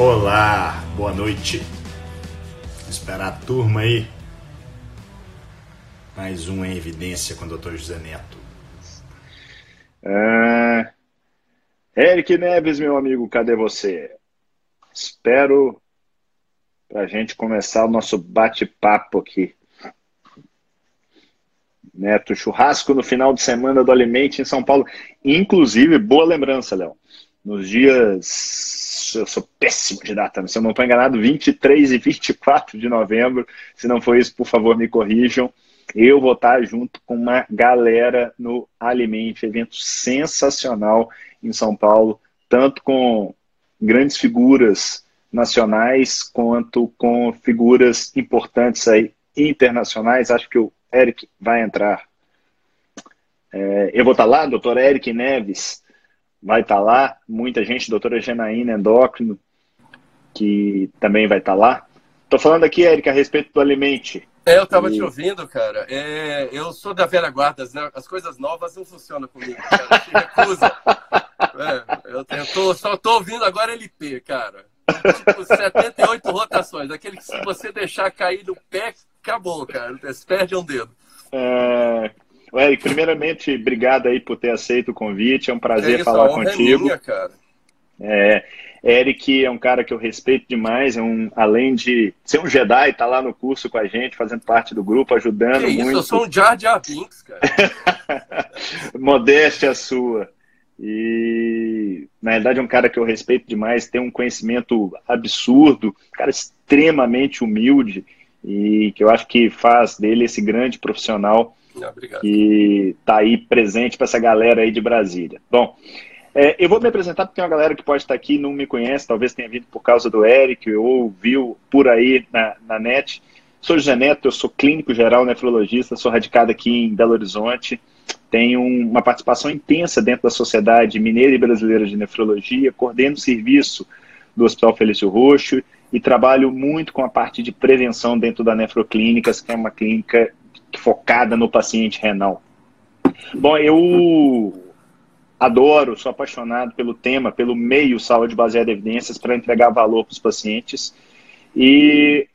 Olá, 0.00 0.80
boa 0.96 1.12
noite. 1.12 1.58
Vou 1.58 2.88
esperar 2.88 3.32
a 3.32 3.32
turma 3.32 3.80
aí. 3.80 4.06
Mais 6.16 6.48
um 6.48 6.64
em 6.64 6.76
evidência 6.76 7.34
com 7.34 7.46
o 7.46 7.58
Dr. 7.58 7.72
José 7.72 7.98
Neto. 7.98 8.38
Ah, 10.04 10.92
Eric 11.96 12.38
Neves, 12.38 12.78
meu 12.78 12.96
amigo, 12.96 13.28
cadê 13.28 13.56
você? 13.56 14.14
Espero 14.94 15.82
para 16.88 17.00
a 17.00 17.06
gente 17.08 17.34
começar 17.34 17.84
o 17.84 17.90
nosso 17.90 18.16
bate-papo 18.16 19.18
aqui. 19.18 19.52
Neto, 21.92 22.36
churrasco 22.36 22.94
no 22.94 23.02
final 23.02 23.34
de 23.34 23.42
semana 23.42 23.82
do 23.82 23.90
Alimente 23.90 24.40
em 24.40 24.44
São 24.44 24.62
Paulo. 24.62 24.86
Inclusive, 25.24 25.98
boa 25.98 26.24
lembrança, 26.24 26.76
Léo. 26.76 26.96
Nos 27.48 27.66
dias. 27.66 29.14
Eu 29.16 29.26
sou 29.26 29.48
péssimo 29.58 30.00
de 30.04 30.14
data, 30.14 30.46
se 30.46 30.58
eu 30.58 30.60
não 30.60 30.68
estou 30.68 30.84
enganado, 30.84 31.18
23 31.18 31.92
e 31.92 31.96
24 31.96 32.78
de 32.78 32.90
novembro. 32.90 33.46
Se 33.74 33.88
não 33.88 34.02
for 34.02 34.18
isso, 34.18 34.36
por 34.36 34.46
favor, 34.46 34.76
me 34.76 34.86
corrijam. 34.86 35.50
Eu 35.94 36.20
vou 36.20 36.34
estar 36.34 36.62
junto 36.64 37.00
com 37.06 37.14
uma 37.14 37.46
galera 37.48 38.34
no 38.38 38.68
Alimente, 38.78 39.46
evento 39.46 39.76
sensacional 39.76 41.08
em 41.42 41.50
São 41.50 41.74
Paulo, 41.74 42.20
tanto 42.50 42.82
com 42.82 43.34
grandes 43.80 44.18
figuras 44.18 45.06
nacionais 45.32 46.22
quanto 46.22 46.92
com 46.98 47.32
figuras 47.32 48.14
importantes 48.14 48.86
aí 48.88 49.14
internacionais. 49.34 50.30
Acho 50.30 50.50
que 50.50 50.58
o 50.58 50.70
Eric 50.92 51.26
vai 51.40 51.62
entrar. 51.62 52.02
É, 53.50 53.90
eu 53.94 54.04
vou 54.04 54.12
estar 54.12 54.26
lá, 54.26 54.44
doutor 54.44 54.76
Eric 54.76 55.10
Neves 55.14 55.82
vai 56.42 56.60
estar 56.60 56.80
lá, 56.80 57.16
muita 57.28 57.64
gente, 57.64 57.90
doutora 57.90 58.20
Janaína 58.20 58.72
Endócrino, 58.72 59.38
que 60.34 60.90
também 61.00 61.26
vai 61.26 61.38
estar 61.38 61.54
lá. 61.54 61.86
Estou 62.24 62.38
falando 62.38 62.64
aqui, 62.64 62.82
Eric, 62.82 63.08
a 63.08 63.12
respeito 63.12 63.52
do 63.52 63.60
Alimente. 63.60 64.28
É, 64.44 64.56
eu 64.56 64.64
estava 64.64 64.90
e... 64.90 64.94
te 64.94 65.02
ouvindo, 65.02 65.46
cara. 65.46 65.86
É, 65.90 66.48
eu 66.52 66.72
sou 66.72 66.94
da 66.94 67.06
velha 67.06 67.28
guarda, 67.30 67.64
né? 67.74 67.90
as 67.94 68.08
coisas 68.08 68.38
novas 68.38 68.76
não 68.76 68.84
funcionam 68.84 69.28
comigo, 69.28 69.60
cara. 69.62 69.98
Te 70.00 70.10
recusa. 70.10 70.72
É, 71.58 72.12
eu, 72.12 72.24
eu 72.36 72.46
tô, 72.52 72.74
só 72.74 72.94
estou 72.94 73.14
ouvindo 73.14 73.44
agora 73.44 73.72
LP, 73.72 74.20
cara. 74.20 74.64
Tipo, 75.16 75.44
78 75.44 76.30
rotações. 76.30 76.90
Aquele 76.90 77.16
que 77.16 77.24
se 77.24 77.44
você 77.44 77.72
deixar 77.72 78.10
cair 78.12 78.44
no 78.44 78.56
pé, 78.70 78.94
acabou, 79.22 79.66
cara. 79.66 79.96
Você 80.02 80.24
perde 80.24 80.54
um 80.54 80.64
dedo. 80.64 80.90
É... 81.32 82.12
Eric, 82.54 82.82
primeiramente, 82.82 83.54
obrigado 83.54 84.06
aí 84.06 84.20
por 84.20 84.36
ter 84.36 84.50
aceito 84.50 84.90
o 84.90 84.94
convite. 84.94 85.50
É 85.50 85.54
um 85.54 85.58
prazer 85.58 86.00
é 86.00 86.04
falar 86.04 86.28
contigo. 86.28 86.82
É 86.82 86.84
minha, 86.84 86.98
cara. 86.98 87.30
É, 88.00 88.44
Eric 88.82 89.44
é 89.44 89.50
um 89.50 89.58
cara 89.58 89.82
que 89.82 89.92
eu 89.92 89.98
respeito 89.98 90.46
demais, 90.48 90.96
é 90.96 91.02
um, 91.02 91.30
além 91.34 91.74
de 91.74 92.14
ser 92.24 92.40
um 92.40 92.46
Jedi, 92.46 92.92
tá 92.92 93.06
lá 93.06 93.20
no 93.20 93.34
curso 93.34 93.68
com 93.68 93.78
a 93.78 93.86
gente, 93.86 94.16
fazendo 94.16 94.42
parte 94.42 94.74
do 94.74 94.84
grupo, 94.84 95.14
ajudando 95.14 95.66
que 95.66 95.74
muito. 95.74 95.88
Isso, 95.88 95.98
eu 95.98 96.02
sou 96.02 96.26
um 96.26 96.32
Jar 96.32 96.58
Jar 96.58 96.80
Binks, 96.80 97.22
cara. 97.22 97.40
Modéstia 98.98 99.74
sua. 99.74 100.28
E 100.80 102.06
na 102.22 102.32
verdade 102.32 102.60
é 102.60 102.62
um 102.62 102.68
cara 102.68 102.88
que 102.88 102.98
eu 102.98 103.04
respeito 103.04 103.48
demais, 103.48 103.88
tem 103.88 104.00
um 104.00 104.12
conhecimento 104.12 104.96
absurdo, 105.08 105.88
um 105.88 106.16
cara 106.16 106.30
extremamente 106.30 107.42
humilde 107.42 108.04
e 108.44 108.92
que 108.92 109.02
eu 109.02 109.10
acho 109.10 109.26
que 109.26 109.50
faz 109.50 109.98
dele 109.98 110.24
esse 110.24 110.40
grande 110.40 110.78
profissional 110.78 111.56
Obrigado. 111.86 112.20
que 112.20 112.96
está 113.00 113.18
aí 113.18 113.36
presente 113.36 113.96
para 113.96 114.04
essa 114.04 114.18
galera 114.18 114.62
aí 114.62 114.70
de 114.70 114.80
Brasília. 114.80 115.40
Bom, 115.50 115.76
é, 116.34 116.56
eu 116.58 116.68
vou 116.68 116.80
me 116.80 116.88
apresentar 116.88 117.26
porque 117.26 117.36
tem 117.36 117.44
uma 117.44 117.50
galera 117.50 117.74
que 117.74 117.82
pode 117.82 118.02
estar 118.02 118.14
aqui 118.14 118.38
não 118.38 118.52
me 118.52 118.66
conhece, 118.66 119.06
talvez 119.06 119.34
tenha 119.34 119.48
vindo 119.48 119.66
por 119.70 119.80
causa 119.80 120.08
do 120.08 120.24
Eric 120.24 120.72
ou 120.74 121.12
viu 121.20 121.56
por 121.70 121.88
aí 121.88 122.26
na, 122.32 122.54
na 122.66 122.78
net. 122.78 123.22
Sou 123.60 123.76
José 123.76 123.96
Neto, 123.96 124.28
eu 124.28 124.32
sou 124.32 124.48
clínico 124.48 124.94
geral 124.94 125.24
nefrologista, 125.24 125.96
sou 125.96 126.12
radicado 126.12 126.50
aqui 126.50 126.70
em 126.70 126.94
Belo 126.94 127.12
Horizonte, 127.12 127.80
tenho 128.30 128.62
uma 128.62 129.02
participação 129.02 129.50
intensa 129.50 130.00
dentro 130.00 130.24
da 130.24 130.30
Sociedade 130.30 131.00
Mineira 131.00 131.34
e 131.34 131.38
Brasileira 131.38 131.84
de 131.86 131.96
Nefrologia, 131.96 132.72
coordeno 132.72 133.16
o 133.16 133.20
serviço 133.20 133.86
do 134.36 134.44
Hospital 134.44 134.76
Felício 134.76 135.08
Roxo 135.08 135.62
e 135.92 135.98
trabalho 135.98 136.52
muito 136.52 136.92
com 136.92 137.02
a 137.02 137.08
parte 137.08 137.42
de 137.42 137.50
prevenção 137.50 138.18
dentro 138.18 138.44
da 138.44 138.54
Nefroclínicas, 138.54 139.40
que 139.40 139.50
é 139.50 139.56
uma 139.56 139.70
clínica 139.70 140.32
focada 140.78 141.36
no 141.36 141.48
paciente 141.48 142.00
renal. 142.00 142.42
Bom, 143.34 143.56
eu 143.56 144.64
adoro, 145.38 145.96
sou 145.96 146.10
apaixonado 146.10 146.72
pelo 146.74 146.94
tema, 146.94 147.30
pelo 147.30 147.54
meio 147.54 148.00
saúde 148.00 148.34
baseada 148.34 148.70
em 148.70 148.74
evidências 148.74 149.18
para 149.18 149.36
entregar 149.36 149.70
valor 149.70 150.04
para 150.04 150.12
os 150.12 150.18
pacientes. 150.18 150.94
E 151.54 152.26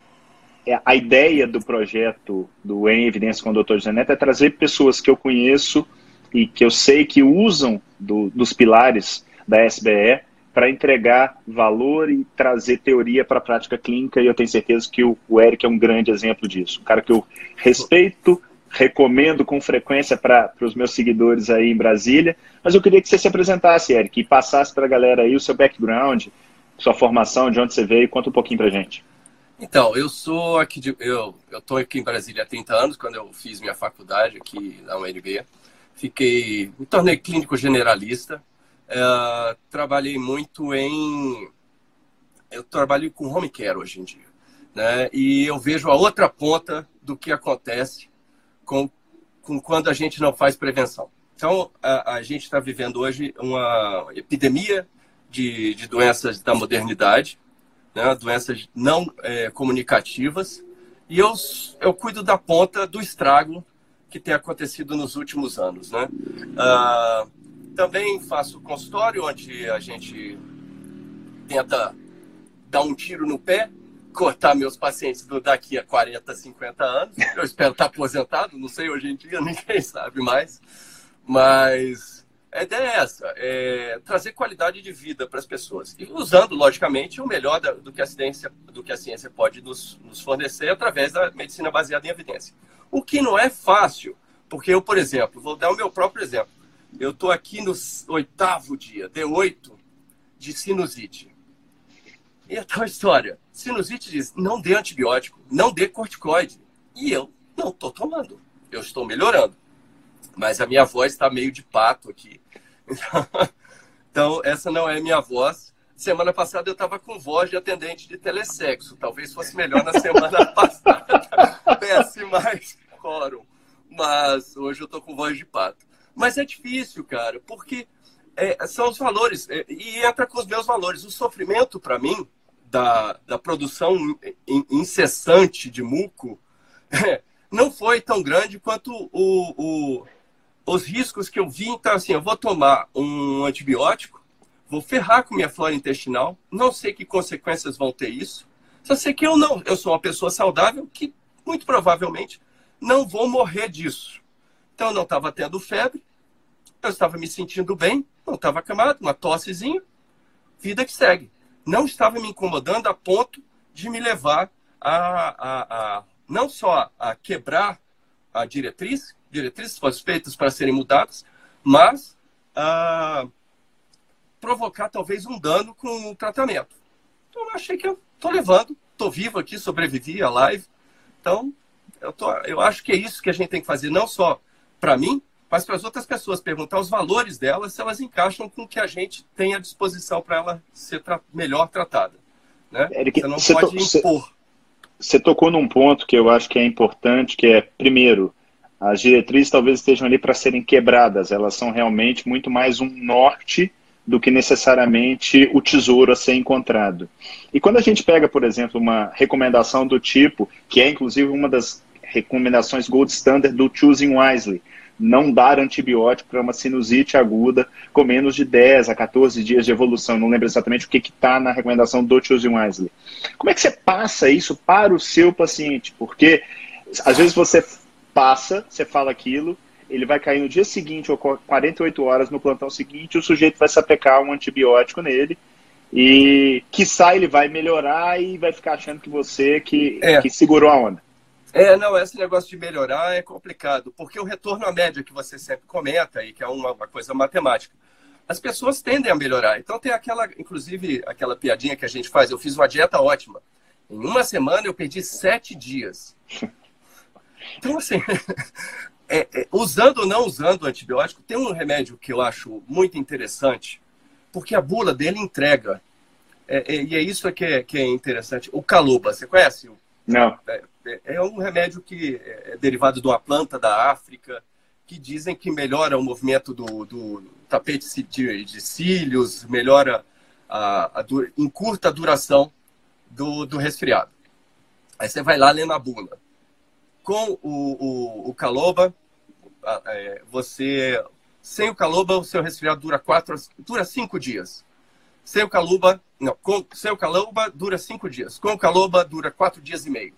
a 0.86 0.96
ideia 0.96 1.46
do 1.46 1.59
projeto 1.59 2.50
do 2.64 2.88
Em 2.90 3.06
Evidência 3.06 3.44
com 3.44 3.50
o 3.50 3.64
Dr. 3.64 3.92
Neto 3.92 4.12
é 4.12 4.16
trazer 4.16 4.52
pessoas 4.52 5.02
que 5.02 5.10
eu 5.10 5.18
conheço 5.18 5.86
e 6.34 6.48
que 6.48 6.64
eu 6.64 6.72
sei 6.72 7.06
que 7.06 7.22
usam 7.22 7.81
do, 8.00 8.30
dos 8.30 8.54
pilares 8.54 9.25
da 9.48 9.66
SBE 9.66 10.22
para 10.53 10.69
entregar 10.69 11.38
valor 11.47 12.12
e 12.12 12.25
trazer 12.36 12.78
teoria 12.78 13.25
para 13.25 13.40
a 13.40 13.41
prática 13.41 13.78
clínica, 13.78 14.22
e 14.22 14.28
eu 14.28 14.36
tenho 14.36 14.47
certeza 14.47 14.88
que 14.90 15.03
o, 15.03 15.18
o 15.28 15.41
Eric 15.41 15.66
é 15.66 15.69
um 15.69 15.78
grande 15.78 16.12
exemplo 16.12 16.47
disso. 16.47 16.80
Um 16.81 16.84
cara 16.84 17.02
que 17.02 17.12
eu 17.12 17.25
respeito, 17.56 18.41
recomendo 18.69 19.44
com 19.44 19.59
frequência 19.59 20.16
para 20.16 20.53
os 20.62 20.75
meus 20.75 20.92
seguidores 20.92 21.50
aí 21.50 21.72
em 21.72 21.78
Brasília, 21.78 22.38
mas 22.63 22.75
eu 22.75 22.81
queria 22.81 23.02
que 23.02 23.09
você 23.09 23.18
se 23.18 23.28
apresentasse, 23.28 23.94
Eric, 23.94 24.19
e 24.19 24.24
passasse 24.24 24.74
para 24.74 24.86
a 24.86 24.90
galera 24.90 25.24
aí 25.24 25.36
o 25.36 25.40
seu 25.40 25.56
background, 25.56 26.28
sua 26.78 26.94
formação, 26.94 27.50
de 27.50 27.59
onde 27.59 27.74
você 27.74 27.86
veio, 27.86 28.09
conta 28.09 28.30
um 28.30 28.34
pouquinho 28.34 28.59
para 28.59 28.69
gente. 28.69 29.03
Então, 29.59 29.96
eu 29.96 30.09
sou 30.09 30.59
aqui 30.59 30.80
de, 30.80 30.96
eu 31.00 31.36
eu 31.50 31.62
tô 31.62 31.78
aqui 31.78 32.00
em 32.00 32.03
Brasília 32.03 32.44
há 32.44 32.46
30 32.46 32.74
anos, 32.75 32.97
quando 32.97 33.16
eu 33.16 33.31
fiz 33.31 33.59
minha 33.59 33.75
faculdade 33.75 34.38
aqui 34.38 34.80
na 34.84 34.97
UNB. 34.97 35.44
Fiquei, 35.96 36.72
me 36.78 36.86
tornei 36.86 37.16
clínico 37.16 37.56
generalista, 37.56 38.44
Uh, 38.94 39.58
trabalhei 39.70 40.18
muito 40.18 40.74
em. 40.74 41.52
Eu 42.52 42.64
trabalho 42.64 43.12
com 43.12 43.28
home 43.28 43.50
care 43.50 43.78
hoje 43.78 44.00
em 44.00 44.04
dia. 44.04 44.26
Né? 44.76 45.09
E 45.12 45.46
eu 45.46 45.59
vejo 45.59 45.90
a 45.90 45.96
outra 45.96 46.30
ponta 46.30 46.88
do 47.02 47.18
que 47.18 47.31
acontece 47.31 48.09
com, 48.64 48.90
com 49.42 49.59
quando 49.59 49.90
a 49.90 49.94
gente 49.94 50.22
não 50.22 50.34
faz 50.34 50.56
prevenção. 50.56 51.09
Então, 51.36 51.72
a, 51.81 52.16
a 52.16 52.22
gente 52.22 52.44
está 52.44 52.59
vivendo 52.59 53.00
hoje 53.00 53.34
uma 53.40 54.08
epidemia 54.16 54.88
de, 55.30 55.74
de 55.74 55.88
doenças 55.88 56.40
da 56.42 56.54
modernidade, 56.54 57.40
né? 57.96 58.14
doenças 58.16 58.70
não 58.75 59.12
é, 59.24 59.50
comunicativas, 59.50 60.64
e 61.10 61.20
eu, 61.20 61.34
eu 61.81 61.94
cuido 61.94 62.24
da 62.24 62.38
ponta 62.38 62.88
do 62.88 63.02
estrago 63.02 63.66
que 64.10 64.20
tem 64.20 64.34
acontecido 64.34 64.96
nos 64.96 65.16
últimos 65.16 65.58
anos. 65.58 65.92
Né? 65.92 66.08
Uh, 66.08 67.31
também 67.75 68.19
faço 68.22 68.61
consultório, 68.61 69.25
onde 69.25 69.69
a 69.69 69.79
gente 69.79 70.38
tenta 71.47 71.95
dar 72.69 72.81
um 72.81 72.94
tiro 72.94 73.25
no 73.25 73.38
pé, 73.38 73.69
cortar 74.13 74.56
meus 74.56 74.78
pacientes 74.78 75.25
daqui 75.44 75.78
a 75.78 75.83
40, 75.83 76.33
50 76.33 76.83
anos. 76.83 77.16
Eu 77.35 77.44
espero 77.44 77.72
estar 77.72 77.85
aposentado, 77.85 78.57
não 78.57 78.67
sei 78.67 78.89
hoje 78.89 79.07
em 79.07 79.16
dia, 79.16 79.41
ninguém 79.41 79.81
sabe 79.81 80.22
mais. 80.22 80.62
Mas 81.25 82.23
a 82.51 82.63
ideia 82.63 82.81
é 82.81 82.95
essa, 82.97 83.33
é 83.35 84.00
trazer 84.06 84.33
qualidade 84.33 84.81
de 84.81 84.91
vida 84.91 85.28
para 85.28 85.39
as 85.39 85.45
pessoas. 85.45 85.95
E 85.97 86.06
usando, 86.12 86.53
logicamente, 86.53 87.19
o 87.19 87.25
melhor 87.25 87.59
do 87.59 87.91
que 87.91 88.01
a 88.01 88.06
ciência, 88.06 88.51
do 88.72 88.83
que 88.83 88.91
a 88.91 88.97
ciência 88.97 89.29
pode 89.29 89.62
nos, 89.62 90.00
nos 90.03 90.22
fornecer 90.22 90.69
através 90.69 91.12
da 91.12 91.31
medicina 91.31 91.71
baseada 91.71 92.06
em 92.06 92.12
evidência. 92.12 92.53
O 92.92 93.01
que 93.01 93.21
não 93.21 93.39
é 93.39 93.50
fácil, 93.50 94.15
porque 94.48 94.71
eu, 94.71 94.81
por 94.83 95.00
exemplo, 95.00 95.42
vou 95.42 95.56
dar 95.56 95.71
o 95.71 95.75
meu 95.75 95.89
próprio 95.89 96.24
exemplo. 96.24 96.52
Eu 97.00 97.12
estou 97.12 97.31
aqui 97.31 97.62
no 97.62 97.74
oitavo 98.07 98.78
dia, 98.78 99.10
D8, 99.10 99.72
de 100.38 100.54
sinusite. 100.54 101.34
E 102.48 102.57
a 102.57 102.63
tal 102.63 102.84
história. 102.86 103.40
Sinusite 103.51 104.12
diz, 104.12 104.34
não 104.36 104.62
dê 104.62 104.75
antibiótico, 104.75 105.40
não 105.50 105.72
dê 105.72 105.88
corticoide. 105.88 106.60
E 106.95 107.12
eu 107.12 107.31
não 107.57 107.69
estou 107.69 107.92
tomando. 107.92 108.40
Eu 108.72 108.81
estou 108.81 109.06
melhorando. 109.06 109.56
Mas 110.36 110.60
a 110.60 110.68
minha 110.68 110.86
voz 110.86 111.13
está 111.13 111.30
meio 111.30 111.51
de 111.51 111.63
pato 111.63 112.10
aqui. 112.10 112.40
Então, 114.13 114.42
essa 114.44 114.69
não 114.69 114.88
é 114.88 115.01
minha 115.01 115.19
voz. 115.19 115.74
Semana 115.96 116.31
passada 116.31 116.69
eu 116.69 116.74
estava 116.74 117.00
com 117.00 117.18
voz 117.18 117.50
de 117.50 117.57
atendente 117.57 118.07
de 118.07 118.16
telesexo. 118.16 118.96
Talvez 118.96 119.34
fosse 119.34 119.56
melhor 119.56 119.84
na 119.84 119.92
semana 119.92 120.46
passada. 120.54 121.19
Peça 121.80 122.24
mais 122.28 122.78
quórum. 123.01 123.44
Mas 123.89 124.56
hoje 124.56 124.81
eu 124.81 124.86
estou 124.86 125.01
com 125.01 125.16
voz 125.16 125.36
de 125.36 125.44
pato. 125.44 125.84
Mas 126.15 126.38
é 126.38 126.45
difícil, 126.45 127.04
cara, 127.04 127.39
porque 127.39 127.88
é, 128.36 128.65
são 128.68 128.89
os 128.89 128.98
valores. 128.98 129.48
É, 129.50 129.65
e 129.68 130.00
entra 130.00 130.25
com 130.25 130.39
os 130.39 130.45
meus 130.45 130.65
valores. 130.65 131.04
O 131.04 131.12
sofrimento, 131.12 131.80
para 131.80 132.00
mim, 132.00 132.27
da, 132.65 133.19
da 133.25 133.38
produção 133.38 133.98
incessante 134.69 135.69
de 135.69 135.83
muco, 135.83 136.39
é, 136.92 137.21
não 137.51 137.71
foi 137.71 138.01
tão 138.01 138.21
grande 138.21 138.60
quanto 138.60 138.92
o, 139.12 139.54
o, 139.57 140.06
os 140.65 140.83
riscos 140.83 141.30
que 141.30 141.39
eu 141.39 141.50
vi. 141.50 141.69
Então, 141.69 141.94
assim, 141.94 142.13
eu 142.13 142.21
vou 142.21 142.36
tomar 142.36 142.88
um 142.94 143.45
antibiótico, 143.45 144.24
vou 144.68 144.81
ferrar 144.81 145.24
com 145.24 145.36
minha 145.36 145.50
flora 145.50 145.75
intestinal, 145.75 146.38
não 146.51 146.71
sei 146.71 146.94
que 146.94 147.06
consequências 147.06 147.77
vão 147.77 147.92
ter 147.92 148.10
isso. 148.10 148.48
Só 148.83 148.95
sei 148.95 149.13
que 149.13 149.25
eu 149.25 149.38
não, 149.38 149.62
eu 149.65 149.77
sou 149.77 149.94
uma 149.94 150.00
pessoa 150.00 150.30
saudável 150.30 150.89
que 150.92 151.13
muito 151.45 151.65
provavelmente 151.65 152.42
não 152.81 153.07
vou 153.07 153.30
morrer 153.30 153.69
disso. 153.69 154.23
Então 154.74 154.88
eu 154.88 154.94
não 154.94 155.04
estava 155.04 155.31
tendo 155.31 155.60
febre, 155.60 156.04
eu 156.81 156.90
estava 156.90 157.18
me 157.18 157.28
sentindo 157.28 157.75
bem, 157.75 158.06
não 158.25 158.36
estava 158.36 158.60
acamado, 158.60 159.00
uma 159.02 159.14
tossezinha, 159.14 159.81
vida 160.60 160.86
que 160.86 160.94
segue. 160.94 161.31
Não 161.66 161.86
estava 161.86 162.20
me 162.20 162.30
incomodando 162.30 162.88
a 162.88 162.94
ponto 162.94 163.42
de 163.74 163.90
me 163.90 164.00
levar 164.00 164.52
a, 164.80 165.30
a, 165.30 165.98
a 166.00 166.04
não 166.28 166.50
só 166.50 166.92
a 167.00 167.16
quebrar 167.16 167.80
a 168.34 168.46
diretriz, 168.46 169.16
diretrizes 169.30 169.74
suspeitas 169.74 170.36
para 170.36 170.52
serem 170.52 170.74
mudadas, 170.74 171.25
mas 171.64 172.18
a 172.56 173.28
provocar 174.42 174.90
talvez 174.90 175.25
um 175.25 175.40
dano 175.40 175.74
com 175.74 176.12
o 176.12 176.16
tratamento. 176.16 176.75
Então 177.30 177.44
eu 177.46 177.52
achei 177.56 177.78
que 177.78 177.88
eu 177.88 178.00
estou 178.16 178.31
levando, 178.31 178.75
estou 178.92 179.10
vivo 179.10 179.40
aqui, 179.40 179.58
sobrevivi 179.58 180.22
à 180.22 180.30
live. 180.30 180.66
Então 181.22 181.54
eu, 182.02 182.12
tô, 182.12 182.31
eu 182.40 182.60
acho 182.60 182.84
que 182.84 182.92
é 182.92 182.96
isso 182.96 183.22
que 183.22 183.30
a 183.30 183.34
gente 183.34 183.50
tem 183.50 183.62
que 183.62 183.68
fazer, 183.68 183.90
não 183.90 184.06
só 184.06 184.42
para 184.83 184.97
mim, 184.97 185.21
mas 185.50 185.63
para 185.63 185.77
as 185.77 185.83
outras 185.85 186.06
pessoas, 186.06 186.41
perguntar 186.41 186.77
os 186.77 186.89
valores 186.89 187.38
delas, 187.38 187.74
se 187.74 187.80
elas 187.80 188.01
encaixam 188.01 188.50
com 188.50 188.63
o 188.63 188.68
que 188.68 188.81
a 188.81 188.85
gente 188.85 189.24
tem 189.33 189.56
à 189.56 189.59
disposição 189.59 190.21
para 190.21 190.35
ela 190.35 190.63
ser 190.74 191.01
tra 191.01 191.21
melhor 191.33 191.69
tratada. 191.69 192.15
Né? 192.69 192.89
Eric, 192.91 193.21
você 193.21 193.27
não 193.27 193.39
você 193.39 193.53
pode 193.53 193.77
to 193.77 193.97
impor. 193.97 194.33
Você 195.00 195.19
tocou 195.21 195.50
num 195.50 195.69
ponto 195.69 196.06
que 196.06 196.18
eu 196.18 196.30
acho 196.30 196.50
que 196.50 196.59
é 196.59 196.65
importante, 196.65 197.38
que 197.38 197.47
é, 197.47 197.62
primeiro, 197.62 198.33
as 198.77 199.00
diretrizes 199.00 199.50
talvez 199.50 199.80
estejam 199.80 200.06
ali 200.06 200.18
para 200.18 200.33
serem 200.33 200.62
quebradas, 200.62 201.31
elas 201.31 201.56
são 201.56 201.71
realmente 201.71 202.27
muito 202.27 202.50
mais 202.50 202.81
um 202.81 202.89
norte 202.89 203.71
do 204.06 204.19
que 204.19 204.29
necessariamente 204.29 205.50
o 205.53 205.62
tesouro 205.62 206.12
a 206.12 206.15
ser 206.15 206.33
encontrado. 206.33 207.07
E 207.53 207.59
quando 207.59 207.77
a 207.77 207.81
gente 207.81 208.03
pega, 208.03 208.27
por 208.27 208.44
exemplo, 208.44 208.81
uma 208.81 209.12
recomendação 209.13 209.88
do 209.88 209.97
tipo, 209.97 210.50
que 210.68 210.81
é 210.81 210.89
inclusive 210.89 211.29
uma 211.29 211.47
das 211.47 211.82
recomendações 212.13 212.88
gold 212.88 213.12
standard 213.12 213.56
do 213.56 213.69
Choosing 213.74 214.15
Wisely, 214.15 214.62
não 215.00 215.31
dar 215.31 215.60
antibiótico 215.60 216.30
para 216.30 216.42
uma 216.42 216.54
sinusite 216.54 217.18
aguda 217.18 217.68
com 217.92 218.04
menos 218.04 218.36
de 218.36 218.45
10 218.45 218.89
a 218.89 218.95
14 218.95 219.44
dias 219.44 219.65
de 219.65 219.71
evolução. 219.71 220.19
Não 220.19 220.30
lembro 220.30 220.45
exatamente 220.45 220.86
o 220.86 220.89
que 220.89 221.00
está 221.00 221.39
na 221.39 221.51
recomendação 221.51 222.04
do 222.04 222.24
Choosing 222.24 222.56
Wisely. 222.56 222.92
Como 223.38 223.50
é 223.50 223.54
que 223.54 223.62
você 223.62 223.71
passa 223.71 224.30
isso 224.30 224.56
para 224.56 224.94
o 224.94 225.00
seu 225.00 225.33
paciente? 225.33 225.94
Porque 225.98 226.44
às 227.04 227.18
vezes 227.18 227.33
você 227.33 227.65
passa, 228.13 228.65
você 228.69 228.86
fala 228.86 229.10
aquilo, 229.10 229.57
ele 229.89 230.06
vai 230.06 230.19
cair 230.19 230.39
no 230.39 230.50
dia 230.50 230.63
seguinte 230.63 231.12
ou 231.12 231.18
48 231.18 232.04
horas 232.04 232.30
no 232.30 232.39
plantão 232.39 232.69
seguinte, 232.69 233.18
o 233.18 233.24
sujeito 233.24 233.57
vai 233.57 233.68
sapecar 233.68 234.21
um 234.21 234.31
antibiótico 234.31 235.01
nele 235.01 235.38
e, 235.92 236.63
quiçá, 236.71 237.15
ele 237.15 237.27
vai 237.27 237.48
melhorar 237.48 238.19
e 238.19 238.38
vai 238.38 238.51
ficar 238.51 238.74
achando 238.74 239.00
que 239.00 239.10
você 239.10 239.60
que, 239.60 240.00
é. 240.01 240.19
que 240.21 240.30
segurou 240.30 240.69
a 240.69 240.75
onda. 240.75 241.04
É, 241.53 241.77
não, 241.77 241.95
esse 241.95 242.17
negócio 242.17 242.50
de 242.50 242.57
melhorar 242.57 243.13
é 243.13 243.21
complicado, 243.21 243.94
porque 243.95 244.19
o 244.19 244.23
retorno 244.23 244.65
à 244.65 244.71
média 244.71 245.03
que 245.03 245.13
você 245.13 245.38
sempre 245.38 245.67
comenta, 245.67 246.23
e 246.23 246.33
que 246.33 246.44
é 246.44 246.47
uma, 246.47 246.71
uma 246.71 246.88
coisa 246.88 247.13
matemática, 247.13 247.75
as 248.27 248.39
pessoas 248.39 248.81
tendem 248.81 249.11
a 249.11 249.15
melhorar. 249.15 249.59
Então 249.59 249.77
tem 249.77 249.91
aquela, 249.91 250.25
inclusive, 250.38 251.03
aquela 251.05 251.35
piadinha 251.35 251.75
que 251.75 251.85
a 251.85 251.89
gente 251.89 252.09
faz, 252.09 252.31
eu 252.31 252.39
fiz 252.39 252.57
uma 252.57 252.67
dieta 252.67 253.00
ótima. 253.00 253.39
Em 253.88 253.97
uma 253.97 254.23
semana 254.23 254.65
eu 254.65 254.73
perdi 254.73 255.03
sete 255.03 255.53
dias. 255.53 256.15
Então, 257.57 257.77
assim, 257.77 258.01
é, 259.07 259.27
é, 259.31 259.47
usando 259.51 260.00
ou 260.00 260.07
não 260.07 260.25
usando 260.25 260.65
antibiótico, 260.65 261.21
tem 261.21 261.38
um 261.38 261.51
remédio 261.51 261.97
que 261.97 262.11
eu 262.11 262.19
acho 262.19 262.63
muito 262.67 262.97
interessante, 262.97 263.79
porque 264.31 264.55
a 264.55 264.61
bula 264.61 264.91
dele 264.91 265.19
entrega. 265.19 265.79
É, 266.47 266.75
é, 266.75 266.83
e 266.83 266.95
é 266.95 267.00
isso 267.00 267.31
que 267.31 267.45
é, 267.45 267.61
que 267.61 267.77
é 267.77 267.85
interessante. 267.85 268.50
O 268.51 268.63
caloba, 268.63 269.13
você 269.13 269.27
conhece? 269.27 269.69
Não. 270.07 270.38
É, 270.85 271.01
é, 271.06 271.15
é 271.15 271.21
um 271.21 271.38
remédio 271.38 271.81
que 271.81 272.21
é 272.24 272.57
derivado 272.57 273.01
de 273.01 273.07
uma 273.07 273.19
planta 273.19 273.57
da 273.57 273.91
África, 273.91 274.44
que 274.85 274.97
dizem 274.97 275.35
que 275.35 275.50
melhora 275.50 275.97
o 275.97 276.03
movimento 276.03 276.53
do, 276.53 276.85
do 276.85 277.24
tapete 277.47 277.85
de, 278.03 278.45
de, 278.45 278.62
cílios, 278.62 279.45
melhora 279.45 280.06
a, 280.50 281.01
a, 281.01 281.06
encurta 281.38 281.88
a 281.88 281.91
duração 281.91 282.51
do, 283.09 283.45
do 283.45 283.57
resfriado. 283.57 284.12
Aí 285.00 285.07
você 285.09 285.21
vai 285.21 285.38
lá 285.38 285.51
lendo 285.51 285.74
a 285.74 285.80
bula. 285.80 286.18
Com 287.01 287.38
o, 287.41 288.27
o, 288.29 288.29
o 288.29 288.33
caloba, 288.33 288.94
é, 289.86 290.21
você 290.29 291.01
sem 291.41 291.69
o 291.69 291.75
caloba 291.75 292.18
o 292.18 292.24
seu 292.24 292.41
resfriado 292.41 292.79
dura 292.79 292.97
quatro, 292.97 293.36
dura 293.59 293.83
cinco 293.83 294.18
dias. 294.18 294.63
Sem 295.25 295.44
o 295.44 295.50
caloba, 295.50 296.01
não, 296.19 296.38
com, 296.41 296.65
sem 296.74 296.89
o 296.91 296.97
caloba 296.97 297.50
dura 297.50 297.77
cinco 297.77 298.09
dias. 298.09 298.39
Com 298.39 298.53
o 298.53 298.57
caloba 298.57 299.03
dura 299.03 299.29
quatro 299.29 299.62
dias 299.62 299.86
e 299.86 299.89
meio. 299.89 300.13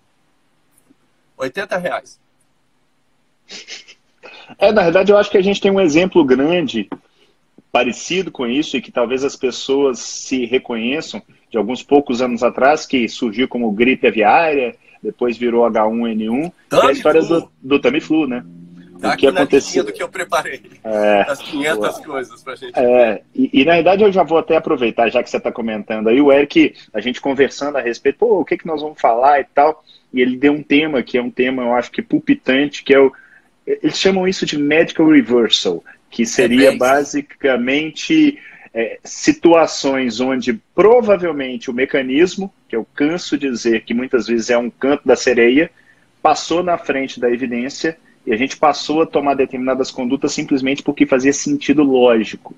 80 1.36 1.76
reais. 1.78 2.20
É, 4.58 4.72
na 4.72 4.82
verdade, 4.82 5.12
eu 5.12 5.18
acho 5.18 5.30
que 5.30 5.38
a 5.38 5.42
gente 5.42 5.60
tem 5.60 5.70
um 5.70 5.80
exemplo 5.80 6.24
grande 6.24 6.88
parecido 7.70 8.30
com 8.30 8.46
isso 8.46 8.76
e 8.76 8.80
que 8.80 8.90
talvez 8.90 9.22
as 9.24 9.36
pessoas 9.36 9.98
se 9.98 10.46
reconheçam 10.46 11.22
de 11.50 11.58
alguns 11.58 11.82
poucos 11.82 12.22
anos 12.22 12.42
atrás, 12.42 12.86
que 12.86 13.08
surgiu 13.08 13.46
como 13.48 13.70
gripe 13.70 14.06
aviária, 14.06 14.74
depois 15.02 15.36
virou 15.36 15.68
H1N1, 15.70 16.52
que 16.70 16.76
é 16.76 16.86
a 16.86 16.92
história 16.92 17.22
do, 17.22 17.50
do 17.62 17.78
Tamiflu, 17.78 18.26
né? 18.26 18.44
Tá 19.00 19.12
o 19.12 19.16
que 19.16 19.26
aconteceu 19.26 19.84
do 19.84 19.92
que 19.92 20.02
eu 20.02 20.08
preparei. 20.08 20.62
É, 20.82 21.26
As 21.28 21.38
500 21.42 21.98
coisas 21.98 22.42
pra 22.42 22.56
gente. 22.56 22.78
É, 22.78 23.22
e, 23.34 23.60
e, 23.60 23.64
na 23.64 23.74
verdade 23.74 24.02
eu 24.02 24.10
já 24.10 24.22
vou 24.22 24.38
até 24.38 24.56
aproveitar, 24.56 25.10
já 25.10 25.22
que 25.22 25.28
você 25.28 25.36
está 25.36 25.52
comentando 25.52 26.08
aí, 26.08 26.20
o 26.20 26.32
Eric, 26.32 26.74
a 26.94 27.00
gente 27.00 27.20
conversando 27.20 27.76
a 27.76 27.80
respeito, 27.82 28.18
pô, 28.20 28.40
o 28.40 28.44
que, 28.44 28.56
que 28.56 28.66
nós 28.66 28.80
vamos 28.80 28.98
falar 28.98 29.40
e 29.40 29.44
tal 29.44 29.84
e 30.12 30.20
ele 30.20 30.36
deu 30.36 30.52
um 30.52 30.62
tema 30.62 31.02
que 31.02 31.18
é 31.18 31.22
um 31.22 31.30
tema, 31.30 31.62
eu 31.62 31.74
acho 31.74 31.90
que 31.90 32.02
pulpitante, 32.02 32.82
que 32.82 32.94
é 32.94 33.00
o. 33.00 33.12
Eles 33.66 33.98
chamam 33.98 34.28
isso 34.28 34.46
de 34.46 34.56
medical 34.56 35.08
reversal, 35.08 35.82
que 36.10 36.24
seria 36.24 36.70
é 36.70 36.76
basicamente 36.76 38.38
é, 38.72 38.98
situações 39.02 40.20
onde 40.20 40.60
provavelmente 40.74 41.70
o 41.70 41.74
mecanismo, 41.74 42.52
que 42.68 42.76
eu 42.76 42.86
canso 42.94 43.36
de 43.36 43.50
dizer 43.50 43.82
que 43.82 43.94
muitas 43.94 44.26
vezes 44.26 44.50
é 44.50 44.58
um 44.58 44.70
canto 44.70 45.02
da 45.06 45.16
sereia, 45.16 45.70
passou 46.22 46.62
na 46.62 46.78
frente 46.78 47.18
da 47.18 47.30
evidência 47.30 47.96
e 48.26 48.32
a 48.32 48.36
gente 48.36 48.56
passou 48.56 49.02
a 49.02 49.06
tomar 49.06 49.34
determinadas 49.34 49.90
condutas 49.90 50.32
simplesmente 50.32 50.82
porque 50.82 51.06
fazia 51.06 51.32
sentido 51.32 51.82
lógico. 51.82 52.54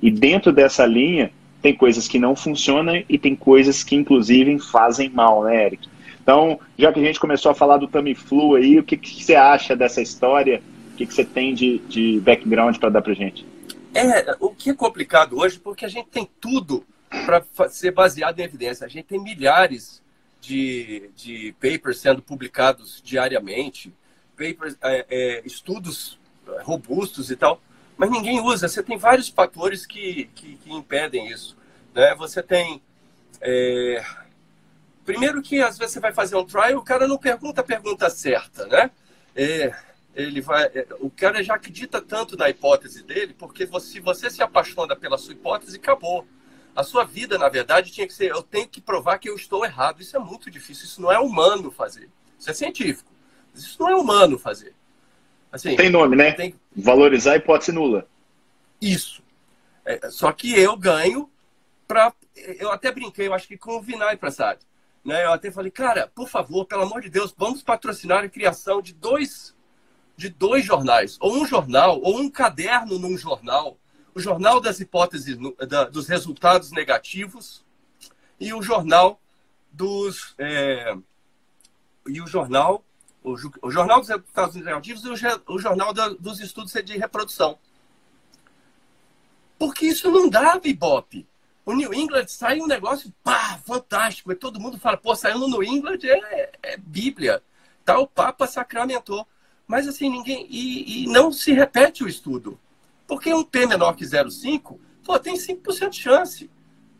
E 0.00 0.10
dentro 0.10 0.52
dessa 0.52 0.84
linha, 0.84 1.30
tem 1.62 1.74
coisas 1.74 2.08
que 2.08 2.18
não 2.18 2.34
funcionam 2.34 3.02
e 3.08 3.16
tem 3.16 3.36
coisas 3.36 3.84
que, 3.84 3.94
inclusive, 3.94 4.58
fazem 4.58 5.08
mal, 5.08 5.44
né, 5.44 5.66
Eric? 5.66 5.88
Então, 6.22 6.60
já 6.78 6.92
que 6.92 7.00
a 7.00 7.02
gente 7.02 7.18
começou 7.18 7.50
a 7.50 7.54
falar 7.54 7.78
do 7.78 7.88
Tamiflu 7.88 8.54
aí, 8.54 8.78
o 8.78 8.84
que, 8.84 8.96
que 8.96 9.22
você 9.22 9.34
acha 9.34 9.74
dessa 9.74 10.00
história? 10.00 10.62
O 10.92 10.96
que, 10.96 11.06
que 11.06 11.12
você 11.12 11.24
tem 11.24 11.52
de, 11.52 11.78
de 11.80 12.20
background 12.20 12.76
para 12.78 12.90
dar 12.90 13.02
para 13.02 13.12
gente? 13.12 13.44
É, 13.92 14.36
o 14.38 14.50
que 14.50 14.70
é 14.70 14.74
complicado 14.74 15.38
hoje, 15.38 15.58
porque 15.58 15.84
a 15.84 15.88
gente 15.88 16.08
tem 16.08 16.28
tudo 16.40 16.84
para 17.26 17.68
ser 17.68 17.90
baseado 17.90 18.38
em 18.38 18.44
evidência. 18.44 18.86
A 18.86 18.88
gente 18.88 19.06
tem 19.06 19.20
milhares 19.20 20.00
de, 20.40 21.10
de 21.16 21.54
papers 21.60 21.98
sendo 21.98 22.22
publicados 22.22 23.02
diariamente, 23.04 23.92
papers, 24.36 24.76
é, 24.80 25.06
é, 25.10 25.42
estudos 25.44 26.18
robustos 26.62 27.30
e 27.30 27.36
tal, 27.36 27.60
mas 27.96 28.10
ninguém 28.10 28.40
usa. 28.40 28.68
Você 28.68 28.82
tem 28.82 28.96
vários 28.96 29.28
fatores 29.28 29.86
que, 29.86 30.30
que, 30.34 30.56
que 30.56 30.72
impedem 30.72 31.28
isso. 31.28 31.56
Né? 31.94 32.14
Você 32.14 32.42
tem 32.42 32.80
é, 33.40 34.04
Primeiro 35.04 35.42
que 35.42 35.60
às 35.60 35.76
vezes 35.78 35.94
você 35.94 36.00
vai 36.00 36.12
fazer 36.12 36.36
um 36.36 36.44
trial, 36.44 36.78
o 36.78 36.84
cara 36.84 37.08
não 37.08 37.18
pergunta 37.18 37.60
a 37.60 37.64
pergunta 37.64 38.08
certa, 38.08 38.66
né? 38.66 38.90
É, 39.34 39.74
ele 40.14 40.40
vai, 40.40 40.64
é, 40.66 40.86
o 41.00 41.10
cara 41.10 41.42
já 41.42 41.54
acredita 41.54 42.00
tanto 42.00 42.36
na 42.36 42.48
hipótese 42.48 43.02
dele, 43.02 43.34
porque 43.36 43.66
se 43.80 44.00
você 44.00 44.30
se 44.30 44.42
apaixona 44.42 44.94
pela 44.94 45.18
sua 45.18 45.32
hipótese, 45.32 45.76
acabou. 45.76 46.26
A 46.74 46.82
sua 46.82 47.04
vida, 47.04 47.36
na 47.36 47.48
verdade, 47.48 47.92
tinha 47.92 48.06
que 48.06 48.14
ser: 48.14 48.30
eu 48.30 48.42
tenho 48.42 48.66
que 48.66 48.80
provar 48.80 49.18
que 49.18 49.28
eu 49.28 49.36
estou 49.36 49.64
errado. 49.64 50.00
Isso 50.00 50.16
é 50.16 50.18
muito 50.18 50.50
difícil. 50.50 50.86
Isso 50.86 51.02
não 51.02 51.12
é 51.12 51.18
humano 51.18 51.70
fazer. 51.70 52.08
Isso 52.38 52.50
é 52.50 52.54
científico. 52.54 53.10
Isso 53.54 53.76
não 53.78 53.90
é 53.90 53.94
humano 53.94 54.38
fazer. 54.38 54.74
Assim, 55.50 55.76
tem 55.76 55.90
nome, 55.90 56.16
né? 56.16 56.32
Tem... 56.32 56.54
Valorizar 56.74 57.32
a 57.32 57.36
hipótese 57.36 57.72
nula. 57.72 58.08
Isso. 58.80 59.22
É, 59.84 60.08
só 60.10 60.32
que 60.32 60.58
eu 60.58 60.74
ganho 60.76 61.30
para. 61.86 62.12
Eu 62.34 62.72
até 62.72 62.90
brinquei, 62.90 63.28
eu 63.28 63.34
acho 63.34 63.46
que 63.46 63.58
com 63.58 63.76
o 63.76 63.82
Vinay 63.82 64.16
Prasad. 64.16 64.58
Né? 65.04 65.24
Eu 65.24 65.32
até 65.32 65.50
falei, 65.50 65.70
cara, 65.70 66.10
por 66.14 66.28
favor, 66.28 66.64
pelo 66.64 66.82
amor 66.82 67.00
de 67.00 67.10
Deus, 67.10 67.34
vamos 67.36 67.62
patrocinar 67.62 68.24
a 68.24 68.28
criação 68.28 68.80
de 68.80 68.92
dois, 68.92 69.54
de 70.16 70.28
dois 70.28 70.64
jornais, 70.64 71.16
ou 71.20 71.34
um 71.34 71.46
jornal, 71.46 72.00
ou 72.00 72.18
um 72.18 72.30
caderno 72.30 72.98
num 72.98 73.16
jornal, 73.16 73.78
o 74.14 74.20
jornal 74.20 74.60
das 74.60 74.78
hipóteses, 74.80 75.36
da, 75.68 75.84
dos 75.84 76.06
resultados 76.06 76.70
negativos 76.70 77.64
e 78.38 78.52
o 78.52 78.62
jornal 78.62 79.20
dos 79.70 80.34
é, 80.38 80.94
e 82.06 82.20
o 82.20 82.26
jornal 82.26 82.84
o, 83.24 83.34
o, 83.62 83.70
jornal 83.70 84.00
dos 84.00 84.08
resultados 84.08 84.56
negativos 84.56 85.04
e 85.04 85.08
o, 85.08 85.54
o 85.54 85.58
jornal 85.58 85.94
da, 85.94 86.08
dos 86.08 86.40
estudos 86.40 86.72
de 86.72 86.98
reprodução. 86.98 87.58
Porque 89.58 89.86
isso 89.86 90.10
não 90.10 90.28
dá, 90.28 90.60
Ibope. 90.62 91.26
O 91.64 91.74
New 91.74 91.94
England 91.94 92.26
sai 92.26 92.60
um 92.60 92.66
negócio, 92.66 93.12
pá, 93.22 93.58
fantástico. 93.64 94.32
E 94.32 94.34
todo 94.34 94.60
mundo 94.60 94.78
fala, 94.78 94.96
pô, 94.96 95.14
saiu 95.14 95.38
no 95.38 95.48
New 95.48 95.62
England 95.62 95.98
é, 96.04 96.50
é 96.62 96.76
Bíblia. 96.76 97.42
Tal 97.84 98.06
Papa 98.06 98.46
sacramentou. 98.46 99.26
Mas 99.66 99.86
assim, 99.86 100.08
ninguém. 100.08 100.46
E, 100.50 101.04
e, 101.04 101.06
não 101.06 101.32
se 101.32 101.52
repete 101.52 102.02
o 102.02 102.08
estudo. 102.08 102.58
Porque 103.06 103.32
um 103.32 103.44
P 103.44 103.66
menor 103.66 103.94
que 103.94 104.04
0,5, 104.04 104.78
pô, 105.04 105.18
tem 105.18 105.36
5% 105.36 105.90
de 105.90 106.00
chance. 106.00 106.50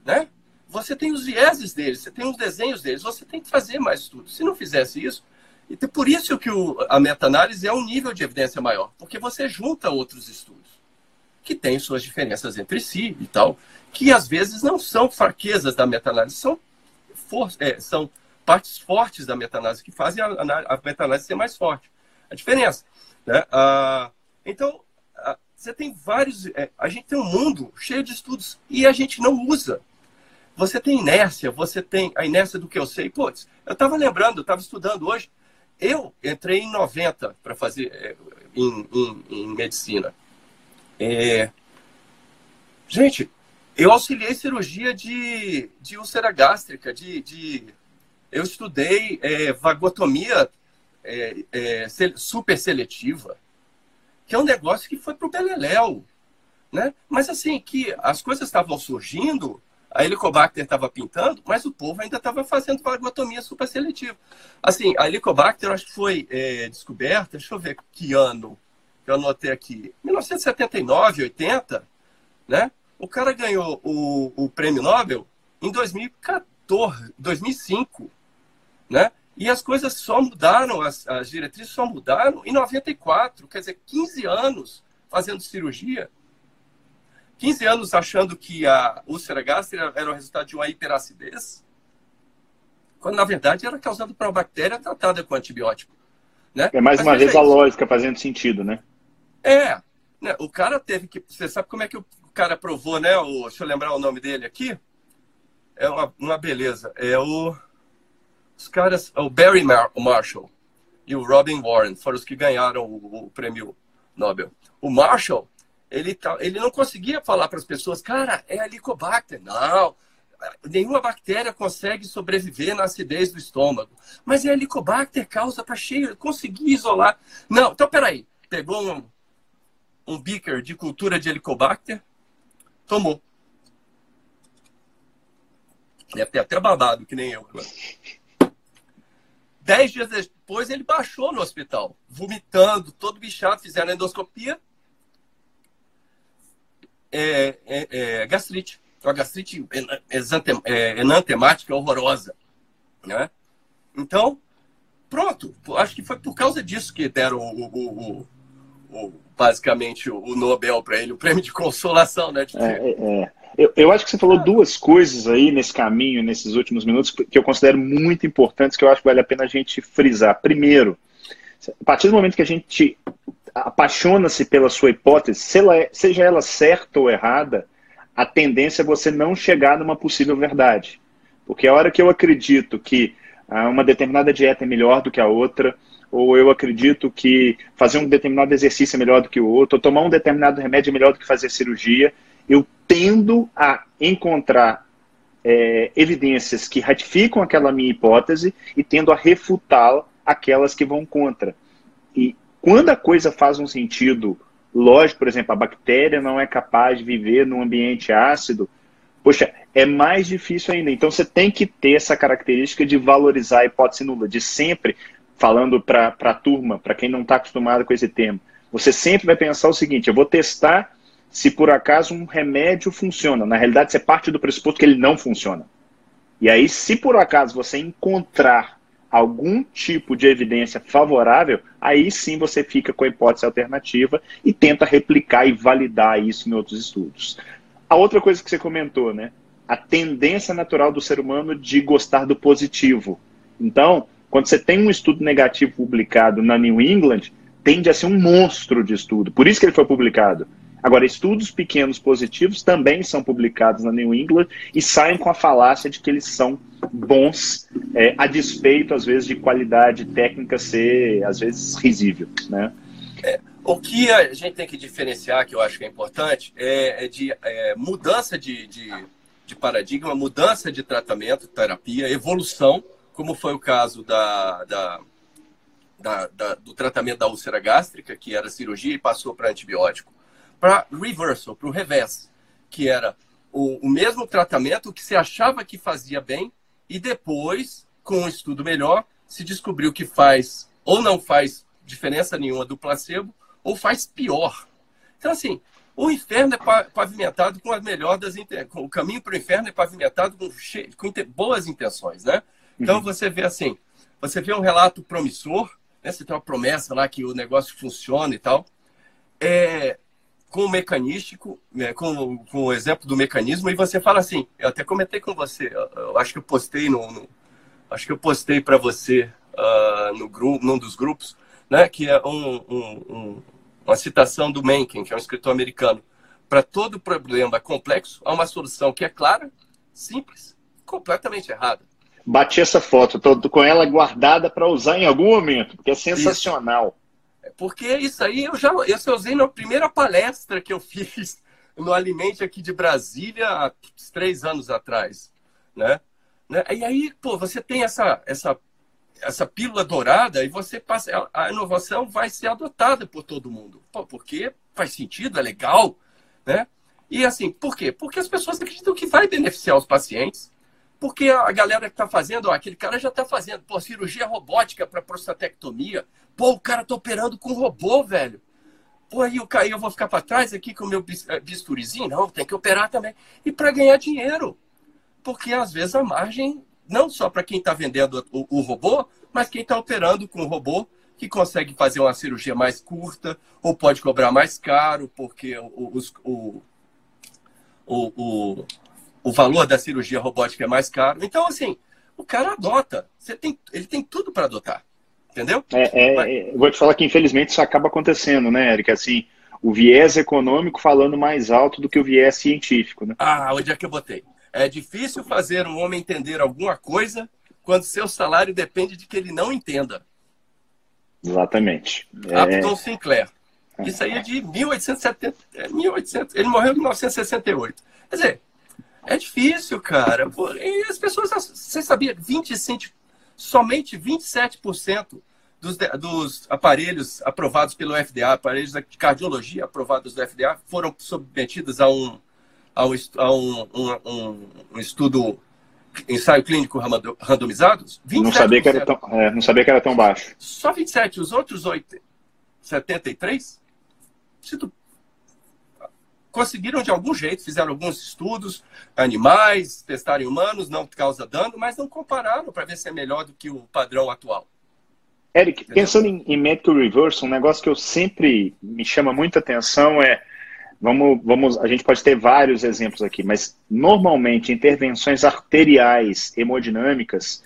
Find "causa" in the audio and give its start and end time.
125.29-125.63, 156.35-156.63, 450.87-451.27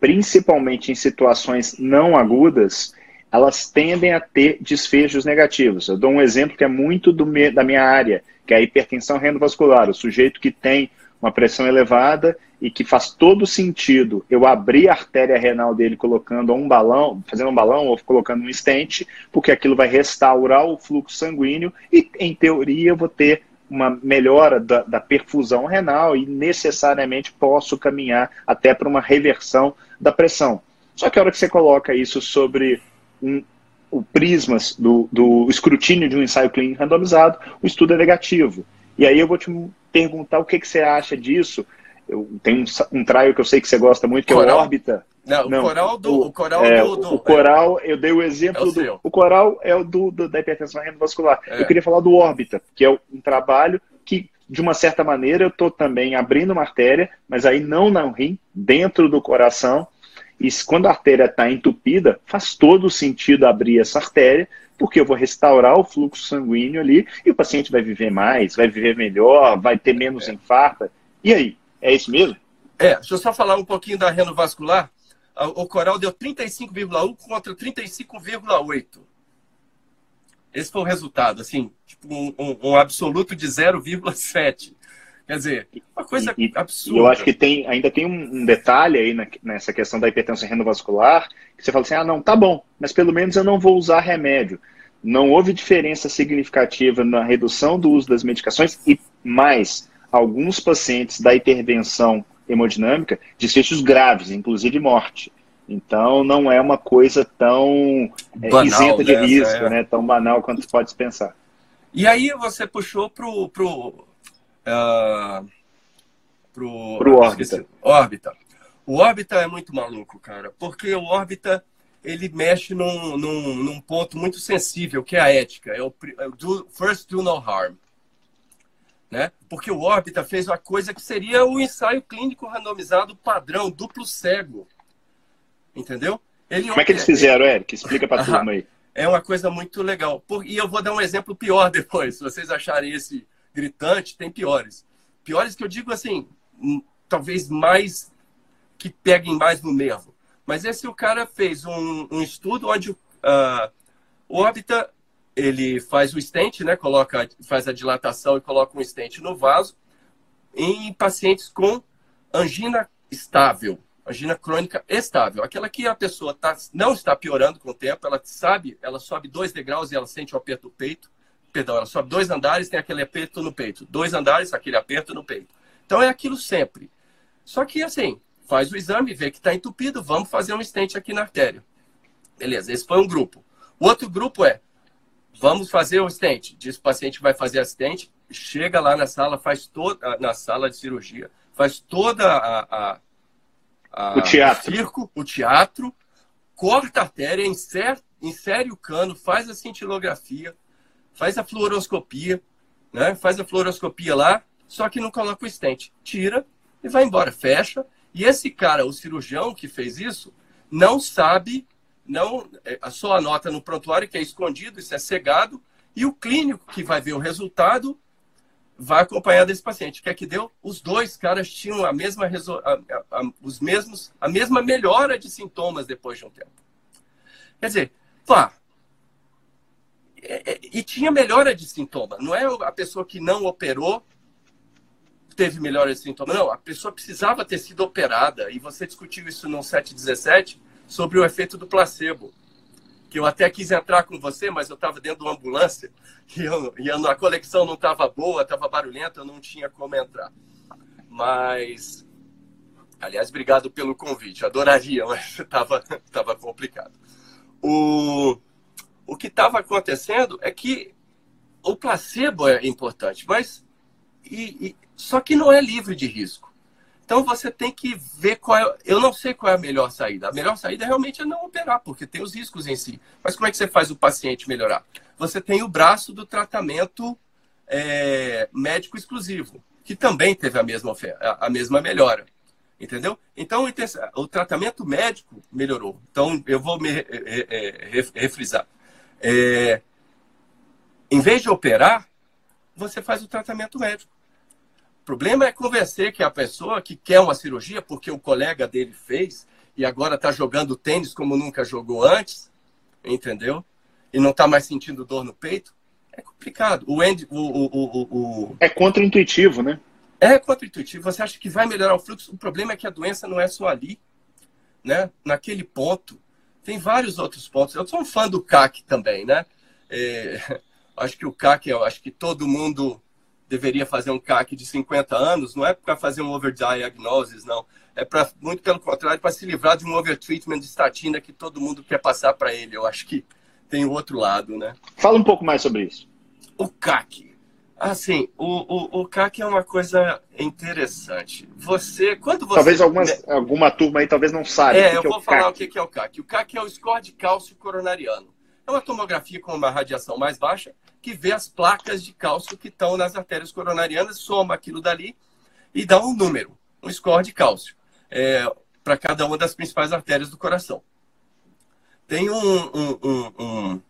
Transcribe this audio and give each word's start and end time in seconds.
principalmente 0.00 0.90
em 0.90 0.94
situações 0.96 1.78
não 1.78 2.16
agudas, 2.16 2.92
elas 3.34 3.68
tendem 3.68 4.12
a 4.12 4.20
ter 4.20 4.58
desfechos 4.60 5.24
negativos. 5.24 5.88
Eu 5.88 5.98
dou 5.98 6.12
um 6.12 6.22
exemplo 6.22 6.56
que 6.56 6.62
é 6.62 6.68
muito 6.68 7.12
do, 7.12 7.24
da 7.52 7.64
minha 7.64 7.82
área, 7.82 8.22
que 8.46 8.54
é 8.54 8.58
a 8.58 8.60
hipertensão 8.60 9.18
renovascular. 9.18 9.90
O 9.90 9.94
sujeito 9.94 10.40
que 10.40 10.52
tem 10.52 10.88
uma 11.20 11.32
pressão 11.32 11.66
elevada 11.66 12.38
e 12.62 12.70
que 12.70 12.84
faz 12.84 13.10
todo 13.10 13.44
sentido 13.44 14.24
eu 14.30 14.46
abrir 14.46 14.88
a 14.88 14.92
artéria 14.92 15.36
renal 15.36 15.74
dele 15.74 15.96
colocando 15.96 16.54
um 16.54 16.68
balão, 16.68 17.24
fazendo 17.26 17.50
um 17.50 17.54
balão 17.54 17.88
ou 17.88 17.98
colocando 17.98 18.44
um 18.44 18.48
estente, 18.48 19.04
porque 19.32 19.50
aquilo 19.50 19.74
vai 19.74 19.88
restaurar 19.88 20.64
o 20.64 20.78
fluxo 20.78 21.16
sanguíneo 21.16 21.72
e, 21.92 22.08
em 22.20 22.32
teoria, 22.36 22.90
eu 22.90 22.96
vou 22.96 23.08
ter 23.08 23.42
uma 23.68 23.98
melhora 24.00 24.60
da, 24.60 24.84
da 24.84 25.00
perfusão 25.00 25.64
renal 25.64 26.16
e 26.16 26.24
necessariamente 26.24 27.32
posso 27.32 27.76
caminhar 27.76 28.30
até 28.46 28.72
para 28.72 28.88
uma 28.88 29.00
reversão 29.00 29.74
da 30.00 30.12
pressão. 30.12 30.62
Só 30.94 31.10
que 31.10 31.18
a 31.18 31.22
hora 31.22 31.32
que 31.32 31.38
você 31.38 31.48
coloca 31.48 31.92
isso 31.92 32.20
sobre 32.20 32.80
um, 33.22 33.42
o 33.90 34.02
prismas 34.02 34.74
do, 34.74 35.08
do 35.12 35.48
escrutínio 35.48 36.08
de 36.08 36.16
um 36.16 36.22
ensaio 36.22 36.50
clínico 36.50 36.80
randomizado, 36.80 37.38
o 37.62 37.66
estudo 37.66 37.94
é 37.94 37.96
negativo. 37.96 38.64
E 38.98 39.06
aí 39.06 39.18
eu 39.18 39.26
vou 39.26 39.38
te 39.38 39.50
perguntar 39.92 40.38
o 40.38 40.44
que, 40.44 40.58
que 40.58 40.66
você 40.66 40.80
acha 40.80 41.16
disso. 41.16 41.64
Eu, 42.08 42.28
tem 42.42 42.62
um, 42.62 42.98
um 42.98 43.04
trial 43.04 43.32
que 43.32 43.40
eu 43.40 43.44
sei 43.44 43.60
que 43.60 43.68
você 43.68 43.78
gosta 43.78 44.06
muito, 44.06 44.26
que 44.26 44.34
coral? 44.34 44.56
é 44.56 44.60
o 44.60 44.62
Órbita. 44.62 45.06
Não, 45.24 45.48
Não, 45.48 45.60
o 45.60 45.62
coral 45.62 45.98
do. 45.98 46.20
O, 46.20 46.32
coral, 46.32 46.64
é, 46.64 46.82
do, 46.82 46.96
do, 46.96 47.14
o 47.14 47.18
coral, 47.18 47.80
eu 47.80 47.96
dei 47.96 48.12
o 48.12 48.22
exemplo 48.22 48.66
é 48.66 48.68
o 48.68 48.72
do. 48.72 49.00
O 49.02 49.10
coral 49.10 49.58
é 49.62 49.74
o 49.74 49.82
do, 49.82 50.10
do 50.10 50.28
da 50.28 50.40
hipertensão 50.40 50.86
endovascular. 50.86 51.40
É. 51.46 51.62
Eu 51.62 51.66
queria 51.66 51.82
falar 51.82 52.00
do 52.00 52.14
Órbita, 52.14 52.60
que 52.74 52.84
é 52.84 52.90
um 52.90 53.20
trabalho 53.22 53.80
que, 54.04 54.28
de 54.48 54.60
uma 54.60 54.74
certa 54.74 55.02
maneira, 55.02 55.44
eu 55.44 55.48
estou 55.48 55.70
também 55.70 56.14
abrindo 56.14 56.52
uma 56.52 56.60
artéria, 56.60 57.08
mas 57.26 57.46
aí 57.46 57.58
não 57.58 57.90
na 57.90 58.06
rim, 58.10 58.38
dentro 58.54 59.08
do 59.08 59.22
coração. 59.22 59.86
E 60.40 60.48
quando 60.66 60.86
a 60.86 60.90
artéria 60.90 61.24
está 61.24 61.50
entupida, 61.50 62.20
faz 62.26 62.54
todo 62.54 62.90
sentido 62.90 63.46
abrir 63.46 63.78
essa 63.78 63.98
artéria, 63.98 64.48
porque 64.76 65.00
eu 65.00 65.04
vou 65.04 65.16
restaurar 65.16 65.78
o 65.78 65.84
fluxo 65.84 66.24
sanguíneo 66.24 66.80
ali 66.80 67.06
e 67.24 67.30
o 67.30 67.34
paciente 67.34 67.70
vai 67.70 67.82
viver 67.82 68.10
mais, 68.10 68.56
vai 68.56 68.68
viver 68.68 68.96
melhor, 68.96 69.60
vai 69.60 69.78
ter 69.78 69.92
menos 69.92 70.28
é. 70.28 70.32
infarto. 70.32 70.90
E 71.22 71.32
aí, 71.32 71.56
é 71.80 71.94
isso 71.94 72.10
mesmo? 72.10 72.36
É, 72.78 72.96
deixa 72.96 73.14
eu 73.14 73.18
só 73.18 73.32
falar 73.32 73.56
um 73.56 73.64
pouquinho 73.64 73.98
da 73.98 74.10
renovascular. 74.10 74.90
O 75.56 75.66
coral 75.66 75.98
deu 75.98 76.12
35,1 76.12 77.16
contra 77.16 77.54
35,8. 77.54 78.86
Esse 80.52 80.70
foi 80.70 80.82
o 80.82 80.84
resultado, 80.84 81.42
assim, 81.42 81.72
tipo 81.84 82.14
um, 82.14 82.32
um, 82.38 82.70
um 82.70 82.76
absoluto 82.76 83.34
de 83.34 83.46
0,7. 83.46 84.72
Quer 85.26 85.36
dizer, 85.36 85.68
uma 85.96 86.04
coisa 86.04 86.34
e, 86.36 86.52
absurda. 86.54 86.98
Eu 86.98 87.06
acho 87.06 87.24
que 87.24 87.32
tem, 87.32 87.66
ainda 87.66 87.90
tem 87.90 88.04
um, 88.04 88.44
detalhe 88.44 88.98
aí 88.98 89.14
na, 89.14 89.26
nessa 89.42 89.72
questão 89.72 89.98
da 89.98 90.08
hipertensão 90.08 90.48
renovascular, 90.48 91.28
que 91.56 91.64
você 91.64 91.72
fala 91.72 91.82
assim, 91.82 91.94
ah, 91.94 92.04
não, 92.04 92.20
tá 92.20 92.36
bom, 92.36 92.62
mas 92.78 92.92
pelo 92.92 93.12
menos 93.12 93.34
eu 93.34 93.44
não 93.44 93.58
vou 93.58 93.76
usar 93.76 94.00
remédio. 94.00 94.60
Não 95.02 95.30
houve 95.30 95.52
diferença 95.52 96.08
significativa 96.08 97.04
na 97.04 97.24
redução 97.24 97.78
do 97.78 97.90
uso 97.90 98.08
das 98.08 98.22
medicações 98.22 98.78
e 98.86 98.98
mais, 99.22 99.90
alguns 100.12 100.60
pacientes 100.60 101.20
da 101.20 101.34
intervenção 101.34 102.24
hemodinâmica, 102.48 103.18
desfechos 103.38 103.80
graves, 103.80 104.30
inclusive 104.30 104.78
morte. 104.78 105.32
Então, 105.66 106.22
não 106.22 106.52
é 106.52 106.60
uma 106.60 106.76
coisa 106.76 107.24
tão 107.24 108.12
é, 108.42 108.50
banal, 108.50 108.66
isenta 108.66 109.04
de 109.04 109.14
né? 109.14 109.24
risco, 109.24 109.64
é. 109.64 109.70
né? 109.70 109.84
tão 109.84 110.04
banal 110.04 110.42
quanto 110.42 110.68
pode 110.68 110.94
pensar. 110.94 111.34
E 111.92 112.06
aí 112.06 112.30
você 112.38 112.66
puxou 112.66 113.08
para 113.08 113.26
o 113.26 113.48
uh, 114.66 115.48
pro, 116.52 116.98
pro 116.98 117.16
órbita. 117.16 117.66
órbita. 117.82 118.32
O 118.86 118.96
órbita 118.96 119.36
é 119.36 119.46
muito 119.46 119.74
maluco, 119.74 120.18
cara, 120.18 120.52
porque 120.58 120.94
o 120.94 121.04
órbita 121.04 121.64
ele 122.04 122.28
mexe 122.28 122.74
num, 122.74 123.16
num, 123.16 123.54
num 123.56 123.80
ponto 123.80 124.18
muito 124.18 124.38
sensível, 124.38 125.02
que 125.02 125.16
é 125.16 125.20
a 125.20 125.32
ética. 125.32 125.72
É 125.72 125.82
o, 125.82 125.92
é 126.18 126.26
o 126.26 126.32
do, 126.32 126.68
first 126.70 127.08
do 127.08 127.22
no 127.22 127.36
harm. 127.38 127.76
Né? 129.10 129.32
Porque 129.48 129.70
o 129.70 129.80
órbita 129.80 130.22
fez 130.22 130.46
uma 130.46 130.58
coisa 130.58 130.92
que 130.92 131.00
seria 131.00 131.44
o 131.46 131.58
ensaio 131.58 132.02
clínico 132.02 132.46
randomizado 132.46 133.16
padrão, 133.16 133.70
duplo 133.70 134.04
cego. 134.04 134.68
Entendeu? 135.74 136.20
Ele, 136.50 136.68
Como 136.68 136.80
é 136.80 136.84
que 136.84 136.92
eles 136.92 137.06
fizeram, 137.06 137.44
Eric? 137.44 137.74
Explica 137.74 138.06
para 138.06 138.22
a 138.22 138.24
turma 138.26 138.52
aí. 138.52 138.66
É 138.94 139.08
uma 139.08 139.20
coisa 139.20 139.50
muito 139.50 139.82
legal. 139.82 140.22
E 140.44 140.56
eu 140.56 140.68
vou 140.68 140.82
dar 140.82 140.92
um 140.92 141.00
exemplo 141.00 141.34
pior 141.34 141.70
depois. 141.72 142.16
Se 142.16 142.22
vocês 142.22 142.50
acharem 142.50 142.92
esse 142.92 143.26
gritante, 143.54 144.16
tem 144.16 144.30
piores. 144.30 144.86
Piores 145.22 145.54
que 145.54 145.62
eu 145.64 145.68
digo 145.68 145.92
assim, 145.92 146.28
hum, 146.60 146.82
talvez 147.08 147.48
mais 147.48 148.12
que 148.76 148.90
peguem 148.90 149.38
mais 149.38 149.62
no 149.62 149.72
nervo. 149.72 150.14
Mas 150.44 150.64
esse 150.64 150.86
o 150.86 150.94
cara 150.94 151.26
fez 151.26 151.64
um, 151.64 152.08
um 152.10 152.22
estudo 152.22 152.68
onde 152.68 152.90
uh, 152.90 153.72
o 154.28 154.38
órbita 154.40 154.90
ele 155.34 155.80
faz 155.80 156.14
o 156.14 156.20
stent, 156.20 156.60
né? 156.60 156.76
Coloca, 156.76 157.28
faz 157.42 157.66
a 157.66 157.72
dilatação 157.72 158.36
e 158.36 158.40
coloca 158.40 158.78
um 158.78 158.84
stent 158.84 159.18
no 159.18 159.34
vaso 159.34 159.76
em 160.54 160.92
pacientes 160.92 161.48
com 161.48 161.82
angina 162.32 162.88
estável, 163.10 163.78
angina 164.06 164.36
crônica 164.36 164.84
estável, 164.88 165.42
aquela 165.42 165.68
que 165.68 165.86
a 165.86 165.94
pessoa 165.94 166.34
tá, 166.34 166.56
não 166.72 166.92
está 166.92 167.14
piorando 167.16 167.58
com 167.58 167.70
o 167.70 167.74
tempo, 167.74 168.06
ela 168.06 168.20
sabe, 168.24 168.78
ela 168.82 168.98
sobe 168.98 169.28
dois 169.28 169.52
degraus 169.52 169.90
e 169.90 169.96
ela 169.96 170.06
sente 170.06 170.34
o 170.34 170.38
aperto 170.38 170.68
do 170.68 170.74
peito, 170.74 171.10
perdão, 171.54 171.76
ela 171.76 171.86
sobe 171.86 172.08
dois 172.08 172.30
andares, 172.30 172.68
tem 172.68 172.80
aquele 172.80 173.00
aperto 173.00 173.40
no 173.40 173.52
peito, 173.52 173.86
dois 173.88 174.12
andares, 174.12 174.52
aquele 174.52 174.76
aperto 174.76 175.14
no 175.14 175.22
peito. 175.22 175.54
Então 175.86 176.02
é 176.02 176.08
aquilo 176.08 176.36
sempre. 176.36 176.90
Só 177.44 177.64
que 177.64 177.80
assim, 177.80 178.20
faz 178.48 178.72
o 178.72 178.76
exame, 178.76 179.14
vê 179.14 179.30
que 179.30 179.36
está 179.36 179.54
entupido, 179.54 180.02
vamos 180.02 180.28
fazer 180.28 180.52
um 180.52 180.60
stent 180.60 180.96
aqui 180.96 181.12
na 181.12 181.20
artéria. 181.20 181.64
Beleza, 182.36 182.72
esse 182.72 182.84
foi 182.84 182.98
um 182.98 183.06
grupo. 183.06 183.44
O 183.78 183.86
outro 183.86 184.10
grupo 184.10 184.44
é, 184.44 184.60
vamos 185.40 185.70
fazer 185.70 186.00
o 186.00 186.10
stent. 186.10 186.56
Diz 186.58 186.76
o 186.76 186.82
paciente 186.82 187.22
vai 187.22 187.32
fazer 187.32 187.60
a 187.60 187.64
stent, 187.64 188.08
chega 188.32 188.80
lá 188.80 188.96
na 188.96 189.06
sala, 189.06 189.38
faz 189.38 189.68
toda, 189.68 190.18
na 190.18 190.34
sala 190.34 190.68
de 190.68 190.76
cirurgia, 190.76 191.30
faz 191.52 191.78
toda 191.78 192.26
a, 192.26 192.60
a, 192.62 193.00
a 193.92 194.18
o 194.18 194.22
teatro. 194.22 194.72
O 194.72 194.76
circo, 194.76 195.10
o 195.14 195.22
teatro, 195.22 195.94
corta 196.56 196.98
a 196.98 197.02
artéria, 197.04 197.46
insere, 197.46 198.00
insere 198.20 198.72
o 198.72 198.76
cano, 198.76 199.14
faz 199.14 199.48
a 199.48 199.54
cintilografia, 199.54 200.52
faz 201.14 201.38
a 201.38 201.44
fluoroscopia, 201.44 202.42
né? 202.92 203.14
faz 203.14 203.40
a 203.40 203.44
fluoroscopia 203.44 204.14
lá, 204.14 204.42
só 204.68 204.88
que 204.88 205.00
não 205.00 205.10
coloca 205.10 205.46
o 205.46 205.50
stent. 205.50 205.90
Tira 206.02 206.46
e 206.82 206.88
vai 206.88 207.04
embora, 207.04 207.32
fecha 207.32 207.86
e 208.14 208.24
esse 208.24 208.48
cara, 208.48 208.86
o 208.86 208.92
cirurgião 208.92 209.52
que 209.52 209.66
fez 209.66 209.98
isso, 209.98 210.32
não 210.70 211.00
sabe, 211.00 211.66
não 212.06 212.48
é, 212.64 212.78
só 212.90 213.16
anota 213.16 213.50
no 213.50 213.60
prontuário 213.60 214.08
que 214.08 214.16
é 214.16 214.22
escondido, 214.22 214.78
isso 214.78 214.94
é 214.94 214.98
cegado, 214.98 215.60
e 215.96 216.06
o 216.06 216.12
clínico 216.12 216.72
que 216.72 216.84
vai 216.84 217.00
ver 217.00 217.12
o 217.12 217.18
resultado 217.18 217.98
vai 218.78 219.02
acompanhar 219.02 219.44
desse 219.44 219.62
paciente. 219.62 220.00
O 220.00 220.02
que 220.04 220.08
é 220.08 220.14
que 220.14 220.26
deu? 220.26 220.50
Os 220.62 220.80
dois 220.80 221.16
caras 221.16 221.48
tinham 221.52 221.84
a 221.84 221.92
mesma, 221.92 222.26
a, 222.26 223.18
a, 223.18 223.30
os 223.42 223.58
mesmos, 223.58 224.12
a 224.20 224.28
mesma 224.28 224.62
melhora 224.62 225.18
de 225.18 225.28
sintomas 225.28 225.86
depois 225.86 226.18
de 226.18 226.24
um 226.24 226.30
tempo. 226.30 226.50
Quer 227.60 227.66
dizer, 227.66 227.92
pá, 228.24 228.52
e 230.72 230.82
tinha 230.82 231.10
melhora 231.10 231.54
de 231.54 231.66
sintoma. 231.66 232.16
Não 232.18 232.34
é 232.34 232.44
a 232.44 232.72
pessoa 232.72 233.04
que 233.04 233.20
não 233.20 233.44
operou 233.44 234.04
teve 235.34 235.60
melhores 235.60 235.98
sintomas. 235.98 236.34
Não, 236.34 236.50
a 236.50 236.56
pessoa 236.56 236.92
precisava 236.92 237.44
ter 237.44 237.58
sido 237.58 237.80
operada. 237.82 238.50
E 238.50 238.58
você 238.58 238.86
discutiu 238.86 239.26
isso 239.28 239.48
no 239.48 239.62
717 239.62 240.60
sobre 240.86 241.18
o 241.18 241.24
efeito 241.24 241.58
do 241.58 241.66
placebo. 241.66 242.32
Que 243.10 243.18
eu 243.18 243.26
até 243.26 243.48
quis 243.50 243.70
entrar 243.70 244.04
com 244.04 244.18
você, 244.18 244.50
mas 244.50 244.70
eu 244.70 244.74
estava 244.74 245.00
dentro 245.00 245.20
de 245.20 245.24
uma 245.24 245.34
ambulância 245.34 245.90
e, 246.36 246.44
eu, 246.44 246.74
e 246.78 246.90
a 246.90 247.14
conexão 247.14 247.64
não 247.64 247.74
estava 247.74 248.08
boa, 248.08 248.42
estava 248.42 248.68
barulhenta, 248.68 249.20
eu 249.20 249.24
não 249.24 249.40
tinha 249.40 249.68
como 249.68 249.94
entrar. 249.94 250.32
Mas, 251.08 252.04
aliás, 253.00 253.28
obrigado 253.28 253.70
pelo 253.70 253.94
convite. 253.94 254.44
Adoraria, 254.44 255.04
mas 255.06 255.38
estava 255.38 255.80
tava 256.10 256.34
complicado. 256.34 256.92
O, 257.62 258.36
o 259.06 259.16
que 259.16 259.26
estava 259.26 259.58
acontecendo 259.58 260.38
é 260.42 260.50
que 260.50 260.94
o 261.62 261.76
placebo 261.76 262.48
é 262.48 262.66
importante, 262.66 263.24
mas 263.26 263.64
e, 264.24 264.68
e, 264.68 264.76
só 264.96 265.20
que 265.20 265.36
não 265.36 265.52
é 265.52 265.60
livre 265.60 265.94
de 265.94 266.06
risco. 266.06 266.52
Então 267.04 267.22
você 267.22 267.50
tem 267.50 267.70
que 267.70 267.94
ver 268.18 268.36
qual 268.36 268.56
é. 268.56 268.76
Eu 268.84 268.98
não 268.98 269.12
sei 269.12 269.34
qual 269.34 269.52
é 269.52 269.56
a 269.56 269.58
melhor 269.58 269.90
saída. 269.90 270.28
A 270.28 270.32
melhor 270.32 270.56
saída 270.56 270.86
realmente 270.86 271.20
é 271.20 271.24
não 271.24 271.44
operar, 271.44 271.80
porque 271.80 272.06
tem 272.06 272.22
os 272.22 272.34
riscos 272.34 272.66
em 272.66 272.76
si. 272.76 272.98
Mas 273.22 273.36
como 273.36 273.46
é 273.46 273.50
que 273.50 273.56
você 273.56 273.68
faz 273.68 273.90
o 273.90 273.96
paciente 273.96 274.48
melhorar? 274.48 274.84
Você 275.18 275.40
tem 275.40 275.62
o 275.62 275.68
braço 275.68 276.14
do 276.14 276.24
tratamento 276.24 277.16
é, 277.66 278.48
médico 278.52 278.96
exclusivo, 278.96 279.62
que 279.84 279.94
também 279.94 280.34
teve 280.34 280.58
a 280.58 280.62
mesma, 280.62 280.96
a 281.40 281.50
mesma 281.50 281.80
melhora. 281.82 282.24
Entendeu? 282.80 283.18
Então 283.36 283.66
o 284.16 284.26
tratamento 284.26 284.84
médico 284.86 285.42
melhorou. 285.52 286.00
Então 286.10 286.42
eu 286.46 286.58
vou 286.58 286.80
me 286.80 286.90
é, 286.90 287.06
é, 287.06 288.10
refrisar. 288.14 288.66
É, 289.20 289.80
em 291.10 291.20
vez 291.20 291.42
de 291.42 291.48
operar, 291.48 292.08
você 292.76 293.00
faz 293.00 293.22
o 293.22 293.28
tratamento 293.28 293.78
médico. 293.78 294.12
O 295.02 295.04
problema 295.04 295.46
é 295.46 295.52
convencer 295.52 296.12
que 296.12 296.22
a 296.22 296.30
pessoa 296.30 296.80
que 296.80 296.96
quer 296.96 297.20
uma 297.20 297.34
cirurgia 297.34 297.82
porque 297.82 298.10
o 298.10 298.18
colega 298.18 298.66
dele 298.66 298.92
fez 298.92 299.46
e 299.76 299.84
agora 299.84 300.14
está 300.14 300.32
jogando 300.32 300.76
tênis 300.76 301.12
como 301.12 301.36
nunca 301.36 301.64
jogou 301.64 302.04
antes, 302.04 302.50
entendeu? 303.04 303.64
E 304.12 304.18
não 304.18 304.30
está 304.30 304.46
mais 304.46 304.64
sentindo 304.64 305.04
dor 305.04 305.24
no 305.24 305.34
peito, 305.34 305.74
é 306.16 306.22
complicado. 306.22 306.84
O, 306.86 307.00
Andy, 307.00 307.26
o, 307.28 307.38
o, 307.38 308.02
o, 308.50 308.56
É 308.60 308.68
contra-intuitivo, 308.68 309.62
né? 309.62 309.80
É 310.20 310.38
contra-intuitivo. 310.38 311.04
Você 311.04 311.22
acha 311.22 311.38
que 311.38 311.48
vai 311.48 311.66
melhorar 311.66 311.94
o 311.94 311.98
fluxo? 311.98 312.32
O 312.32 312.38
problema 312.38 312.72
é 312.72 312.76
que 312.76 312.86
a 312.86 312.90
doença 312.90 313.26
não 313.26 313.40
é 313.40 313.48
só 313.48 313.68
ali, 313.68 314.00
né? 314.82 315.10
Naquele 315.24 315.64
ponto. 315.64 316.18
Tem 316.64 316.78
vários 316.78 317.18
outros 317.18 317.46
pontos. 317.46 317.74
Eu 317.74 317.86
sou 317.86 318.00
um 318.00 318.04
fã 318.04 318.28
do 318.28 318.40
CAC 318.42 318.82
também, 318.84 319.24
né? 319.24 319.44
É... 319.88 320.60
acho 320.96 321.16
que 321.16 321.26
o 321.26 321.32
CAC, 321.32 321.68
eu 321.68 321.84
acho 321.84 322.00
que 322.00 322.10
todo 322.10 322.48
mundo 322.48 323.00
deveria 323.48 323.84
fazer 323.84 324.10
um 324.10 324.18
CAC 324.18 324.56
de 324.56 324.64
50 324.64 325.16
anos, 325.16 325.54
não 325.54 325.66
é 325.66 325.74
para 325.74 325.96
fazer 325.96 326.22
um 326.22 326.32
overdiagnosis, 326.32 327.44
não. 327.44 327.66
É 327.94 328.04
para, 328.04 328.28
muito 328.40 328.62
pelo 328.62 328.80
contrário, 328.80 329.20
para 329.20 329.30
se 329.30 329.46
livrar 329.46 329.76
de 329.76 329.84
um 329.84 329.94
overtreatment 329.94 330.58
de 330.58 330.64
estatina 330.64 331.20
que 331.20 331.32
todo 331.32 331.60
mundo 331.60 331.84
quer 331.84 331.98
passar 331.98 332.32
para 332.34 332.52
ele. 332.52 332.76
Eu 332.76 332.86
acho 332.86 333.06
que 333.06 333.24
tem 333.68 333.84
o 333.84 333.92
outro 333.92 334.18
lado, 334.18 334.56
né? 334.56 334.74
Fala 334.96 335.18
um 335.18 335.24
pouco 335.24 335.44
mais 335.44 335.62
sobre 335.62 335.84
isso. 335.84 336.08
O 336.56 336.68
CAC. 336.68 337.33
Assim, 337.90 338.28
o, 338.38 338.98
o, 338.98 339.02
o 339.02 339.06
CAC 339.06 339.42
é 339.42 339.46
uma 339.46 339.62
coisa 339.62 340.22
interessante. 340.38 341.46
Você, 341.54 342.16
quando 342.16 342.46
você... 342.46 342.54
Talvez 342.54 342.80
algumas, 342.80 343.28
alguma 343.28 343.70
turma 343.70 344.00
aí 344.00 344.06
talvez 344.06 344.32
não 344.32 344.44
saiba 344.44 344.78
é, 344.78 344.96
eu 344.96 345.00
é 345.00 345.02
vou 345.02 345.20
falar 345.20 345.52
CAC. 345.52 345.64
o 345.64 345.68
que 345.68 345.78
é 345.78 345.82
o 345.82 345.88
CAC. 345.88 346.20
O 346.20 346.24
CAC 346.24 346.56
é 346.56 346.62
o 346.62 346.68
score 346.68 347.02
de 347.02 347.12
cálcio 347.12 347.54
coronariano. 347.56 348.32
É 348.66 348.70
uma 348.70 348.80
tomografia 348.80 349.38
com 349.38 349.54
uma 349.54 349.70
radiação 349.70 350.16
mais 350.16 350.38
baixa 350.38 350.74
que 351.02 351.12
vê 351.12 351.32
as 351.32 351.46
placas 351.46 352.02
de 352.02 352.14
cálcio 352.14 352.56
que 352.56 352.68
estão 352.68 352.96
nas 352.96 353.14
artérias 353.14 353.52
coronarianas, 353.52 354.18
soma 354.18 354.54
aquilo 354.54 354.80
dali 354.80 355.14
e 355.74 355.84
dá 355.84 356.00
um 356.00 356.14
número, 356.14 356.56
um 356.82 356.90
score 356.90 357.22
de 357.22 357.34
cálcio, 357.34 357.76
é, 358.10 358.50
para 358.82 358.96
cada 358.96 359.26
uma 359.26 359.36
das 359.36 359.54
principais 359.54 359.92
artérias 359.92 360.30
do 360.30 360.38
coração. 360.38 360.82
Tem 362.06 362.30
um, 362.30 362.36
um, 362.36 362.98
um, 363.02 363.32
um, 363.38 363.82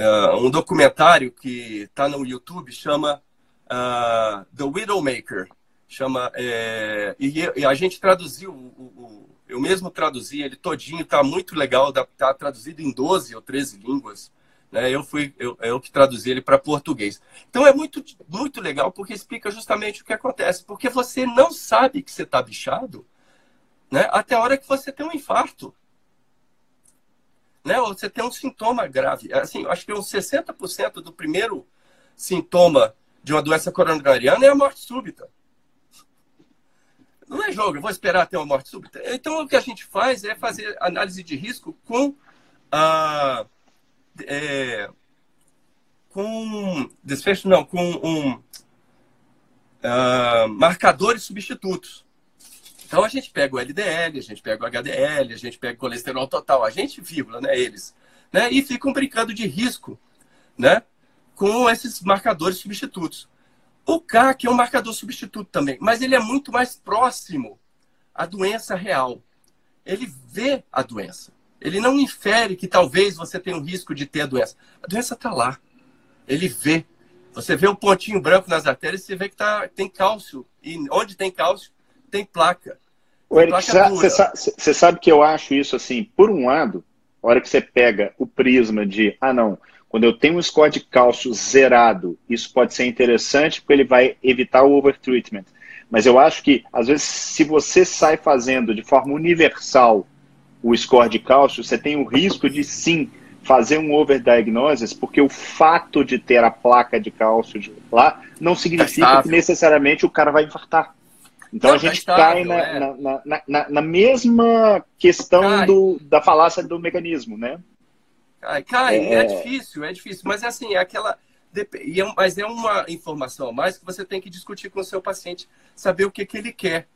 uh, 0.00 0.36
um 0.36 0.50
documentário 0.50 1.30
que 1.30 1.82
está 1.82 2.08
no 2.08 2.24
YouTube, 2.24 2.72
chama 2.72 3.22
uh, 3.66 4.44
The 4.56 4.64
Widowmaker. 4.64 5.48
Chama, 5.88 6.30
é, 6.34 7.16
e, 7.18 7.40
e, 7.56 7.66
a 7.66 7.74
gente 7.74 8.00
traduziu, 8.00 8.52
o, 8.52 8.84
o, 8.96 9.28
eu 9.48 9.60
mesmo 9.60 9.90
traduzi 9.90 10.40
ele 10.40 10.54
todinho, 10.54 11.02
está 11.02 11.20
muito 11.20 11.56
legal, 11.56 11.88
está 11.90 12.32
traduzido 12.32 12.80
em 12.80 12.92
12 12.92 13.34
ou 13.34 13.42
13 13.42 13.78
línguas. 13.78 14.30
Né? 14.70 14.88
Eu 14.88 15.02
fui 15.02 15.34
eu, 15.36 15.58
eu 15.60 15.80
que 15.80 15.90
traduzi 15.90 16.30
ele 16.30 16.40
para 16.40 16.58
português. 16.58 17.20
Então 17.48 17.66
é 17.66 17.74
muito, 17.74 18.04
muito 18.28 18.60
legal 18.60 18.92
porque 18.92 19.12
explica 19.12 19.50
justamente 19.50 20.02
o 20.02 20.04
que 20.04 20.12
acontece. 20.12 20.64
Porque 20.64 20.88
você 20.88 21.26
não 21.26 21.50
sabe 21.50 22.02
que 22.02 22.12
você 22.12 22.22
está 22.22 22.40
bichado 22.40 23.04
né? 23.90 24.08
até 24.12 24.36
a 24.36 24.40
hora 24.40 24.56
que 24.56 24.68
você 24.68 24.92
tem 24.92 25.04
um 25.04 25.12
infarto. 25.12 25.74
Né? 27.64 27.78
Ou 27.80 27.88
você 27.88 28.08
tem 28.08 28.24
um 28.24 28.30
sintoma 28.30 28.86
grave. 28.86 29.32
Assim, 29.32 29.66
acho 29.66 29.84
que 29.84 29.92
uns 29.92 30.10
60% 30.10 30.94
do 30.94 31.12
primeiro 31.12 31.66
sintoma 32.16 32.94
de 33.22 33.32
uma 33.32 33.42
doença 33.42 33.70
coronariana 33.70 34.44
é 34.44 34.48
a 34.48 34.54
morte 34.54 34.80
súbita. 34.80 35.28
Não 37.28 37.44
é 37.44 37.52
jogo, 37.52 37.76
eu 37.76 37.80
vou 37.80 37.90
esperar 37.90 38.22
até 38.22 38.36
uma 38.36 38.46
morte 38.46 38.68
súbita. 38.68 39.00
Então, 39.04 39.42
o 39.42 39.48
que 39.48 39.54
a 39.54 39.60
gente 39.60 39.84
faz 39.84 40.24
é 40.24 40.34
fazer 40.34 40.76
análise 40.80 41.22
de 41.22 41.36
risco 41.36 41.72
com 41.84 42.14
a. 42.72 43.46
Uh, 43.46 43.60
é, 44.26 44.90
com 46.10 46.90
desfecho 47.02 47.48
não, 47.48 47.64
com 47.64 47.80
um 47.80 48.32
uh, 48.32 48.42
marcadores 50.48 51.22
substitutos. 51.22 52.04
Então 52.90 53.04
a 53.04 53.08
gente 53.08 53.30
pega 53.30 53.54
o 53.54 53.58
LDL, 53.60 54.18
a 54.18 54.20
gente 54.20 54.42
pega 54.42 54.64
o 54.64 54.66
HDL, 54.66 55.32
a 55.32 55.36
gente 55.36 55.56
pega 55.60 55.74
o 55.74 55.78
colesterol 55.78 56.26
total, 56.26 56.64
a 56.64 56.70
gente, 56.70 57.00
vírgula, 57.00 57.40
né, 57.40 57.56
eles, 57.56 57.94
né, 58.32 58.50
e 58.50 58.60
ficam 58.62 58.92
brincando 58.92 59.32
de 59.32 59.46
risco, 59.46 59.96
né, 60.58 60.82
com 61.36 61.70
esses 61.70 62.00
marcadores 62.00 62.58
substitutos. 62.58 63.28
O 63.86 64.00
CAC 64.00 64.44
é 64.44 64.50
um 64.50 64.54
marcador 64.54 64.92
substituto 64.92 65.48
também, 65.52 65.78
mas 65.80 66.02
ele 66.02 66.16
é 66.16 66.18
muito 66.18 66.50
mais 66.50 66.74
próximo 66.74 67.60
à 68.12 68.26
doença 68.26 68.74
real. 68.74 69.22
Ele 69.86 70.12
vê 70.26 70.64
a 70.72 70.82
doença. 70.82 71.32
Ele 71.60 71.78
não 71.78 71.96
infere 71.96 72.56
que 72.56 72.66
talvez 72.66 73.14
você 73.14 73.38
tenha 73.38 73.56
um 73.56 73.62
risco 73.62 73.94
de 73.94 74.04
ter 74.04 74.22
a 74.22 74.26
doença. 74.26 74.56
A 74.82 74.88
doença 74.88 75.14
está 75.14 75.32
lá. 75.32 75.60
Ele 76.26 76.48
vê. 76.48 76.84
Você 77.34 77.54
vê 77.54 77.68
o 77.68 77.70
um 77.70 77.76
pontinho 77.76 78.20
branco 78.20 78.50
nas 78.50 78.66
artérias, 78.66 79.02
você 79.02 79.14
vê 79.14 79.28
que 79.28 79.36
tá, 79.36 79.68
tem 79.68 79.88
cálcio. 79.88 80.44
E 80.60 80.76
onde 80.90 81.14
tem 81.14 81.30
cálcio, 81.30 81.70
tem 82.10 82.24
placa. 82.24 82.79
O 83.30 83.40
Eric, 83.40 83.62
você 83.62 84.10
sabe, 84.10 84.36
sabe, 84.74 84.98
que 84.98 85.10
eu 85.10 85.22
acho 85.22 85.54
isso 85.54 85.76
assim, 85.76 86.02
por 86.16 86.28
um 86.30 86.46
lado, 86.46 86.84
a 87.22 87.28
hora 87.28 87.40
que 87.40 87.48
você 87.48 87.60
pega 87.60 88.12
o 88.18 88.26
prisma 88.26 88.84
de, 88.84 89.16
ah 89.20 89.32
não, 89.32 89.56
quando 89.88 90.02
eu 90.02 90.12
tenho 90.12 90.36
um 90.36 90.42
score 90.42 90.70
de 90.70 90.80
cálcio 90.80 91.32
zerado, 91.32 92.18
isso 92.28 92.52
pode 92.52 92.74
ser 92.74 92.86
interessante 92.86 93.60
porque 93.60 93.72
ele 93.72 93.84
vai 93.84 94.16
evitar 94.22 94.64
o 94.64 94.72
overtreatment. 94.72 95.44
Mas 95.88 96.06
eu 96.06 96.18
acho 96.18 96.42
que, 96.42 96.64
às 96.72 96.88
vezes, 96.88 97.04
se 97.04 97.44
você 97.44 97.84
sai 97.84 98.16
fazendo 98.16 98.74
de 98.74 98.82
forma 98.82 99.14
universal 99.14 100.06
o 100.62 100.76
score 100.76 101.08
de 101.08 101.18
cálcio, 101.18 101.64
você 101.64 101.78
tem 101.78 101.96
o 101.96 102.04
risco 102.04 102.48
de 102.50 102.62
sim 102.62 103.10
fazer 103.42 103.78
um 103.78 103.94
overdiagnosis, 103.94 104.92
porque 104.92 105.20
o 105.20 105.28
fato 105.28 106.04
de 106.04 106.18
ter 106.18 106.44
a 106.44 106.50
placa 106.50 107.00
de 107.00 107.10
cálcio 107.10 107.60
lá 107.90 108.20
não 108.40 108.54
significa 108.54 109.18
é 109.18 109.22
que 109.22 109.28
necessariamente 109.28 110.04
o 110.04 110.10
cara 110.10 110.30
vai 110.30 110.44
infartar. 110.44 110.94
Então 111.52 111.70
não, 111.70 111.76
a 111.76 111.78
gente 111.78 111.98
estável, 111.98 112.24
cai 112.24 112.44
na, 112.44 112.58
é. 112.58 112.78
na, 112.78 113.20
na, 113.24 113.42
na, 113.46 113.68
na, 113.68 113.82
mesma 113.82 114.84
questão 114.98 115.66
do, 115.66 115.98
da 116.02 116.22
falácia 116.22 116.62
do 116.62 116.78
mecanismo, 116.78 117.36
né? 117.36 117.60
Cai, 118.40 118.62
cai, 118.62 118.96
é... 118.98 119.14
é 119.14 119.24
difícil, 119.24 119.84
é 119.84 119.92
difícil, 119.92 120.22
mas 120.24 120.42
é 120.42 120.46
assim, 120.46 120.74
é 120.74 120.78
aquela. 120.78 121.18
É 121.56 121.66
mas 122.16 122.38
é 122.38 122.46
uma 122.46 122.86
informação 122.88 123.48
a 123.48 123.52
mais 123.52 123.76
que 123.76 123.84
você 123.84 124.04
tem 124.04 124.20
que 124.20 124.30
discutir 124.30 124.70
com 124.70 124.80
o 124.80 124.84
seu 124.84 125.02
paciente, 125.02 125.48
saber 125.74 126.04
o 126.04 126.10
que, 126.10 126.24
que 126.24 126.38
ele 126.38 126.52
quer. 126.52 126.86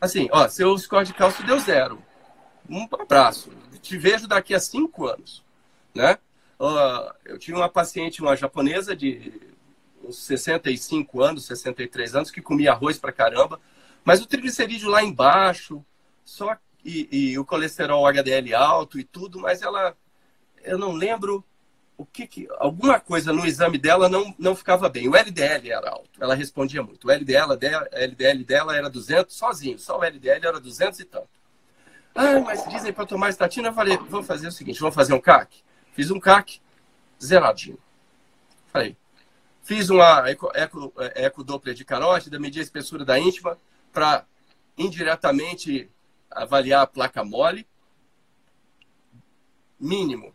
Assim, 0.00 0.28
ó, 0.30 0.46
seu 0.46 0.76
score 0.78 1.04
de 1.04 1.12
cálcio 1.12 1.44
deu 1.44 1.58
zero. 1.58 2.00
Um 2.68 2.86
abraço. 2.92 3.50
Te 3.82 3.98
vejo 3.98 4.28
daqui 4.28 4.54
a 4.54 4.60
cinco 4.60 5.06
anos, 5.06 5.42
né? 5.92 6.18
Uh, 6.58 7.12
eu 7.24 7.38
tinha 7.38 7.56
uma 7.56 7.68
paciente, 7.68 8.22
uma 8.22 8.36
japonesa 8.36 8.94
de 8.94 9.32
uns 10.04 10.18
65 10.18 11.20
anos, 11.20 11.46
63 11.46 12.14
anos, 12.14 12.30
que 12.30 12.40
comia 12.40 12.72
arroz 12.72 12.98
pra 12.98 13.12
caramba, 13.12 13.60
mas 14.06 14.22
o 14.22 14.26
triglicerídeo 14.26 14.88
lá 14.88 15.02
embaixo, 15.02 15.84
só 16.24 16.56
e, 16.84 17.08
e, 17.10 17.38
o 17.40 17.44
colesterol 17.44 18.06
HDL 18.06 18.54
alto 18.54 19.00
e 19.00 19.02
tudo, 19.02 19.40
mas 19.40 19.62
ela, 19.62 19.96
eu 20.62 20.78
não 20.78 20.92
lembro 20.92 21.44
o 21.96 22.06
que, 22.06 22.24
que 22.24 22.48
alguma 22.60 23.00
coisa 23.00 23.32
no 23.32 23.44
exame 23.44 23.78
dela 23.78 24.08
não, 24.08 24.32
não 24.38 24.54
ficava 24.54 24.88
bem. 24.88 25.08
O 25.08 25.16
LDL 25.16 25.72
era 25.72 25.90
alto, 25.90 26.10
ela 26.20 26.36
respondia 26.36 26.84
muito. 26.84 27.08
O 27.08 27.10
LDL 27.10 27.56
dela, 27.56 27.88
LDL 27.90 28.44
dela 28.44 28.76
era 28.76 28.88
200 28.88 29.34
sozinho, 29.34 29.76
só 29.76 29.98
o 29.98 30.04
LDL 30.04 30.46
era 30.46 30.60
200 30.60 31.00
e 31.00 31.04
tanto. 31.04 31.28
Ah, 32.14 32.38
mas 32.38 32.64
dizem 32.68 32.92
para 32.92 33.06
tomar 33.06 33.30
estatina. 33.30 33.68
Eu 33.68 33.74
falei, 33.74 33.98
vamos 34.08 34.26
fazer 34.26 34.46
o 34.46 34.52
seguinte, 34.52 34.78
vamos 34.78 34.94
fazer 34.94 35.14
um 35.14 35.20
CAC. 35.20 35.64
Fiz 35.90 36.12
um 36.12 36.20
CAC 36.20 36.60
zeradinho. 37.20 37.78
Falei, 38.68 38.96
fiz 39.62 39.90
uma 39.90 40.30
eco, 40.30 40.48
eco, 40.54 40.92
eco 41.16 41.42
Doppler 41.42 41.74
de 41.74 41.84
carótida, 41.84 42.38
medi 42.38 42.60
a 42.60 42.62
espessura 42.62 43.04
da 43.04 43.18
íntima, 43.18 43.58
para 43.96 44.26
indiretamente 44.76 45.90
avaliar 46.30 46.82
a 46.82 46.86
placa 46.86 47.24
mole, 47.24 47.66
mínimo. 49.80 50.34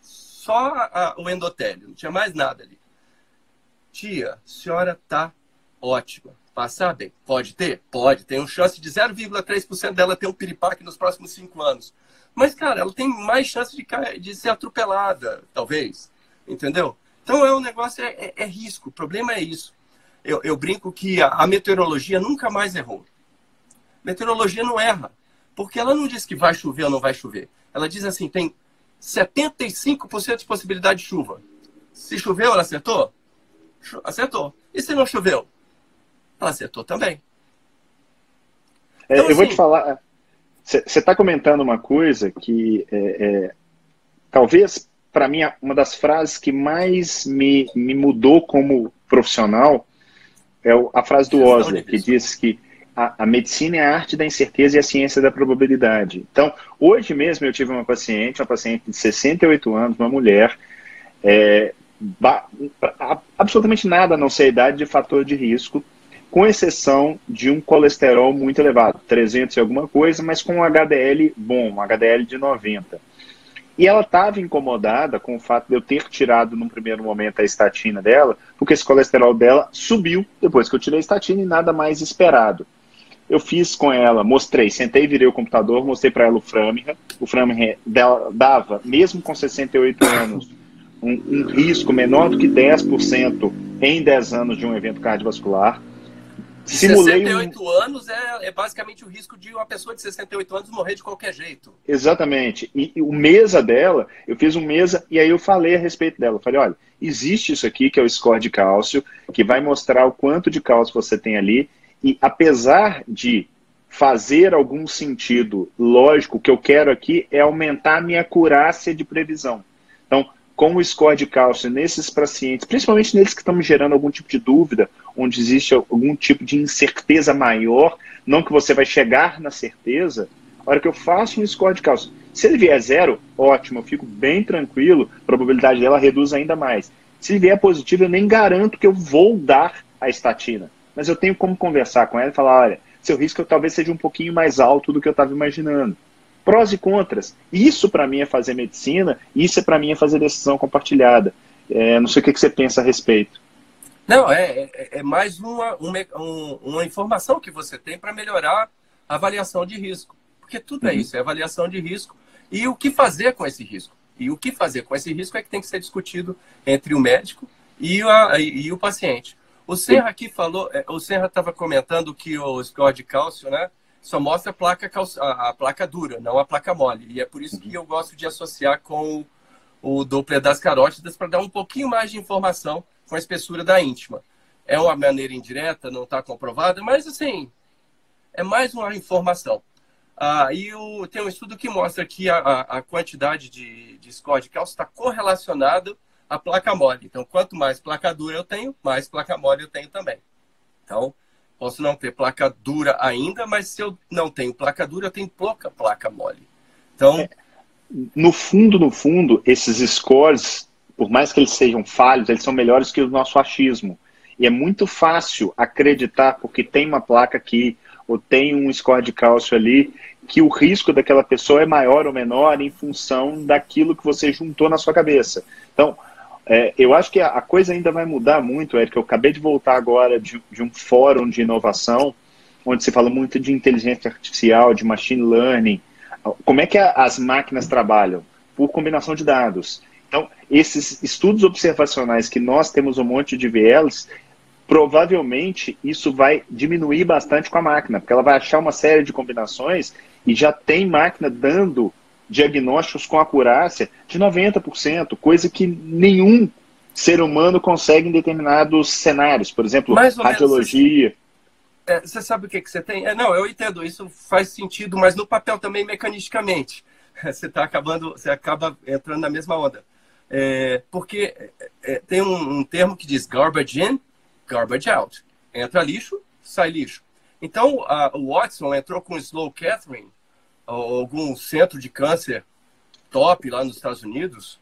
Só 0.00 0.72
a, 0.74 1.14
o 1.18 1.28
endotélio, 1.28 1.88
não 1.88 1.94
tinha 1.94 2.10
mais 2.10 2.32
nada 2.32 2.64
ali. 2.64 2.80
Tia, 3.92 4.40
senhora 4.46 4.98
tá 5.06 5.30
ótima. 5.78 6.34
Passar 6.54 6.94
bem? 6.94 7.12
Pode 7.26 7.54
ter? 7.54 7.82
Pode. 7.90 8.24
Tem 8.24 8.40
um 8.40 8.46
chance 8.46 8.80
de 8.80 8.90
0,3% 8.90 9.92
dela 9.92 10.16
ter 10.16 10.26
um 10.26 10.32
piripaque 10.32 10.82
nos 10.82 10.96
próximos 10.96 11.32
cinco 11.32 11.60
anos. 11.60 11.92
Mas, 12.34 12.54
cara, 12.54 12.80
ela 12.80 12.94
tem 12.94 13.06
mais 13.06 13.46
chance 13.46 13.76
de, 13.76 13.86
de 14.20 14.34
ser 14.34 14.48
atropelada, 14.48 15.44
talvez. 15.52 16.10
Entendeu? 16.48 16.96
Então, 17.22 17.44
é 17.44 17.54
um 17.54 17.60
negócio, 17.60 18.02
é, 18.02 18.08
é, 18.08 18.34
é 18.38 18.46
risco. 18.46 18.88
O 18.88 18.92
problema 18.92 19.34
é 19.34 19.40
isso 19.42 19.74
eu, 20.24 20.40
eu 20.42 20.56
brinco 20.56 20.92
que 20.92 21.20
a, 21.20 21.28
a, 21.28 21.46
meteorologia 21.46 22.20
nunca 22.20 22.50
mais 22.50 22.74
errou. 22.74 23.04
Meteorologia 24.04 24.62
não 24.62 24.80
erra, 24.80 25.12
porque 25.54 25.78
ela 25.78 25.94
não 25.94 26.06
diz 26.06 26.24
que 26.24 26.36
vai 26.36 26.54
chover 26.54 26.84
ou 26.84 26.90
não 26.90 27.00
vai 27.00 27.14
chover. 27.14 27.48
Ela 27.74 27.88
diz 27.88 28.04
assim, 28.04 28.28
tem 28.28 28.54
75% 29.00 30.36
de 30.36 30.44
possibilidade 30.44 31.00
de 31.00 31.06
chuva. 31.06 31.40
Se 31.92 32.18
choveu, 32.18 32.52
ela 32.52 32.62
acertou? 32.62 33.12
Acertou. 34.04 34.54
E 34.72 34.80
se 34.80 34.94
não 34.94 35.06
choveu? 35.06 35.46
Ela 36.40 36.50
acertou 36.50 36.84
também. 36.84 37.20
É, 39.08 39.14
então, 39.14 39.16
eu 39.16 39.26
assim, 39.26 39.34
vou 39.34 39.46
te 39.46 39.56
falar. 39.56 39.98
Você 40.64 40.98
está 40.98 41.14
comentando 41.14 41.60
uma 41.60 41.78
coisa 41.78 42.30
que 42.30 42.86
é, 42.90 42.96
é, 42.96 43.54
talvez 44.30 44.88
para 45.12 45.28
mim 45.28 45.40
uma 45.60 45.74
das 45.74 45.94
frases 45.94 46.38
que 46.38 46.52
mais 46.52 47.26
me, 47.26 47.68
me 47.74 47.94
mudou 47.94 48.40
como 48.46 48.92
profissional 49.08 49.86
é 50.64 50.70
a 50.94 51.02
frase 51.02 51.30
do 51.30 51.42
Osler, 51.42 51.84
que 51.84 51.96
diz 51.98 52.34
que 52.34 52.58
a, 52.94 53.14
a, 53.22 53.26
medicina 53.26 53.76
é 53.78 53.80
a 53.80 53.94
arte 53.94 54.16
da 54.16 54.24
incerteza 54.24 54.76
e 54.76 54.78
a 54.78 54.82
ciência 54.82 55.20
da 55.20 55.30
probabilidade. 55.30 56.24
Então, 56.30 56.52
hoje 56.78 57.14
mesmo 57.14 57.46
eu 57.46 57.52
tive 57.52 57.72
uma 57.72 57.84
paciente, 57.84 58.40
uma 58.40 58.46
paciente 58.46 58.84
de 58.86 58.96
68 58.96 59.74
anos, 59.74 59.98
uma 59.98 60.08
mulher, 60.08 60.56
é, 61.24 61.72
absolutamente 63.38 63.86
nada 63.86 64.14
a 64.14 64.18
não 64.18 64.28
ser 64.28 64.44
a 64.44 64.48
idade 64.48 64.78
de 64.78 64.86
fator 64.86 65.24
de 65.24 65.34
risco, 65.34 65.84
com 66.30 66.46
exceção 66.46 67.18
de 67.28 67.50
um 67.50 67.60
colesterol 67.60 68.32
muito 68.32 68.58
elevado, 68.58 69.00
300 69.06 69.56
e 69.56 69.60
alguma 69.60 69.86
coisa, 69.86 70.22
mas 70.22 70.42
com 70.42 70.56
um 70.56 70.64
HDL 70.64 71.32
bom, 71.36 71.70
um 71.70 71.80
HDL 71.80 72.24
de 72.24 72.38
90. 72.38 72.98
E 73.78 73.86
ela 73.86 74.02
estava 74.02 74.40
incomodada 74.40 75.18
com 75.18 75.34
o 75.34 75.40
fato 75.40 75.68
de 75.68 75.74
eu 75.74 75.80
ter 75.80 76.04
tirado 76.08 76.56
num 76.56 76.68
primeiro 76.68 77.02
momento 77.02 77.40
a 77.40 77.44
estatina 77.44 78.02
dela, 78.02 78.36
porque 78.58 78.74
esse 78.74 78.84
colesterol 78.84 79.32
dela 79.32 79.68
subiu 79.72 80.26
depois 80.40 80.68
que 80.68 80.76
eu 80.76 80.80
tirei 80.80 80.98
a 80.98 81.00
estatina 81.00 81.42
e 81.42 81.46
nada 81.46 81.72
mais 81.72 82.00
esperado. 82.00 82.66
Eu 83.30 83.40
fiz 83.40 83.74
com 83.74 83.90
ela, 83.90 84.22
mostrei, 84.22 84.68
sentei, 84.68 85.06
virei 85.06 85.26
o 85.26 85.32
computador, 85.32 85.84
mostrei 85.86 86.10
para 86.10 86.26
ela 86.26 86.36
o 86.36 86.40
Framingham. 86.40 86.94
O 87.18 87.26
Framingham 87.26 87.76
dela 87.86 88.30
dava, 88.30 88.80
mesmo 88.84 89.22
com 89.22 89.34
68 89.34 90.04
anos, 90.04 90.50
um, 91.02 91.12
um 91.12 91.46
risco 91.46 91.92
menor 91.92 92.28
do 92.28 92.38
que 92.38 92.46
10% 92.46 93.52
em 93.80 94.02
10 94.02 94.34
anos 94.34 94.58
de 94.58 94.66
um 94.66 94.76
evento 94.76 95.00
cardiovascular. 95.00 95.80
Simulei 96.64 97.24
68 97.24 97.62
um... 97.62 97.68
anos 97.68 98.08
é, 98.08 98.46
é, 98.48 98.50
basicamente 98.50 99.04
o 99.04 99.08
risco 99.08 99.36
de 99.36 99.52
uma 99.54 99.66
pessoa 99.66 99.94
de 99.94 100.02
68 100.02 100.56
anos 100.56 100.70
morrer 100.70 100.94
de 100.94 101.02
qualquer 101.02 101.32
jeito. 101.34 101.72
Exatamente. 101.86 102.70
E, 102.74 102.92
e, 102.94 103.02
o 103.02 103.12
mesa 103.12 103.62
dela, 103.62 104.06
eu 104.26 104.36
fiz 104.36 104.56
um 104.56 104.64
mesa 104.64 105.04
e 105.10 105.18
aí 105.18 105.28
eu 105.28 105.38
falei 105.38 105.74
a 105.74 105.78
respeito 105.78 106.20
dela. 106.20 106.36
Eu 106.36 106.40
falei, 106.40 106.60
olha, 106.60 106.76
existe 107.00 107.52
isso 107.52 107.66
aqui 107.66 107.90
que 107.90 107.98
é 107.98 108.02
o 108.02 108.08
score 108.08 108.40
de 108.40 108.50
cálcio, 108.50 109.04
que 109.32 109.44
vai 109.44 109.60
mostrar 109.60 110.06
o 110.06 110.12
quanto 110.12 110.50
de 110.50 110.60
cálcio 110.60 110.94
você 110.94 111.18
tem 111.18 111.36
ali. 111.36 111.68
E 112.02 112.18
apesar 112.20 113.02
de 113.06 113.48
fazer 113.88 114.54
algum 114.54 114.86
sentido 114.86 115.70
lógico, 115.78 116.38
o 116.38 116.40
que 116.40 116.50
eu 116.50 116.56
quero 116.56 116.90
aqui 116.90 117.26
é 117.30 117.40
aumentar 117.40 117.98
a 117.98 118.00
minha 118.00 118.22
acurácia 118.22 118.94
de 118.94 119.04
previsão. 119.04 119.62
Então, 120.06 120.30
com 120.54 120.76
o 120.76 120.84
score 120.84 121.16
de 121.16 121.26
cálcio 121.26 121.70
nesses 121.70 122.10
pacientes, 122.10 122.66
principalmente 122.66 123.14
neles 123.16 123.34
que 123.34 123.40
estão 123.40 123.60
gerando 123.60 123.92
algum 123.92 124.10
tipo 124.10 124.28
de 124.28 124.38
dúvida, 124.38 124.88
onde 125.16 125.40
existe 125.40 125.74
algum 125.74 126.14
tipo 126.14 126.44
de 126.44 126.56
incerteza 126.56 127.34
maior, 127.34 127.96
não 128.26 128.42
que 128.42 128.52
você 128.52 128.74
vai 128.74 128.84
chegar 128.84 129.40
na 129.40 129.50
certeza, 129.50 130.28
a 130.64 130.70
hora 130.70 130.80
que 130.80 130.86
eu 130.86 130.92
faço 130.92 131.40
um 131.40 131.46
score 131.46 131.74
de 131.74 131.82
cálcio, 131.82 132.12
se 132.32 132.46
ele 132.46 132.58
vier 132.58 132.80
zero, 132.80 133.20
ótimo, 133.36 133.80
eu 133.80 133.82
fico 133.82 134.06
bem 134.06 134.42
tranquilo, 134.42 135.10
a 135.22 135.26
probabilidade 135.26 135.80
dela 135.80 135.98
reduz 135.98 136.32
ainda 136.32 136.56
mais. 136.56 136.90
Se 137.20 137.32
ele 137.32 137.40
vier 137.40 137.60
positivo, 137.60 138.04
eu 138.04 138.08
nem 138.08 138.26
garanto 138.26 138.78
que 138.78 138.86
eu 138.86 138.92
vou 138.92 139.36
dar 139.36 139.84
a 140.00 140.08
estatina, 140.08 140.70
mas 140.96 141.08
eu 141.08 141.16
tenho 141.16 141.34
como 141.34 141.56
conversar 141.56 142.06
com 142.06 142.18
ela 142.18 142.30
e 142.30 142.34
falar, 142.34 142.62
olha, 142.62 142.80
seu 143.02 143.16
risco 143.16 143.44
talvez 143.44 143.74
seja 143.74 143.92
um 143.92 143.96
pouquinho 143.96 144.32
mais 144.32 144.60
alto 144.60 144.92
do 144.92 145.00
que 145.00 145.08
eu 145.08 145.12
estava 145.12 145.32
imaginando 145.32 145.96
prós 146.44 146.72
e 146.72 146.78
contras. 146.78 147.36
Isso 147.52 147.88
para 147.88 148.06
mim 148.06 148.20
é 148.20 148.26
fazer 148.26 148.54
medicina, 148.54 149.18
isso 149.34 149.60
é 149.60 149.62
para 149.62 149.78
mim 149.78 149.92
é 149.92 149.96
fazer 149.96 150.18
decisão 150.18 150.58
compartilhada. 150.58 151.34
É, 151.70 151.98
não 152.00 152.08
sei 152.08 152.20
o 152.20 152.24
que, 152.24 152.32
que, 152.32 152.40
você 152.40 152.50
pensa 152.50 152.80
a 152.80 152.84
respeito. 152.84 153.40
Não, 154.06 154.30
é, 154.30 154.70
é, 154.74 154.98
é 154.98 155.02
mais 155.02 155.38
uma, 155.38 155.76
uma, 155.76 155.98
uma, 156.62 156.84
informação 156.84 157.40
que 157.40 157.50
você 157.50 157.78
tem 157.78 157.98
para 157.98 158.12
melhorar 158.12 158.68
a 159.08 159.14
avaliação 159.14 159.64
de 159.64 159.78
risco. 159.78 160.16
Porque 160.40 160.58
tudo 160.58 160.86
é 160.86 160.90
uhum. 160.90 160.96
é 160.96 161.00
isso, 161.00 161.16
é 161.16 161.20
avaliação 161.20 161.68
de 161.68 161.80
risco. 161.80 162.16
E 162.50 162.66
o 162.66 162.74
que 162.74 162.90
fazer 162.90 163.32
com 163.32 163.46
esse 163.46 163.64
risco? 163.64 163.96
E 164.18 164.30
o 164.30 164.36
que 164.36 164.52
fazer 164.52 164.82
com 164.82 164.94
esse 164.94 165.12
risco 165.12 165.36
é 165.36 165.42
que 165.42 165.48
tem 165.48 165.60
que 165.60 165.66
ser 165.66 165.80
discutido 165.80 166.36
entre 166.66 166.94
o 166.94 167.00
médico 167.00 167.48
e, 167.78 168.02
a, 168.02 168.38
e 168.38 168.70
o 168.70 168.76
paciente. 168.76 169.36
O 169.66 169.76
Serra 169.76 170.08
aqui 170.08 170.28
falou, 170.28 170.68
é, 170.72 170.84
o 170.88 170.98
Serra 170.98 171.26
estava 171.26 171.52
comentando 171.52 172.14
que 172.14 172.38
o 172.38 172.62
score 172.62 172.94
de 172.94 173.02
cálcio, 173.02 173.48
né, 173.50 173.70
só 174.02 174.18
mostra 174.18 174.50
a 174.50 174.52
placa, 174.52 174.90
a, 175.20 175.54
placa 175.54 175.86
dura, 175.86 176.18
não 176.20 176.36
a 176.36 176.44
placa 176.44 176.74
mole. 176.74 177.06
E 177.08 177.20
é 177.20 177.24
por 177.24 177.40
isso 177.40 177.58
que 177.60 177.72
eu 177.72 177.84
gosto 177.84 178.16
de 178.16 178.26
associar 178.26 178.80
com 178.80 179.24
o 179.80 180.04
Doppler 180.04 180.40
das 180.40 180.58
carótidas 180.58 181.16
para 181.16 181.28
dar 181.28 181.38
um 181.38 181.48
pouquinho 181.48 181.88
mais 181.88 182.10
de 182.10 182.18
informação 182.18 182.84
com 183.08 183.14
a 183.14 183.18
espessura 183.18 183.62
da 183.62 183.80
íntima. 183.80 184.22
É 184.66 184.78
uma 184.78 184.96
maneira 184.96 185.32
indireta, 185.32 185.90
não 185.90 186.02
está 186.02 186.20
comprovada, 186.20 186.82
mas 186.82 187.06
assim, 187.06 187.50
é 188.32 188.42
mais 188.42 188.74
uma 188.74 188.94
informação. 188.94 189.62
Ah, 190.16 190.52
e 190.52 190.74
o, 190.74 191.06
tem 191.06 191.22
um 191.22 191.28
estudo 191.28 191.56
que 191.56 191.68
mostra 191.68 192.04
que 192.04 192.28
a, 192.28 192.38
a 192.38 192.82
quantidade 192.82 193.48
de, 193.48 193.98
de 193.98 194.12
score 194.12 194.42
de 194.42 194.50
cálcio 194.50 194.72
está 194.72 194.84
correlacionado 194.84 195.96
à 196.28 196.38
placa 196.38 196.74
mole. 196.74 197.06
Então, 197.06 197.24
quanto 197.24 197.54
mais 197.54 197.80
placa 197.80 198.12
dura 198.12 198.36
eu 198.36 198.44
tenho, 198.44 198.74
mais 198.82 199.08
placa 199.08 199.38
mole 199.38 199.62
eu 199.62 199.68
tenho 199.68 199.88
também. 199.88 200.18
Então, 200.84 201.14
posso 201.62 201.80
não 201.80 201.94
ter 201.94 202.10
placa 202.10 202.52
dura 202.64 202.96
ainda, 202.98 203.46
mas 203.46 203.68
se 203.68 203.80
eu 203.80 203.96
não 204.10 204.28
tenho 204.28 204.52
placa 204.52 204.84
dura, 204.84 205.06
eu 205.06 205.10
tenho 205.12 205.28
pouca 205.28 205.70
placa 205.70 206.10
mole. 206.10 206.42
Então, 206.96 207.20
é, 207.20 207.28
no 208.16 208.32
fundo, 208.32 208.80
no 208.80 208.90
fundo, 208.90 209.40
esses 209.46 209.78
scores, 209.88 210.68
por 210.96 211.08
mais 211.08 211.32
que 211.32 211.38
eles 211.38 211.52
sejam 211.52 211.84
falhos, 211.84 212.28
eles 212.28 212.42
são 212.42 212.52
melhores 212.52 212.90
que 212.90 213.00
o 213.00 213.06
nosso 213.08 213.38
achismo. 213.38 213.96
E 214.36 214.44
é 214.44 214.50
muito 214.50 214.88
fácil 214.88 215.54
acreditar, 215.56 216.32
porque 216.40 216.64
tem 216.64 216.84
uma 216.84 217.00
placa 217.00 217.38
aqui, 217.38 217.78
ou 218.08 218.18
tem 218.18 218.56
um 218.56 218.72
score 218.72 219.00
de 219.00 219.12
cálcio 219.12 219.56
ali, 219.56 219.94
que 220.26 220.42
o 220.42 220.48
risco 220.48 220.92
daquela 220.92 221.22
pessoa 221.22 221.62
é 221.62 221.66
maior 221.66 222.08
ou 222.08 222.12
menor 222.12 222.60
em 222.60 222.70
função 222.70 223.46
daquilo 223.46 223.94
que 223.94 224.02
você 224.02 224.32
juntou 224.32 224.68
na 224.68 224.78
sua 224.78 224.92
cabeça. 224.92 225.44
Então, 225.72 225.96
é, 226.46 226.74
eu 226.76 226.92
acho 226.92 227.10
que 227.10 227.20
a, 227.20 227.40
coisa 227.40 227.72
ainda 227.72 227.92
vai 227.92 228.04
mudar 228.04 228.40
muito, 228.42 228.76
Eric. 228.76 228.96
Eu 228.96 229.02
acabei 229.02 229.32
de 229.32 229.40
voltar 229.40 229.76
agora 229.76 230.18
de, 230.18 230.42
de 230.50 230.62
um 230.62 230.70
fórum 230.70 231.28
de 231.28 231.42
inovação, 231.42 232.14
onde 232.64 232.82
se 232.82 232.90
fala 232.90 233.08
muito 233.08 233.38
de 233.38 233.52
inteligência 233.52 234.10
artificial, 234.10 234.74
de 234.74 234.84
machine 234.84 235.22
learning. 235.22 235.80
Como 236.44 236.60
é 236.60 236.66
que 236.66 236.78
a, 236.78 236.92
as 236.92 237.18
máquinas 237.18 237.66
trabalham? 237.66 238.24
Por 238.56 238.68
combinação 238.68 239.14
de 239.14 239.24
dados. 239.24 239.82
Então, 240.08 240.28
esses 240.50 241.02
estudos 241.02 241.42
observacionais 241.42 242.28
que 242.28 242.38
nós 242.38 242.70
temos 242.70 242.98
um 242.98 243.04
monte 243.04 243.36
de 243.36 243.48
VLs, 243.48 244.08
provavelmente 244.66 245.78
isso 245.82 246.12
vai 246.12 246.42
diminuir 246.50 247.04
bastante 247.04 247.48
com 247.48 247.58
a 247.58 247.62
máquina, 247.62 248.00
porque 248.00 248.12
ela 248.12 248.22
vai 248.22 248.36
achar 248.36 248.58
uma 248.58 248.72
série 248.72 249.02
de 249.02 249.12
combinações 249.12 249.94
e 250.26 250.34
já 250.34 250.52
tem 250.52 250.86
máquina 250.86 251.30
dando 251.30 251.92
diagnósticos 252.32 253.06
com 253.06 253.20
acurácia 253.20 253.88
de 254.08 254.18
90%, 254.18 255.16
coisa 255.20 255.48
que 255.48 255.66
nenhum 255.66 256.50
ser 256.94 257.20
humano 257.20 257.60
consegue 257.60 258.08
em 258.08 258.12
determinados 258.12 258.90
cenários, 258.90 259.52
por 259.52 259.64
exemplo, 259.64 259.94
radiologia. 259.94 261.14
É, 261.86 262.00
você 262.00 262.22
sabe 262.22 262.46
o 262.46 262.48
que, 262.48 262.60
que 262.60 262.70
você 262.70 262.80
tem? 262.80 263.06
É, 263.06 263.14
não, 263.14 263.34
eu 263.34 263.46
entendo, 263.46 263.84
isso 263.84 264.08
faz 264.08 264.48
sentido, 264.48 264.96
mas 264.96 265.14
no 265.14 265.26
papel 265.26 265.58
também 265.58 265.84
mecanisticamente. 265.84 266.84
Você 267.22 267.46
está 267.46 267.62
acabando, 267.62 268.12
você 268.12 268.30
acaba 268.30 268.76
entrando 268.86 269.20
na 269.20 269.28
mesma 269.28 269.56
onda. 269.56 269.84
É, 270.30 270.82
porque 270.90 271.34
é, 271.36 271.70
é, 271.82 271.98
tem 271.98 272.22
um, 272.22 272.60
um, 272.60 272.64
termo 272.64 272.96
que 272.96 273.06
diz 273.06 273.26
garbage 273.26 273.82
in, 273.82 274.00
garbage 274.46 274.88
out. 274.88 275.22
Entra 275.52 275.82
lixo, 275.82 276.20
sai 276.42 276.70
lixo. 276.70 277.04
Então, 277.40 277.84
a, 277.86 278.10
o 278.14 278.32
Watson 278.32 278.74
entrou 278.74 279.02
com 279.02 279.14
o 279.14 279.18
Slow 279.18 279.52
Catherine, 279.52 280.08
algum 280.66 281.34
centro 281.36 281.78
de 281.78 281.88
câncer 281.88 282.44
top 283.10 283.50
lá 283.50 283.64
nos 283.64 283.76
Estados 283.76 284.02
Unidos, 284.02 284.60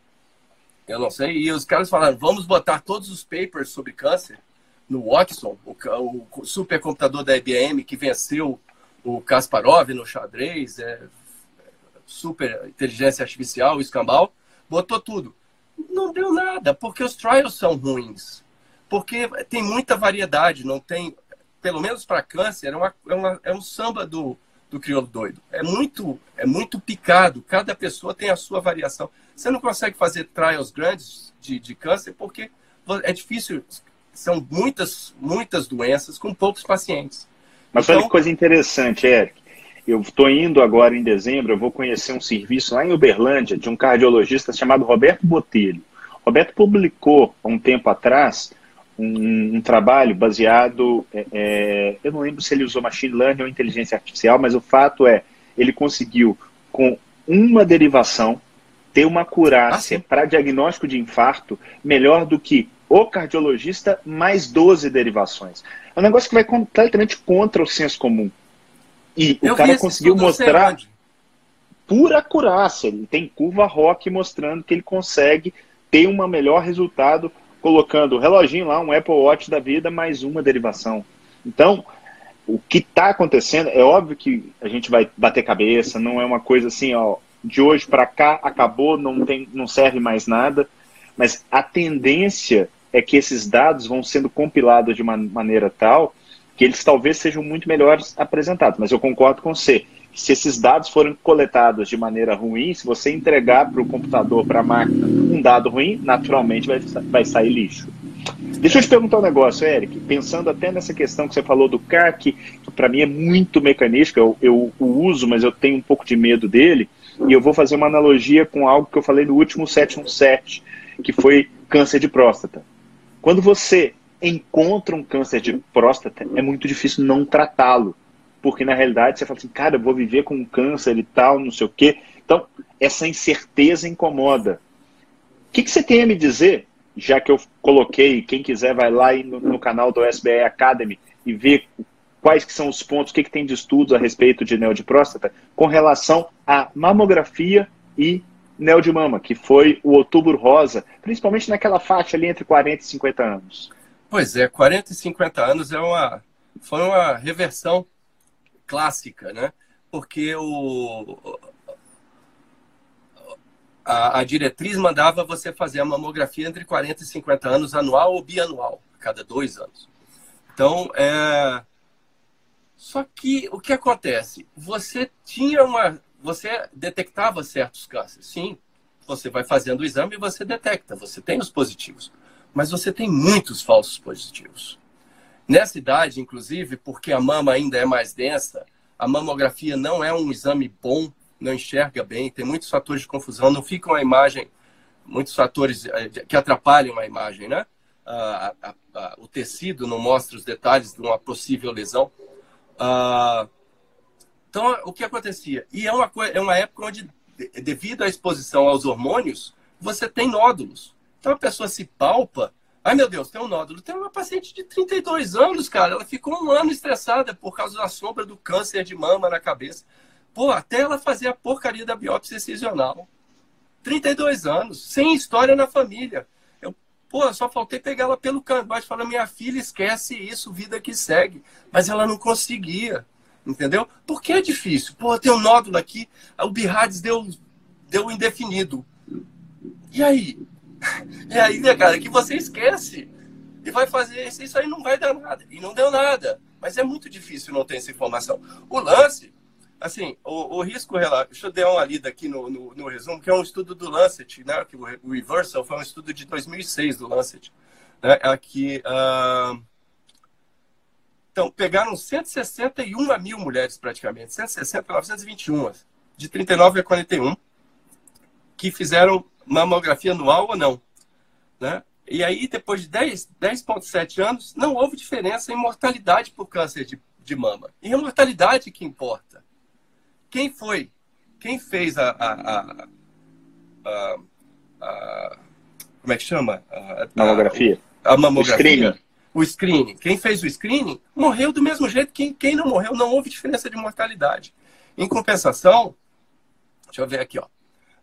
eu 0.88 0.98
não 0.98 1.10
sei, 1.10 1.36
e 1.36 1.52
os 1.52 1.64
caras 1.64 1.88
falaram, 1.88 2.18
vamos 2.18 2.46
botar 2.46 2.80
todos 2.80 3.10
os 3.10 3.22
papers 3.22 3.68
sobre 3.68 3.92
câncer 3.92 4.38
no 4.88 5.10
Watson, 5.10 5.56
o, 5.64 6.26
o 6.32 6.44
supercomputador 6.44 7.22
da 7.22 7.36
IBM 7.36 7.84
que 7.84 7.96
venceu 7.96 8.58
o 9.04 9.20
Kasparov 9.20 9.90
no 9.90 10.04
xadrez, 10.04 10.80
é, 10.80 11.00
super 12.04 12.66
inteligência 12.66 13.22
artificial, 13.22 13.76
o 13.76 13.80
escambau, 13.80 14.34
botou 14.68 15.00
tudo. 15.00 15.34
Não 15.88 16.12
deu 16.12 16.32
nada, 16.32 16.74
porque 16.74 17.04
os 17.04 17.14
trials 17.14 17.54
são 17.54 17.76
ruins. 17.76 18.44
Porque 18.88 19.28
tem 19.48 19.62
muita 19.62 19.96
variedade, 19.96 20.66
não 20.66 20.80
tem 20.80 21.16
pelo 21.62 21.80
menos 21.80 22.04
para 22.04 22.22
câncer, 22.22 22.72
é, 22.72 22.76
uma, 22.76 22.94
é, 23.08 23.14
uma, 23.14 23.40
é 23.44 23.54
um 23.54 23.60
samba 23.60 24.06
do, 24.06 24.36
do 24.70 24.78
crioulo 24.78 25.06
doido. 25.06 25.40
É 25.50 25.62
muito, 25.62 26.18
é 26.36 26.46
muito 26.46 26.80
picado, 26.80 27.42
cada 27.42 27.74
pessoa 27.74 28.14
tem 28.14 28.30
a 28.30 28.36
sua 28.36 28.60
variação. 28.60 29.10
Você 29.34 29.50
não 29.50 29.60
consegue 29.60 29.96
fazer 29.96 30.24
trials 30.32 30.70
grandes 30.70 31.32
de, 31.40 31.58
de 31.58 31.74
câncer 31.74 32.14
porque 32.16 32.50
é 33.02 33.12
difícil, 33.12 33.64
são 34.12 34.46
muitas, 34.50 35.14
muitas 35.20 35.66
doenças 35.66 36.18
com 36.18 36.32
poucos 36.32 36.62
pacientes. 36.62 37.28
Mas 37.72 37.84
então, 37.84 37.96
olha 37.96 38.04
que 38.04 38.10
coisa 38.10 38.30
interessante, 38.30 39.06
Eric. 39.06 39.40
Eu 39.86 40.00
estou 40.00 40.30
indo 40.30 40.62
agora 40.62 40.96
em 40.96 41.02
dezembro, 41.02 41.52
eu 41.52 41.58
vou 41.58 41.72
conhecer 41.72 42.12
um 42.12 42.20
serviço 42.20 42.74
lá 42.74 42.84
em 42.84 42.92
Uberlândia 42.92 43.56
de 43.56 43.68
um 43.68 43.76
cardiologista 43.76 44.52
chamado 44.52 44.84
Roberto 44.84 45.26
Botelho. 45.26 45.82
Roberto 46.24 46.54
publicou 46.54 47.34
há 47.42 47.48
um 47.48 47.58
tempo 47.58 47.88
atrás 47.88 48.52
um, 49.00 49.56
um 49.56 49.60
trabalho 49.60 50.14
baseado, 50.14 51.06
é, 51.12 51.26
é, 51.32 51.96
eu 52.04 52.12
não 52.12 52.20
lembro 52.20 52.42
se 52.42 52.52
ele 52.52 52.64
usou 52.64 52.82
machine 52.82 53.14
learning 53.14 53.42
ou 53.42 53.48
inteligência 53.48 53.96
artificial, 53.96 54.38
mas 54.38 54.54
o 54.54 54.60
fato 54.60 55.06
é, 55.06 55.22
ele 55.56 55.72
conseguiu, 55.72 56.36
com 56.70 56.98
uma 57.26 57.64
derivação, 57.64 58.40
ter 58.92 59.06
uma 59.06 59.22
acurácia 59.22 59.98
ah, 59.98 60.04
para 60.06 60.24
diagnóstico 60.26 60.86
de 60.86 60.98
infarto 60.98 61.58
melhor 61.82 62.26
do 62.26 62.38
que 62.38 62.68
o 62.88 63.06
cardiologista 63.06 64.00
mais 64.04 64.50
12 64.50 64.90
derivações. 64.90 65.62
É 65.94 66.00
um 66.00 66.02
negócio 66.02 66.28
que 66.28 66.34
vai 66.34 66.44
completamente 66.44 67.16
contra 67.16 67.62
o 67.62 67.66
senso 67.66 67.98
comum. 67.98 68.30
E 69.16 69.38
eu 69.40 69.54
o 69.54 69.56
cara 69.56 69.78
conseguiu 69.78 70.16
mostrar 70.16 70.76
pura 71.86 72.18
acurácia. 72.18 72.88
Ele 72.88 73.06
tem 73.06 73.28
curva 73.28 73.64
rock 73.66 74.10
mostrando 74.10 74.64
que 74.64 74.74
ele 74.74 74.82
consegue 74.82 75.54
ter 75.90 76.08
um 76.08 76.26
melhor 76.26 76.62
resultado 76.62 77.30
colocando 77.60 78.16
o 78.16 78.18
reloginho 78.18 78.66
lá, 78.66 78.80
um 78.80 78.92
Apple 78.92 79.14
Watch 79.14 79.50
da 79.50 79.58
vida, 79.58 79.90
mais 79.90 80.22
uma 80.22 80.42
derivação. 80.42 81.04
Então, 81.44 81.84
o 82.46 82.58
que 82.58 82.78
está 82.78 83.10
acontecendo, 83.10 83.68
é 83.68 83.82
óbvio 83.82 84.16
que 84.16 84.52
a 84.60 84.68
gente 84.68 84.90
vai 84.90 85.08
bater 85.16 85.42
cabeça, 85.42 85.98
não 85.98 86.20
é 86.20 86.24
uma 86.24 86.40
coisa 86.40 86.68
assim, 86.68 86.94
ó, 86.94 87.16
de 87.42 87.60
hoje 87.60 87.86
para 87.86 88.06
cá 88.06 88.40
acabou, 88.42 88.98
não, 88.98 89.24
tem, 89.24 89.48
não 89.52 89.66
serve 89.66 90.00
mais 90.00 90.26
nada, 90.26 90.68
mas 91.16 91.44
a 91.50 91.62
tendência 91.62 92.68
é 92.92 93.00
que 93.00 93.16
esses 93.16 93.48
dados 93.48 93.86
vão 93.86 94.02
sendo 94.02 94.28
compilados 94.28 94.96
de 94.96 95.02
uma 95.02 95.16
maneira 95.16 95.70
tal 95.70 96.14
que 96.56 96.64
eles 96.64 96.84
talvez 96.84 97.16
sejam 97.16 97.42
muito 97.42 97.66
melhores 97.66 98.14
apresentados. 98.18 98.78
Mas 98.78 98.92
eu 98.92 99.00
concordo 99.00 99.40
com 99.40 99.54
você 99.54 99.86
se 100.14 100.32
esses 100.32 100.58
dados 100.58 100.88
forem 100.88 101.16
coletados 101.22 101.88
de 101.88 101.96
maneira 101.96 102.34
ruim, 102.34 102.74
se 102.74 102.84
você 102.84 103.12
entregar 103.12 103.70
para 103.70 103.80
o 103.80 103.86
computador, 103.86 104.46
para 104.46 104.60
a 104.60 104.62
máquina, 104.62 105.06
um 105.06 105.40
dado 105.40 105.68
ruim, 105.70 106.00
naturalmente 106.02 106.66
vai, 106.66 106.78
vai 106.78 107.24
sair 107.24 107.48
lixo. 107.48 107.88
Deixa 108.58 108.78
eu 108.78 108.82
te 108.82 108.88
perguntar 108.88 109.18
um 109.18 109.22
negócio, 109.22 109.66
Eric. 109.66 109.98
Pensando 110.00 110.50
até 110.50 110.70
nessa 110.70 110.92
questão 110.92 111.26
que 111.26 111.34
você 111.34 111.42
falou 111.42 111.68
do 111.68 111.78
CAR, 111.78 112.18
que, 112.18 112.32
que 112.32 112.70
para 112.70 112.88
mim 112.88 113.00
é 113.00 113.06
muito 113.06 113.60
mecanística, 113.60 114.20
eu, 114.20 114.36
eu 114.42 114.72
o 114.78 114.84
uso, 115.04 115.26
mas 115.26 115.42
eu 115.42 115.52
tenho 115.52 115.78
um 115.78 115.82
pouco 115.82 116.04
de 116.04 116.16
medo 116.16 116.48
dele, 116.48 116.88
e 117.26 117.32
eu 117.32 117.40
vou 117.40 117.54
fazer 117.54 117.76
uma 117.76 117.86
analogia 117.86 118.44
com 118.44 118.68
algo 118.68 118.88
que 118.90 118.98
eu 118.98 119.02
falei 119.02 119.24
no 119.24 119.34
último 119.34 119.66
717, 119.66 120.62
que 121.02 121.12
foi 121.12 121.48
câncer 121.68 122.00
de 122.00 122.08
próstata. 122.08 122.62
Quando 123.22 123.40
você 123.40 123.94
encontra 124.20 124.94
um 124.94 125.02
câncer 125.02 125.40
de 125.40 125.58
próstata, 125.72 126.26
é 126.34 126.42
muito 126.42 126.68
difícil 126.68 127.04
não 127.04 127.24
tratá-lo 127.24 127.94
porque 128.42 128.64
na 128.64 128.74
realidade 128.74 129.18
você 129.18 129.26
fala 129.26 129.38
assim, 129.38 129.48
cara, 129.48 129.76
eu 129.76 129.80
vou 129.80 129.94
viver 129.94 130.22
com 130.22 130.44
câncer 130.44 130.96
e 130.96 131.02
tal, 131.02 131.38
não 131.38 131.50
sei 131.50 131.66
o 131.66 131.70
quê. 131.70 131.98
Então, 132.24 132.46
essa 132.78 133.06
incerteza 133.06 133.88
incomoda. 133.88 134.60
O 135.48 135.52
que, 135.52 135.62
que 135.62 135.70
você 135.70 135.82
tem 135.82 136.02
a 136.02 136.06
me 136.06 136.14
dizer, 136.14 136.66
já 136.96 137.20
que 137.20 137.30
eu 137.30 137.38
coloquei, 137.60 138.22
quem 138.22 138.42
quiser 138.42 138.74
vai 138.74 138.90
lá 138.90 139.12
no, 139.12 139.40
no 139.40 139.58
canal 139.58 139.92
do 139.92 140.04
SBE 140.04 140.40
Academy 140.40 140.98
e 141.26 141.34
ver 141.34 141.66
quais 142.20 142.44
que 142.44 142.52
são 142.52 142.68
os 142.68 142.82
pontos, 142.82 143.10
o 143.10 143.14
que, 143.14 143.24
que 143.24 143.30
tem 143.30 143.44
de 143.44 143.54
estudos 143.54 143.92
a 143.92 143.98
respeito 143.98 144.44
de 144.44 144.56
neo 144.56 144.74
de 144.74 144.84
próstata, 144.84 145.32
com 145.56 145.66
relação 145.66 146.28
à 146.46 146.70
mamografia 146.74 147.68
e 147.96 148.22
neo 148.58 148.80
de 148.80 148.92
mama, 148.92 149.18
que 149.18 149.34
foi 149.34 149.80
o 149.82 149.92
outubro 149.92 150.36
rosa, 150.36 150.84
principalmente 151.00 151.48
naquela 151.48 151.80
faixa 151.80 152.16
ali 152.16 152.26
entre 152.26 152.44
40 152.44 152.82
e 152.82 152.86
50 152.86 153.22
anos. 153.22 153.70
Pois 154.08 154.36
é, 154.36 154.48
40 154.48 154.92
e 154.92 154.94
50 154.94 155.44
anos 155.44 155.72
é 155.72 155.78
uma, 155.78 156.22
foi 156.60 156.82
uma 156.82 157.16
reversão 157.16 157.86
clássica, 158.70 159.32
né? 159.32 159.52
Porque 159.90 160.32
o, 160.36 161.18
a, 163.84 164.20
a, 164.20 164.24
diretriz 164.24 164.76
mandava 164.76 165.24
você 165.24 165.52
fazer 165.52 165.80
a 165.80 165.84
mamografia 165.84 166.46
entre 166.46 166.64
40 166.64 167.02
e 167.02 167.06
50 167.06 167.48
anos, 167.48 167.74
anual 167.74 168.14
ou 168.14 168.22
bianual, 168.22 168.80
cada 169.00 169.24
dois 169.24 169.58
anos. 169.58 169.88
Então, 170.54 170.88
é... 170.94 171.64
só 172.76 173.02
que 173.02 173.48
o 173.50 173.60
que 173.60 173.72
acontece? 173.72 174.46
Você 174.56 175.10
tinha 175.24 175.64
uma. 175.64 176.00
Você 176.22 176.68
detectava 176.72 177.42
certos 177.42 177.86
cânceres. 177.86 178.26
Sim, 178.26 178.56
você 179.04 179.28
vai 179.28 179.42
fazendo 179.42 179.80
o 179.80 179.84
exame 179.84 180.14
e 180.14 180.18
você 180.18 180.44
detecta, 180.44 180.94
você 180.94 181.20
tem 181.20 181.40
os 181.40 181.50
positivos. 181.50 182.12
Mas 182.54 182.70
você 182.70 182.92
tem 182.92 183.10
muitos 183.10 183.62
falsos 183.62 183.98
positivos. 183.98 184.79
Nessa 185.50 185.78
idade, 185.78 186.20
inclusive, 186.20 186.76
porque 186.76 187.12
a 187.12 187.20
mama 187.20 187.50
ainda 187.50 187.76
é 187.76 187.84
mais 187.84 188.14
densa, 188.14 188.64
a 188.96 189.08
mamografia 189.08 189.76
não 189.76 190.04
é 190.04 190.14
um 190.14 190.30
exame 190.30 190.72
bom, 190.80 191.12
não 191.40 191.52
enxerga 191.52 192.04
bem, 192.04 192.30
tem 192.30 192.44
muitos 192.44 192.70
fatores 192.70 193.02
de 193.02 193.08
confusão, 193.08 193.50
não 193.50 193.60
fica 193.60 193.90
uma 193.90 194.00
imagem, 194.00 194.48
muitos 195.04 195.34
fatores 195.34 195.86
eh, 195.86 196.08
que 196.28 196.36
atrapalham 196.36 196.96
a 197.00 197.04
imagem, 197.04 197.48
né? 197.48 197.66
A, 198.06 198.54
a, 198.62 198.74
a, 198.94 199.16
o 199.18 199.26
tecido 199.26 199.88
não 199.88 199.98
mostra 199.98 200.36
os 200.36 200.44
detalhes 200.44 200.94
de 200.94 201.00
uma 201.00 201.18
possível 201.18 201.72
lesão. 201.72 202.12
Uh, 202.76 203.50
então, 204.48 204.80
o 204.84 204.92
que 204.92 205.02
acontecia? 205.02 205.66
E 205.72 205.84
é 205.84 205.92
uma, 205.92 206.08
é 206.32 206.40
uma 206.40 206.56
época 206.56 206.86
onde, 206.86 207.10
devido 207.60 208.04
à 208.04 208.06
exposição 208.06 208.68
aos 208.68 208.84
hormônios, 208.84 209.52
você 209.80 210.08
tem 210.08 210.28
nódulos. 210.28 210.94
Então, 211.18 211.32
a 211.32 211.36
pessoa 211.36 211.68
se 211.68 211.86
palpa. 211.86 212.54
Ai, 212.82 212.94
meu 212.94 213.08
Deus, 213.08 213.30
tem 213.30 213.40
um 213.40 213.48
nódulo. 213.48 213.82
Tem 213.82 213.94
uma 213.94 214.10
paciente 214.10 214.54
de 214.54 214.64
32 214.64 215.36
anos, 215.36 215.68
cara. 215.68 215.94
Ela 215.94 216.04
ficou 216.04 216.42
um 216.42 216.50
ano 216.50 216.70
estressada 216.70 217.34
por 217.34 217.52
causa 217.54 217.76
da 217.76 217.88
sombra 217.88 218.24
do 218.24 218.36
câncer 218.36 218.84
de 218.84 218.94
mama 218.94 219.28
na 219.28 219.38
cabeça. 219.38 219.84
Pô, 220.32 220.50
até 220.50 220.80
ela 220.80 220.98
fazer 220.98 221.28
a 221.28 221.34
porcaria 221.34 221.84
da 221.84 221.94
biópsia 221.94 222.36
excisional. 222.36 223.08
32 223.82 224.46
anos, 224.46 224.82
sem 224.92 225.14
história 225.14 225.54
na 225.54 225.66
família. 225.66 226.26
Eu, 226.60 226.74
pô, 227.08 227.32
só 227.34 227.48
faltei 227.48 227.78
pegar 227.80 228.04
ela 228.04 228.16
pelo 228.16 228.42
baixo 228.64 228.86
e 228.86 228.88
falar: 228.88 229.04
minha 229.04 229.26
filha, 229.26 229.58
esquece 229.58 230.16
isso, 230.16 230.52
vida 230.52 230.80
que 230.80 230.94
segue. 230.94 231.42
Mas 231.70 231.88
ela 231.88 232.06
não 232.06 232.16
conseguia 232.16 233.04
entendeu? 233.46 233.88
Porque 234.06 234.32
é 234.32 234.42
difícil. 234.42 234.94
Pô, 234.96 235.18
tem 235.18 235.32
um 235.32 235.40
nódulo 235.40 235.76
aqui, 235.76 236.08
o 236.38 236.50
Birrades 236.50 237.00
deu, 237.00 237.28
deu 237.88 238.10
indefinido. 238.10 238.84
E 239.92 240.02
aí? 240.02 240.38
E 241.30 241.38
aí, 241.38 241.60
né, 241.60 241.74
cara, 241.76 241.98
que 241.98 242.08
você 242.08 242.34
esquece 242.34 243.08
e 243.64 243.70
vai 243.70 243.86
fazer 243.86 244.26
isso, 244.26 244.42
isso 244.42 244.58
aí 244.58 244.66
não 244.66 244.82
vai 244.82 244.98
dar 244.98 245.14
nada. 245.14 245.44
E 245.50 245.60
não 245.60 245.74
deu 245.74 245.90
nada. 245.90 246.40
Mas 246.60 246.76
é 246.76 246.82
muito 246.82 247.08
difícil 247.08 247.54
não 247.54 247.64
ter 247.64 247.76
essa 247.76 247.90
informação. 247.90 248.40
O 248.68 248.80
lance, 248.80 249.32
assim, 249.80 250.16
o, 250.24 250.58
o 250.58 250.62
risco 250.62 250.96
relato, 250.96 251.30
deixa 251.30 251.46
eu 251.46 251.52
dar 251.52 251.70
uma 251.70 251.84
lida 251.84 252.08
aqui 252.08 252.28
no, 252.28 252.50
no, 252.50 252.74
no, 252.74 252.88
resumo, 252.88 253.20
que 253.20 253.30
é 253.30 253.34
um 253.34 253.42
estudo 253.42 253.74
do 253.74 253.90
Lancet, 253.90 254.44
né? 254.44 254.64
Que 254.64 254.76
o 254.76 255.10
Reversal 255.10 255.64
foi 255.64 255.78
um 255.78 255.82
estudo 255.82 256.12
de 256.12 256.24
2006 256.24 256.96
do 256.98 257.08
Lancet. 257.08 257.52
Né? 258.02 258.18
Aqui, 258.22 258.82
uh, 258.86 259.62
então, 261.32 261.50
pegaram 261.50 261.96
161 261.96 263.18
mil 263.20 263.38
mulheres 263.38 263.78
praticamente, 263.78 264.34
160, 264.34 264.92
921, 264.92 265.72
de 266.16 266.28
39 266.28 266.80
a 266.80 266.82
41, 266.82 267.36
que 268.56 268.70
fizeram 268.70 269.24
mamografia 269.46 270.12
anual 270.12 270.48
ou 270.48 270.56
não. 270.56 270.80
Né? 271.58 271.82
E 272.08 272.24
aí, 272.24 272.48
depois 272.48 272.82
de 272.82 272.88
10,7 272.88 273.28
10 273.38 274.18
anos, 274.18 274.54
não 274.54 274.74
houve 274.74 274.96
diferença 274.96 275.52
em 275.52 275.56
mortalidade 275.56 276.30
por 276.30 276.46
câncer 276.46 276.84
de, 276.84 277.00
de 277.22 277.36
mama. 277.36 277.70
E 277.82 277.92
a 277.92 277.98
mortalidade 277.98 278.70
que 278.70 278.84
importa. 278.84 279.44
Quem 280.28 280.50
foi? 280.50 280.90
Quem 281.38 281.58
fez 281.58 281.96
a. 281.98 282.10
a, 282.10 282.32
a, 282.32 282.86
a, 283.84 284.16
a 284.80 285.38
como 286.00 286.12
é 286.14 286.16
que 286.16 286.24
chama? 286.24 286.62
A, 286.70 287.08
mamografia. 287.14 287.80
A, 288.02 288.16
mamografia 288.16 288.98
o 289.32 289.44
screening. 289.44 289.96
Quem 289.96 290.18
fez 290.18 290.42
o 290.42 290.50
screening 290.50 291.00
morreu 291.14 291.52
do 291.52 291.62
mesmo 291.62 291.88
jeito. 291.88 292.12
Quem, 292.12 292.32
quem 292.34 292.56
não 292.56 292.66
morreu, 292.66 292.94
não 292.94 293.10
houve 293.12 293.30
diferença 293.30 293.70
de 293.70 293.76
mortalidade. 293.76 294.52
Em 294.96 295.08
compensação, 295.08 295.94
deixa 296.86 297.00
eu 297.00 297.06
ver 297.06 297.20
aqui, 297.20 297.38
ó, 297.38 297.46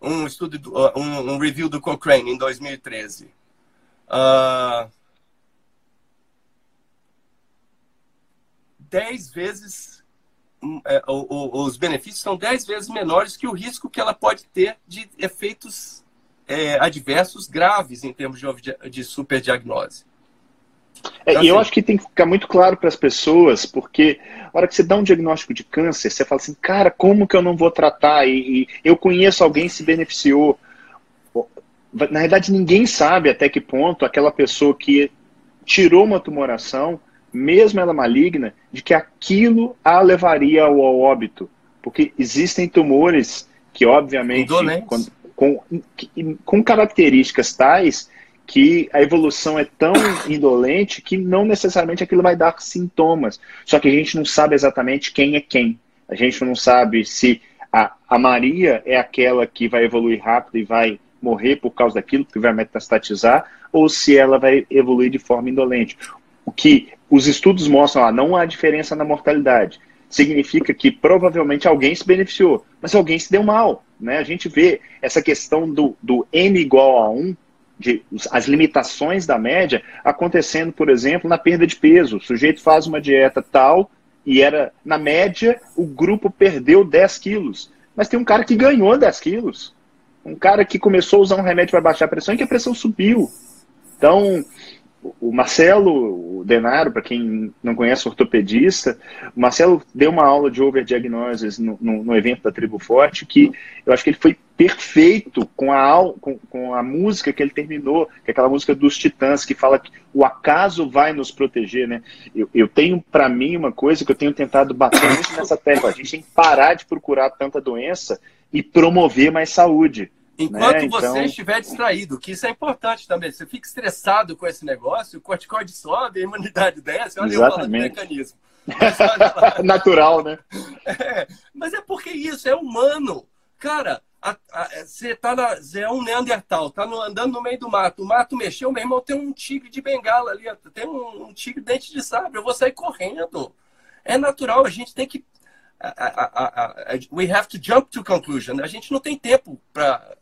um 0.01 0.27
estudo, 0.27 0.57
do, 0.57 0.77
um, 0.97 1.33
um, 1.33 1.37
review 1.37 1.69
do 1.69 1.81
Cochrane 1.81 2.31
em 2.31 2.37
2013. 2.37 3.25
Uh, 4.07 4.89
dez 8.79 9.29
vezes 9.29 10.03
hum, 10.61 10.81
é, 10.85 11.03
o, 11.07 11.59
o, 11.59 11.65
os 11.65 11.77
benefícios 11.77 12.21
são 12.21 12.37
dez 12.37 12.65
vezes 12.65 12.89
menores 12.89 13.35
que 13.35 13.47
o 13.47 13.53
risco 13.53 13.89
que 13.89 13.99
ela 13.99 14.13
pode 14.13 14.45
ter 14.45 14.77
de 14.87 15.09
efeitos 15.17 16.03
é, 16.47 16.79
adversos 16.79 17.47
graves 17.47 18.03
em 18.03 18.13
termos 18.13 18.39
de, 18.39 18.89
de 18.89 19.03
superdiagnose. 19.03 20.05
É, 21.25 21.31
então, 21.31 21.43
e 21.43 21.47
eu 21.47 21.55
assim, 21.55 21.61
acho 21.61 21.71
que 21.71 21.81
tem 21.81 21.97
que 21.97 22.03
ficar 22.03 22.25
muito 22.25 22.47
claro 22.47 22.77
para 22.77 22.87
as 22.87 22.95
pessoas, 22.95 23.65
porque 23.65 24.19
a 24.53 24.57
hora 24.57 24.67
que 24.67 24.75
você 24.75 24.83
dá 24.83 24.95
um 24.95 25.03
diagnóstico 25.03 25.53
de 25.53 25.63
câncer, 25.63 26.09
você 26.09 26.23
fala 26.23 26.41
assim, 26.41 26.55
cara, 26.61 26.89
como 26.89 27.27
que 27.27 27.35
eu 27.35 27.41
não 27.41 27.55
vou 27.55 27.69
tratar? 27.69 28.25
E, 28.27 28.61
e 28.61 28.67
eu 28.83 28.95
conheço 28.95 29.43
alguém 29.43 29.65
que 29.65 29.73
se 29.73 29.83
beneficiou. 29.83 30.57
Na 31.93 32.21
verdade, 32.21 32.51
ninguém 32.51 32.85
sabe 32.85 33.29
até 33.29 33.49
que 33.49 33.59
ponto 33.59 34.05
aquela 34.05 34.31
pessoa 34.31 34.75
que 34.75 35.11
tirou 35.65 36.05
uma 36.05 36.19
tumoração, 36.19 36.99
mesmo 37.33 37.79
ela 37.79 37.93
maligna, 37.93 38.53
de 38.71 38.81
que 38.81 38.93
aquilo 38.93 39.75
a 39.83 39.99
levaria 40.01 40.63
ao 40.63 40.99
óbito. 40.99 41.49
Porque 41.81 42.13
existem 42.17 42.67
tumores 42.67 43.49
que, 43.73 43.85
obviamente, 43.85 44.49
com, 44.85 45.05
com, 45.35 45.59
com 46.43 46.63
características 46.63 47.53
tais 47.53 48.09
que 48.47 48.89
a 48.93 49.01
evolução 49.01 49.59
é 49.59 49.65
tão 49.65 49.93
indolente 50.27 51.01
que 51.01 51.17
não 51.17 51.43
necessariamente 51.43 52.01
aquilo 52.01 52.23
vai 52.23 52.35
dar 52.35 52.55
sintomas. 52.59 53.39
Só 53.65 53.77
que 53.77 53.89
a 53.89 53.91
gente 53.91 54.15
não 54.15 54.23
sabe 54.23 54.55
exatamente 54.55 55.11
quem 55.11 55.35
é 55.35 55.41
quem. 55.41 55.77
A 56.07 56.15
gente 56.15 56.43
não 56.45 56.55
sabe 56.55 57.03
se 57.03 57.41
a, 57.71 57.93
a 58.07 58.17
Maria 58.17 58.81
é 58.85 58.95
aquela 58.95 59.45
que 59.45 59.67
vai 59.67 59.83
evoluir 59.83 60.23
rápido 60.23 60.57
e 60.57 60.63
vai 60.63 60.97
morrer 61.21 61.57
por 61.57 61.71
causa 61.71 61.95
daquilo, 61.95 62.23
que 62.23 62.39
vai 62.39 62.53
metastatizar, 62.53 63.45
ou 63.71 63.89
se 63.89 64.17
ela 64.17 64.39
vai 64.39 64.65
evoluir 64.69 65.09
de 65.09 65.19
forma 65.19 65.49
indolente. 65.49 65.97
O 66.45 66.51
que 66.51 66.89
os 67.09 67.27
estudos 67.27 67.67
mostram 67.67 68.03
lá, 68.03 68.11
não 68.13 68.33
há 68.33 68.45
diferença 68.45 68.95
na 68.95 69.03
mortalidade. 69.03 69.79
Significa 70.09 70.73
que 70.73 70.89
provavelmente 70.89 71.67
alguém 71.67 71.93
se 71.93 72.07
beneficiou, 72.07 72.65
mas 72.81 72.95
alguém 72.95 73.19
se 73.19 73.29
deu 73.29 73.43
mal. 73.43 73.83
Né? 73.99 74.19
A 74.19 74.23
gente 74.23 74.47
vê 74.47 74.79
essa 75.01 75.21
questão 75.21 75.69
do, 75.69 75.97
do 76.01 76.25
N 76.31 76.57
igual 76.57 77.03
a 77.03 77.09
1 77.09 77.35
de, 77.79 78.01
as 78.31 78.47
limitações 78.47 79.25
da 79.25 79.37
média 79.37 79.81
acontecendo, 80.03 80.71
por 80.71 80.89
exemplo, 80.89 81.29
na 81.29 81.37
perda 81.37 81.67
de 81.67 81.75
peso. 81.75 82.17
O 82.17 82.21
sujeito 82.21 82.61
faz 82.61 82.87
uma 82.87 83.01
dieta 83.01 83.41
tal 83.41 83.91
e 84.25 84.41
era, 84.41 84.73
na 84.83 84.97
média, 84.97 85.59
o 85.75 85.85
grupo 85.85 86.29
perdeu 86.29 86.83
10 86.83 87.17
quilos. 87.17 87.71
Mas 87.95 88.07
tem 88.07 88.19
um 88.19 88.25
cara 88.25 88.43
que 88.43 88.55
ganhou 88.55 88.97
10 88.97 89.19
quilos. 89.19 89.75
Um 90.25 90.35
cara 90.35 90.65
que 90.65 90.77
começou 90.77 91.19
a 91.19 91.21
usar 91.21 91.35
um 91.37 91.43
remédio 91.43 91.71
para 91.71 91.81
baixar 91.81 92.05
a 92.05 92.09
pressão 92.09 92.33
e 92.33 92.37
que 92.37 92.43
a 92.43 92.47
pressão 92.47 92.73
subiu. 92.73 93.29
Então, 93.97 94.43
o 95.21 95.31
Marcelo 95.31 96.39
o 96.39 96.43
Denaro, 96.43 96.91
para 96.91 97.01
quem 97.01 97.53
não 97.63 97.73
conhece 97.73 98.07
ortopedista, 98.07 98.97
o 99.35 99.39
Marcelo 99.39 99.81
deu 99.93 100.11
uma 100.11 100.25
aula 100.25 100.51
de 100.51 100.61
overdiagnosis 100.61 101.57
no, 101.57 101.77
no, 101.81 102.03
no, 102.03 102.15
evento 102.15 102.43
da 102.43 102.51
Tribo 102.51 102.77
Forte 102.77 103.25
que 103.25 103.51
eu 103.85 103.93
acho 103.93 104.03
que 104.03 104.11
ele 104.11 104.17
foi 104.19 104.37
perfeito 104.57 105.45
com 105.55 105.71
a, 105.71 106.13
com, 106.19 106.37
com 106.49 106.73
a 106.73 106.81
música 106.81 107.31
que 107.31 107.43
ele 107.43 107.51
terminou, 107.51 108.07
que 108.07 108.29
é 108.29 108.31
aquela 108.31 108.49
música 108.49 108.73
dos 108.73 108.97
Titãs, 108.97 109.45
que 109.45 109.53
fala 109.53 109.77
que 109.77 109.91
o 110.11 110.25
acaso 110.25 110.89
vai 110.89 111.13
nos 111.13 111.31
proteger, 111.31 111.87
né? 111.87 112.01
Eu, 112.35 112.49
eu 112.53 112.67
tenho 112.67 112.99
para 112.99 113.29
mim 113.29 113.55
uma 113.55 113.71
coisa 113.71 114.03
que 114.03 114.11
eu 114.11 114.15
tenho 114.15 114.33
tentado 114.33 114.73
bater 114.73 115.07
muito 115.13 115.31
nessa 115.33 115.55
tecla, 115.55 115.91
a 115.91 115.93
gente 115.93 116.09
tem 116.09 116.21
que 116.23 116.31
parar 116.31 116.73
de 116.73 116.87
procurar 116.87 117.29
tanta 117.29 117.61
doença 117.61 118.19
e 118.51 118.63
promover 118.63 119.31
mais 119.31 119.51
saúde. 119.51 120.11
Enquanto 120.39 120.81
né? 120.81 120.87
você 120.89 121.07
então... 121.07 121.25
estiver 121.25 121.61
distraído, 121.61 122.19
que 122.19 122.31
isso 122.31 122.47
é 122.47 122.49
importante 122.49 123.07
também. 123.07 123.31
Você 123.31 123.45
fica 123.45 123.67
estressado 123.67 124.35
com 124.35 124.47
esse 124.47 124.65
negócio, 124.65 125.19
o 125.19 125.21
corticoide 125.21 125.71
sobe, 125.71 126.19
a 126.19 126.23
imunidade 126.23 126.81
desce, 126.81 127.19
olha 127.19 127.27
Exatamente. 127.27 127.33
eu 127.33 127.51
falando 127.51 127.71
mecanismo. 127.71 128.37
Natural, 129.63 130.23
né? 130.23 130.39
É, 130.85 131.27
mas 131.53 131.73
é 131.73 131.81
porque 131.81 132.09
isso 132.09 132.49
é 132.49 132.55
humano. 132.55 133.25
Cara, 133.57 134.01
você, 134.83 135.15
tá 135.15 135.35
na, 135.35 135.57
é 135.75 135.89
um 135.89 136.03
Neandertal, 136.03 136.71
tá 136.71 136.85
no, 136.85 137.01
andando 137.01 137.33
no 137.33 137.41
meio 137.41 137.59
do 137.59 137.69
mato. 137.69 138.03
O 138.03 138.05
mato 138.05 138.35
mexeu, 138.35 138.71
meu 138.71 138.83
irmão, 138.83 138.99
tem 138.99 139.15
um 139.15 139.31
tigre 139.31 139.69
de 139.69 139.81
bengala 139.81 140.31
ali, 140.31 140.45
tem 140.73 140.87
um, 140.87 141.27
um 141.27 141.33
tigre 141.33 141.61
dente 141.61 141.93
de 141.93 142.03
sabre, 142.03 142.37
eu 142.37 142.43
vou 142.43 142.53
sair 142.53 142.71
correndo. 142.71 143.53
É 144.03 144.17
natural, 144.17 144.65
a 144.65 144.69
gente 144.69 144.93
tem 144.93 145.07
que 145.07 145.23
a, 145.79 145.89
a, 145.89 146.93
a, 146.93 146.99
we 147.11 147.27
have 147.27 147.47
to 147.47 147.57
jump 147.59 147.91
to 147.91 148.03
conclusion. 148.03 148.59
A 148.61 148.67
gente 148.67 148.91
não 148.91 148.99
tem 148.99 149.17
tempo 149.17 149.61
para. 149.71 150.17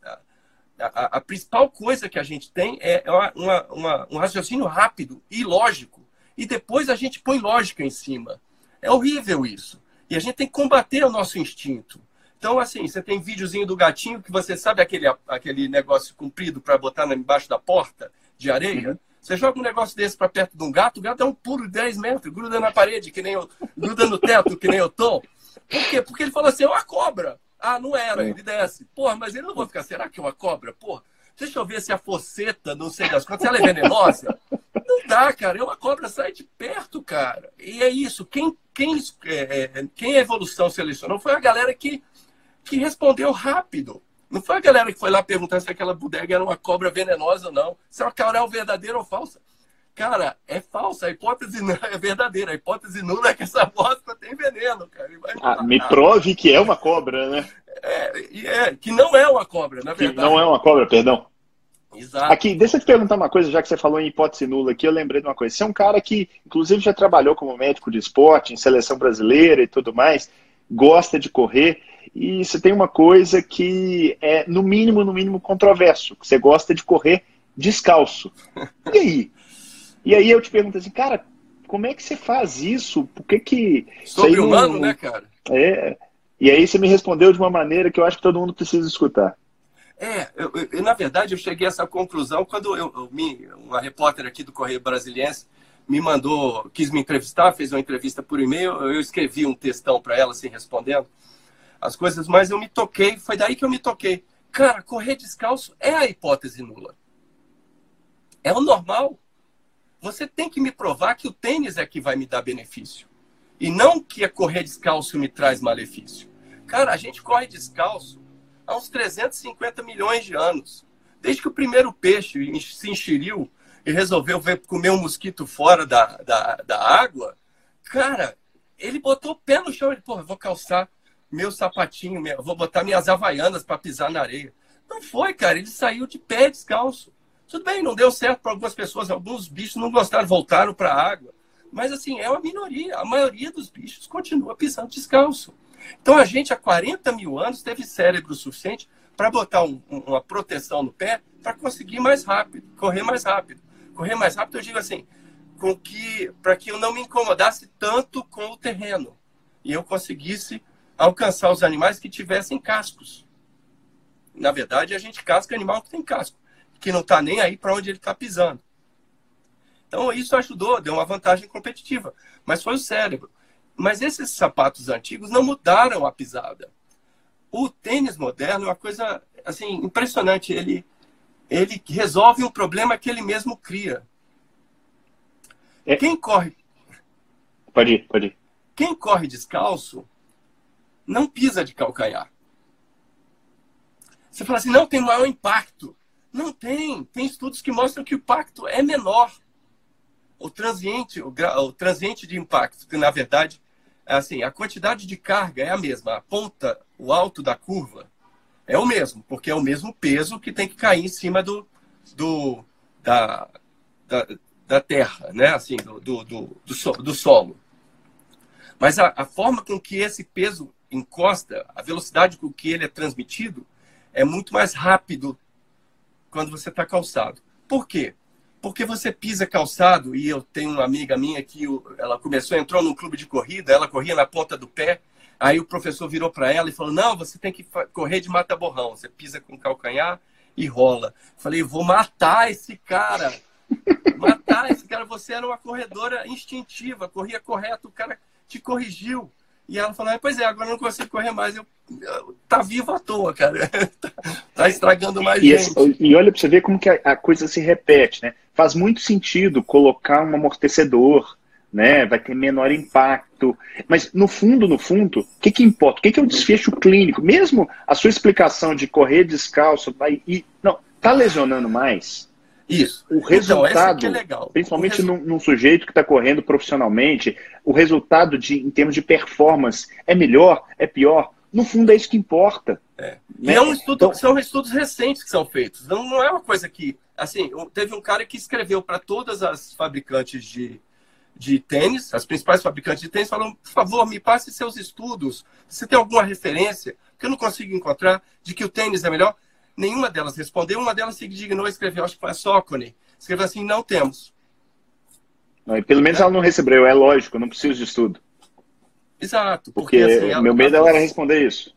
A, 0.78 1.22
principal 1.22 1.70
coisa 1.70 2.06
que 2.06 2.18
a 2.18 2.22
gente 2.22 2.52
tem 2.52 2.78
é 2.82 3.02
uma, 3.34 3.64
uma, 3.72 4.08
um 4.10 4.18
raciocínio 4.18 4.66
rápido 4.66 5.22
e 5.30 5.42
lógico. 5.42 6.06
E 6.36 6.44
depois 6.44 6.90
a 6.90 6.94
gente 6.94 7.20
põe 7.20 7.38
lógica 7.38 7.82
em 7.82 7.88
cima. 7.88 8.38
É 8.82 8.90
horrível 8.90 9.46
isso. 9.46 9.82
E 10.10 10.14
a 10.14 10.18
gente 10.18 10.34
tem 10.34 10.46
que 10.46 10.52
combater 10.52 11.02
o 11.02 11.10
nosso 11.10 11.38
instinto. 11.38 11.98
Então, 12.46 12.60
assim, 12.60 12.86
você 12.86 13.02
tem 13.02 13.20
videozinho 13.20 13.66
do 13.66 13.74
gatinho 13.74 14.22
que 14.22 14.30
você 14.30 14.56
sabe 14.56 14.80
aquele, 14.80 15.12
aquele 15.26 15.66
negócio 15.66 16.14
comprido 16.14 16.60
para 16.60 16.78
botar 16.78 17.04
embaixo 17.12 17.48
da 17.48 17.58
porta 17.58 18.12
de 18.38 18.52
areia? 18.52 18.90
Uhum. 18.90 18.98
Você 19.20 19.36
joga 19.36 19.58
um 19.58 19.62
negócio 19.62 19.96
desse 19.96 20.16
para 20.16 20.28
perto 20.28 20.56
de 20.56 20.62
um 20.62 20.70
gato, 20.70 20.98
o 20.98 21.00
gato 21.00 21.24
é 21.24 21.26
um 21.26 21.34
puro 21.34 21.64
de 21.64 21.72
10 21.72 21.96
metros, 21.96 22.32
gruda 22.32 22.60
na 22.60 22.70
parede, 22.70 23.10
que 23.10 23.20
nem 23.20 23.32
eu, 23.32 23.50
gruda 23.76 24.06
no 24.06 24.16
teto, 24.16 24.56
que 24.56 24.68
nem 24.68 24.78
eu 24.78 24.88
tô. 24.88 25.20
Por 25.68 25.90
quê? 25.90 26.00
Porque 26.00 26.22
ele 26.22 26.30
falou 26.30 26.48
assim, 26.48 26.62
é 26.62 26.68
uma 26.68 26.84
cobra. 26.84 27.36
Ah, 27.58 27.80
não 27.80 27.96
era, 27.96 28.22
ele 28.22 28.40
desce. 28.44 28.84
Porra, 28.94 29.16
mas 29.16 29.34
ele 29.34 29.48
não 29.48 29.54
vai 29.56 29.66
ficar, 29.66 29.82
será 29.82 30.08
que 30.08 30.20
é 30.20 30.22
uma 30.22 30.32
cobra? 30.32 30.72
Porra, 30.72 31.02
deixa 31.36 31.58
eu 31.58 31.66
ver 31.66 31.82
se 31.82 31.92
a 31.92 31.98
foceta, 31.98 32.76
não 32.76 32.90
sei 32.90 33.08
das 33.10 33.24
quantas, 33.24 33.44
ela 33.44 33.58
é 33.58 33.62
venenosa. 33.62 34.38
Não 34.86 35.04
dá, 35.08 35.32
cara. 35.32 35.58
É 35.58 35.62
uma 35.64 35.76
cobra 35.76 36.08
sai 36.08 36.30
de 36.30 36.44
perto, 36.44 37.02
cara. 37.02 37.52
E 37.58 37.82
é 37.82 37.88
isso. 37.88 38.24
Quem, 38.24 38.56
quem, 38.72 38.96
é, 39.24 39.70
é, 39.74 39.88
quem 39.96 40.16
a 40.16 40.20
evolução 40.20 40.70
selecionou 40.70 41.18
foi 41.18 41.32
a 41.32 41.40
galera 41.40 41.74
que, 41.74 42.02
que 42.66 42.76
respondeu 42.76 43.30
rápido. 43.30 44.02
Não 44.28 44.42
foi 44.42 44.56
a 44.56 44.60
galera 44.60 44.92
que 44.92 44.98
foi 44.98 45.10
lá 45.10 45.22
perguntar 45.22 45.60
se 45.60 45.70
aquela 45.70 45.94
bodega 45.94 46.34
era 46.34 46.44
uma 46.44 46.56
cobra 46.56 46.90
venenosa 46.90 47.46
ou 47.46 47.52
não. 47.52 47.76
Se 47.88 48.02
é 48.02 48.06
uma 48.06 48.12
coral 48.12 48.48
verdadeira 48.48 48.98
ou 48.98 49.04
falsa. 49.04 49.40
Cara, 49.94 50.36
é 50.46 50.60
falsa. 50.60 51.06
A 51.06 51.10
hipótese 51.10 51.62
não 51.62 51.78
é 51.80 51.96
verdadeira. 51.96 52.50
A 52.50 52.54
hipótese 52.54 53.02
nula 53.02 53.30
é 53.30 53.34
que 53.34 53.44
essa 53.44 53.64
bosta 53.64 54.14
tem 54.16 54.34
veneno, 54.34 54.86
cara. 54.88 55.08
Ah, 55.40 55.62
me 55.62 55.80
prove 55.88 56.34
que 56.34 56.52
é 56.52 56.60
uma 56.60 56.76
cobra, 56.76 57.30
né? 57.30 57.48
É, 57.82 58.20
é, 58.46 58.74
que 58.74 58.90
não 58.90 59.16
é 59.16 59.28
uma 59.28 59.46
cobra, 59.46 59.80
na 59.82 59.94
verdade. 59.94 60.14
Que 60.14 60.20
não 60.20 60.38
é 60.38 60.44
uma 60.44 60.58
cobra, 60.58 60.86
perdão. 60.86 61.26
Exato. 61.94 62.30
Aqui, 62.30 62.54
deixa 62.54 62.76
eu 62.76 62.80
te 62.80 62.86
perguntar 62.86 63.14
uma 63.14 63.30
coisa, 63.30 63.50
já 63.50 63.62
que 63.62 63.68
você 63.68 63.76
falou 63.76 63.98
em 63.98 64.08
hipótese 64.08 64.46
nula 64.46 64.72
aqui, 64.72 64.86
eu 64.86 64.92
lembrei 64.92 65.20
de 65.22 65.28
uma 65.28 65.34
coisa. 65.34 65.54
Você 65.54 65.62
é 65.62 65.66
um 65.66 65.72
cara 65.72 66.00
que, 66.00 66.28
inclusive, 66.44 66.82
já 66.82 66.92
trabalhou 66.92 67.34
como 67.34 67.56
médico 67.56 67.90
de 67.90 67.98
esporte, 67.98 68.52
em 68.52 68.56
seleção 68.56 68.98
brasileira 68.98 69.62
e 69.62 69.66
tudo 69.66 69.94
mais, 69.94 70.30
gosta 70.70 71.18
de 71.18 71.30
correr, 71.30 71.80
e 72.18 72.42
você 72.42 72.58
tem 72.58 72.72
uma 72.72 72.88
coisa 72.88 73.42
que 73.42 74.16
é, 74.22 74.48
no 74.48 74.62
mínimo, 74.62 75.04
no 75.04 75.12
mínimo, 75.12 75.38
controverso, 75.38 76.16
que 76.16 76.26
você 76.26 76.38
gosta 76.38 76.74
de 76.74 76.82
correr 76.82 77.24
descalço. 77.54 78.32
E 78.94 78.98
aí? 78.98 79.32
E 80.02 80.14
aí 80.14 80.30
eu 80.30 80.40
te 80.40 80.50
pergunto 80.50 80.78
assim, 80.78 80.88
cara, 80.88 81.26
como 81.66 81.86
é 81.86 81.92
que 81.92 82.02
você 82.02 82.16
faz 82.16 82.62
isso? 82.62 83.04
Por 83.14 83.24
que 83.24 83.38
que... 83.38 83.86
Sobre-humano, 84.06 84.74
não... 84.74 84.80
né, 84.80 84.94
cara? 84.94 85.24
É, 85.50 85.98
e 86.40 86.50
aí 86.50 86.66
você 86.66 86.78
me 86.78 86.88
respondeu 86.88 87.32
de 87.32 87.38
uma 87.38 87.50
maneira 87.50 87.90
que 87.90 88.00
eu 88.00 88.04
acho 88.04 88.16
que 88.16 88.22
todo 88.22 88.40
mundo 88.40 88.54
precisa 88.54 88.88
escutar. 88.88 89.36
É, 89.98 90.28
eu, 90.36 90.50
eu, 90.72 90.82
na 90.82 90.94
verdade 90.94 91.34
eu 91.34 91.38
cheguei 91.38 91.66
a 91.66 91.68
essa 91.68 91.86
conclusão 91.86 92.44
quando 92.46 92.76
eu, 92.76 92.92
eu 92.94 93.08
me, 93.10 93.46
uma 93.56 93.80
repórter 93.80 94.26
aqui 94.26 94.42
do 94.42 94.52
Correio 94.52 94.80
Brasiliense 94.80 95.46
me 95.86 96.00
mandou, 96.00 96.70
quis 96.72 96.90
me 96.90 97.00
entrevistar, 97.00 97.52
fez 97.52 97.72
uma 97.72 97.80
entrevista 97.80 98.22
por 98.22 98.40
e-mail, 98.40 98.72
eu 98.72 99.00
escrevi 99.00 99.44
um 99.44 99.54
textão 99.54 100.00
para 100.00 100.16
ela, 100.16 100.32
assim, 100.32 100.48
respondendo 100.48 101.06
as 101.80 101.96
coisas, 101.96 102.26
mas 102.28 102.50
eu 102.50 102.58
me 102.58 102.68
toquei, 102.68 103.18
foi 103.18 103.36
daí 103.36 103.54
que 103.54 103.64
eu 103.64 103.70
me 103.70 103.78
toquei. 103.78 104.24
Cara, 104.50 104.82
correr 104.82 105.16
descalço 105.16 105.76
é 105.78 105.90
a 105.94 106.06
hipótese 106.06 106.62
nula. 106.62 106.96
É 108.42 108.52
o 108.52 108.60
normal. 108.60 109.18
Você 110.00 110.26
tem 110.26 110.48
que 110.48 110.60
me 110.60 110.70
provar 110.70 111.14
que 111.14 111.28
o 111.28 111.32
tênis 111.32 111.76
é 111.76 111.86
que 111.86 112.00
vai 112.00 112.16
me 112.16 112.26
dar 112.26 112.42
benefício. 112.42 113.08
E 113.58 113.70
não 113.70 114.00
que 114.00 114.24
a 114.24 114.28
correr 114.28 114.62
descalço 114.62 115.18
me 115.18 115.28
traz 115.28 115.60
malefício. 115.60 116.30
Cara, 116.66 116.92
a 116.92 116.96
gente 116.96 117.22
corre 117.22 117.46
descalço 117.46 118.20
há 118.66 118.76
uns 118.76 118.88
350 118.88 119.82
milhões 119.82 120.24
de 120.24 120.34
anos. 120.34 120.86
Desde 121.20 121.42
que 121.42 121.48
o 121.48 121.52
primeiro 121.52 121.92
peixe 121.92 122.38
se 122.60 122.90
enxeriu 122.90 123.50
e 123.84 123.92
resolveu 123.92 124.40
ver, 124.40 124.64
comer 124.66 124.90
um 124.90 125.00
mosquito 125.00 125.46
fora 125.46 125.86
da, 125.86 126.16
da, 126.18 126.56
da 126.56 127.00
água, 127.00 127.36
cara, 127.84 128.36
ele 128.78 128.98
botou 128.98 129.32
o 129.32 129.36
pé 129.36 129.60
no 129.60 129.72
chão 129.72 129.92
e, 129.92 130.00
porra, 130.00 130.22
vou 130.22 130.36
calçar 130.36 130.88
meu 131.30 131.50
sapatinho, 131.50 132.20
meu, 132.20 132.42
vou 132.42 132.56
botar 132.56 132.84
minhas 132.84 133.08
havaianas 133.08 133.62
para 133.62 133.78
pisar 133.78 134.10
na 134.10 134.20
areia. 134.20 134.52
Não 134.88 135.02
foi, 135.02 135.34
cara, 135.34 135.58
ele 135.58 135.66
saiu 135.66 136.06
de 136.06 136.18
pé 136.18 136.48
descalço. 136.48 137.12
Tudo 137.48 137.64
bem, 137.64 137.82
não 137.82 137.94
deu 137.94 138.10
certo 138.10 138.40
para 138.40 138.52
algumas 138.52 138.74
pessoas, 138.74 139.10
alguns 139.10 139.48
bichos 139.48 139.76
não 139.76 139.90
gostaram, 139.90 140.26
voltaram 140.26 140.74
para 140.74 140.92
a 140.92 141.10
água. 141.10 141.34
Mas, 141.72 141.92
assim, 141.92 142.18
é 142.20 142.30
uma 142.30 142.40
minoria. 142.40 142.96
A 142.96 143.04
maioria 143.04 143.50
dos 143.50 143.68
bichos 143.68 144.06
continua 144.06 144.56
pisando 144.56 144.88
descalço. 144.88 145.54
Então, 146.00 146.16
a 146.16 146.24
gente, 146.24 146.52
há 146.52 146.56
40 146.56 147.12
mil 147.12 147.38
anos, 147.38 147.62
teve 147.62 147.84
cérebro 147.84 148.34
suficiente 148.34 148.88
para 149.16 149.30
botar 149.30 149.64
um, 149.64 149.80
uma 149.88 150.20
proteção 150.20 150.82
no 150.82 150.92
pé 150.92 151.20
para 151.42 151.54
conseguir 151.54 152.00
mais 152.00 152.24
rápido, 152.24 152.66
correr 152.76 153.02
mais 153.02 153.24
rápido. 153.24 153.60
Correr 153.94 154.14
mais 154.14 154.36
rápido, 154.36 154.58
eu 154.58 154.62
digo 154.62 154.78
assim, 154.78 155.06
com 155.58 155.74
que 155.76 156.30
para 156.42 156.56
que 156.56 156.70
eu 156.70 156.78
não 156.78 156.92
me 156.92 157.00
incomodasse 157.00 157.66
tanto 157.78 158.22
com 158.24 158.52
o 158.52 158.56
terreno 158.56 159.16
e 159.64 159.72
eu 159.72 159.82
conseguisse 159.82 160.62
alcançar 160.96 161.50
os 161.50 161.62
animais 161.62 161.98
que 161.98 162.08
tivessem 162.08 162.58
cascos. 162.58 163.26
Na 164.34 164.52
verdade, 164.52 164.94
a 164.94 164.98
gente 164.98 165.22
casca 165.24 165.54
animal 165.54 165.82
que 165.82 165.90
tem 165.90 166.02
casco, 166.02 166.38
que 166.80 166.92
não 166.92 167.00
está 167.00 167.20
nem 167.22 167.40
aí 167.40 167.56
para 167.56 167.74
onde 167.74 167.90
ele 167.90 167.98
está 167.98 168.14
pisando. 168.14 168.60
Então, 169.88 170.12
isso 170.12 170.36
ajudou, 170.36 170.80
deu 170.80 170.94
uma 170.94 171.04
vantagem 171.04 171.48
competitiva. 171.48 172.12
Mas 172.44 172.62
foi 172.62 172.74
o 172.74 172.78
cérebro. 172.78 173.30
Mas 173.76 174.02
esses 174.02 174.30
sapatos 174.30 174.88
antigos 174.88 175.30
não 175.30 175.42
mudaram 175.42 176.04
a 176.06 176.12
pisada. 176.12 176.72
O 177.50 177.68
tênis 177.68 178.16
moderno 178.16 178.64
é 178.64 178.68
uma 178.68 178.74
coisa 178.74 179.22
assim 179.44 179.76
impressionante. 179.76 180.52
Ele, 180.52 180.84
ele 181.48 181.80
resolve 181.86 182.42
um 182.42 182.50
problema 182.50 182.98
que 182.98 183.08
ele 183.08 183.22
mesmo 183.22 183.56
cria. 183.56 184.06
É. 185.84 185.96
Quem 185.96 186.16
corre. 186.16 186.56
Pode 187.72 187.92
ir, 187.92 188.08
pode 188.08 188.26
ir. 188.26 188.38
Quem 188.74 188.94
corre 188.94 189.26
descalço 189.26 190.06
não 191.06 191.26
pisa 191.26 191.64
de 191.64 191.74
calcanhar. 191.74 192.30
Você 194.30 194.44
fala 194.44 194.58
assim, 194.58 194.70
não 194.70 194.86
tem 194.86 195.00
maior 195.00 195.26
impacto. 195.26 195.96
Não 196.32 196.52
tem. 196.52 197.04
Tem 197.04 197.24
estudos 197.24 197.62
que 197.62 197.72
mostram 197.72 198.04
que 198.04 198.14
o 198.14 198.18
impacto 198.18 198.68
é 198.68 198.82
menor. 198.82 199.32
O 200.38 200.50
transiente, 200.50 201.22
o, 201.22 201.28
o 201.28 201.72
transiente 201.72 202.26
de 202.26 202.38
impacto, 202.38 202.86
que 202.86 202.98
na 202.98 203.10
verdade 203.10 203.62
é 204.04 204.14
assim, 204.14 204.42
a 204.42 204.50
quantidade 204.50 205.06
de 205.06 205.16
carga 205.16 205.62
é 205.62 205.70
a 205.70 205.78
mesma. 205.78 206.16
A 206.16 206.20
ponta, 206.20 206.78
o 206.98 207.12
alto 207.12 207.42
da 207.42 207.56
curva 207.56 208.10
é 208.66 208.76
o 208.76 208.84
mesmo, 208.84 209.24
porque 209.26 209.50
é 209.50 209.54
o 209.54 209.62
mesmo 209.62 209.94
peso 209.94 210.38
que 210.38 210.52
tem 210.52 210.68
que 210.68 210.76
cair 210.76 211.04
em 211.04 211.08
cima 211.08 211.42
do, 211.42 211.66
do 212.14 212.64
da, 213.02 213.48
da, 214.06 214.26
da 214.66 214.80
terra, 214.80 215.32
né? 215.32 215.48
Assim, 215.54 215.76
do, 215.76 215.98
do, 215.98 216.24
do, 216.24 216.56
do, 216.64 216.92
do 217.02 217.14
solo. 217.14 217.56
Mas 218.78 218.98
a, 218.98 219.14
a 219.16 219.24
forma 219.24 219.62
com 219.62 219.80
que 219.80 219.96
esse 219.96 220.22
peso 220.22 220.74
encosta, 220.90 221.66
a 221.74 221.82
velocidade 221.82 222.36
com 222.36 222.52
que 222.52 222.70
ele 222.70 222.84
é 222.84 222.88
transmitido, 222.88 223.66
é 224.12 224.24
muito 224.24 224.52
mais 224.52 224.74
rápido 224.74 225.38
quando 226.30 226.50
você 226.50 226.68
está 226.68 226.84
calçado. 226.84 227.40
Por 227.68 227.86
quê? 227.86 228.14
porque 228.66 228.84
você 228.84 229.12
pisa 229.12 229.46
calçado, 229.46 230.16
e 230.16 230.28
eu 230.28 230.42
tenho 230.42 230.70
uma 230.70 230.84
amiga 230.84 231.16
minha 231.16 231.40
que 231.40 231.64
ela 231.98 232.18
começou, 232.18 232.58
entrou 232.58 232.82
num 232.82 232.96
clube 232.96 233.16
de 233.16 233.24
corrida, 233.24 233.72
ela 233.72 233.86
corria 233.86 234.12
na 234.12 234.26
ponta 234.26 234.56
do 234.56 234.66
pé, 234.66 235.00
aí 235.38 235.60
o 235.60 235.64
professor 235.64 236.08
virou 236.08 236.32
para 236.32 236.52
ela 236.52 236.68
e 236.68 236.72
falou, 236.72 236.92
não, 236.92 237.16
você 237.16 237.38
tem 237.38 237.52
que 237.52 237.64
correr 237.92 238.18
de 238.18 238.28
mata-borrão, 238.28 238.96
você 238.96 239.08
pisa 239.08 239.40
com 239.40 239.56
calcanhar 239.56 240.20
e 240.56 240.66
rola. 240.66 241.14
Falei, 241.36 241.62
vou 241.62 241.84
matar 241.84 242.50
esse 242.50 242.76
cara, 242.78 243.32
matar 244.18 244.68
esse 244.68 244.84
cara, 244.84 245.04
você 245.04 245.34
era 245.34 245.46
uma 245.46 245.58
corredora 245.58 246.26
instintiva, 246.26 247.08
corria 247.08 247.38
correto, 247.38 247.86
o 247.86 247.92
cara 247.92 248.18
te 248.48 248.58
corrigiu. 248.58 249.30
E 249.68 249.78
ela 249.78 249.92
falou, 249.92 250.12
ah, 250.12 250.18
pois 250.18 250.38
é, 250.38 250.44
agora 250.44 250.68
eu 250.68 250.72
não 250.72 250.78
consigo 250.78 251.08
correr 251.08 251.32
mais. 251.32 251.56
Eu, 251.56 251.66
eu 252.00 252.36
tá 252.48 252.62
vivo 252.62 252.92
à 252.92 252.98
toa, 253.00 253.34
cara. 253.34 253.68
tá, 254.00 254.12
tá 254.54 254.68
estragando 254.68 255.22
mais 255.22 255.42
e, 255.42 255.56
gente. 255.56 255.96
e 255.98 256.14
olha 256.14 256.30
para 256.30 256.40
você 256.40 256.48
ver 256.48 256.60
como 256.60 256.78
que 256.78 256.88
a, 256.88 257.00
a, 257.04 257.16
coisa 257.16 257.48
se 257.48 257.60
repete, 257.60 258.22
né? 258.22 258.34
Faz 258.54 258.74
muito 258.74 259.00
sentido 259.00 259.62
colocar 259.62 260.24
um 260.24 260.34
amortecedor, 260.34 261.36
né? 261.72 262.06
Vai 262.06 262.20
ter 262.20 262.34
menor 262.34 262.70
impacto. 262.70 263.58
Mas 263.88 264.12
no 264.12 264.28
fundo, 264.28 264.68
no 264.68 264.78
fundo, 264.78 265.20
o 265.20 265.26
que, 265.40 265.50
que 265.50 265.64
importa? 265.64 265.98
O 265.98 266.02
que, 266.02 266.12
que 266.12 266.20
é 266.20 266.22
o 266.22 266.26
desfecho 266.26 266.70
clínico? 266.70 267.20
Mesmo 267.20 267.68
a 267.86 267.94
sua 267.94 268.10
explicação 268.10 268.74
de 268.74 268.86
correr 268.86 269.24
descalço 269.24 269.92
vai, 269.98 270.22
e 270.28 270.44
não, 270.62 270.78
tá 271.00 271.12
lesionando 271.12 271.68
mais? 271.68 272.25
Isso. 272.68 273.04
O 273.08 273.18
então, 273.18 273.28
resultado, 273.28 273.98
então, 273.98 274.10
é 274.10 274.12
legal. 274.12 274.50
principalmente 274.52 274.96
resu... 274.96 275.06
num, 275.06 275.18
num, 275.18 275.40
sujeito 275.40 275.86
que 275.86 275.92
está 275.92 276.02
correndo 276.02 276.42
profissionalmente, 276.42 277.36
o 277.64 277.72
resultado 277.72 278.36
de, 278.36 278.58
em 278.58 278.70
termos 278.70 278.94
de 278.94 279.02
performance 279.02 279.86
é 280.06 280.14
melhor, 280.14 280.64
é 280.76 280.86
pior? 280.86 281.32
No 281.52 281.64
fundo, 281.64 281.92
é 281.92 281.94
isso 281.94 282.10
que 282.10 282.16
importa. 282.16 282.80
É. 282.98 283.18
Né? 283.38 283.52
E 283.52 283.54
é 283.54 283.60
um 283.60 283.72
estudo, 283.72 284.06
então... 284.06 284.14
são 284.14 284.38
estudos 284.38 284.72
recentes 284.72 285.22
que 285.22 285.30
são 285.30 285.46
feitos. 285.46 285.86
Não, 285.86 286.04
não 286.04 286.22
é 286.22 286.30
uma 286.30 286.40
coisa 286.40 286.68
que. 286.68 286.98
Assim, 287.16 287.50
teve 287.72 287.94
um 287.94 288.00
cara 288.00 288.26
que 288.26 288.36
escreveu 288.36 288.82
para 288.82 288.98
todas 288.98 289.42
as 289.42 289.72
fabricantes 289.72 290.44
de, 290.44 290.78
de 291.34 291.58
tênis, 291.58 292.12
as 292.12 292.26
principais 292.26 292.62
fabricantes 292.62 293.00
de 293.00 293.08
tênis, 293.08 293.28
falou: 293.28 293.54
por 293.54 293.70
favor, 293.70 294.06
me 294.06 294.20
passe 294.20 294.52
seus 294.52 294.76
estudos. 294.76 295.44
Você 295.66 295.86
tem 295.86 295.98
alguma 295.98 296.22
referência? 296.22 296.94
Que 297.18 297.24
eu 297.24 297.30
não 297.30 297.38
consigo 297.38 297.74
encontrar 297.74 298.22
de 298.42 298.52
que 298.52 298.64
o 298.64 298.68
tênis 298.68 299.04
é 299.04 299.08
melhor. 299.08 299.34
Nenhuma 299.76 300.08
delas 300.08 300.36
respondeu, 300.36 300.80
uma 300.80 300.94
delas 300.94 301.16
se 301.16 301.28
dignou 301.28 301.66
a 301.66 301.68
escrever, 301.68 302.02
acho 302.02 302.14
que 302.14 302.20
foi 302.20 302.30
a 302.30 302.34
Socone. 302.34 302.96
Escreveu 303.18 303.44
assim: 303.44 303.64
não 303.64 303.82
temos. 303.82 304.34
Não, 305.66 305.82
pelo 305.82 306.00
menos 306.00 306.20
é. 306.20 306.22
ela 306.22 306.32
não 306.32 306.40
recebeu, 306.40 306.86
é 306.86 306.94
lógico, 306.94 307.38
não 307.38 307.48
preciso 307.48 307.74
de 307.74 307.84
estudo. 307.84 308.20
Exato. 309.20 309.72
Porque, 309.72 309.98
porque 309.98 310.12
assim, 310.12 310.30
ela, 310.30 310.42
meu 310.42 310.54
medo 310.54 310.76
ela, 310.76 310.88
era 310.88 310.98
responder 310.98 311.46
isso. 311.46 311.74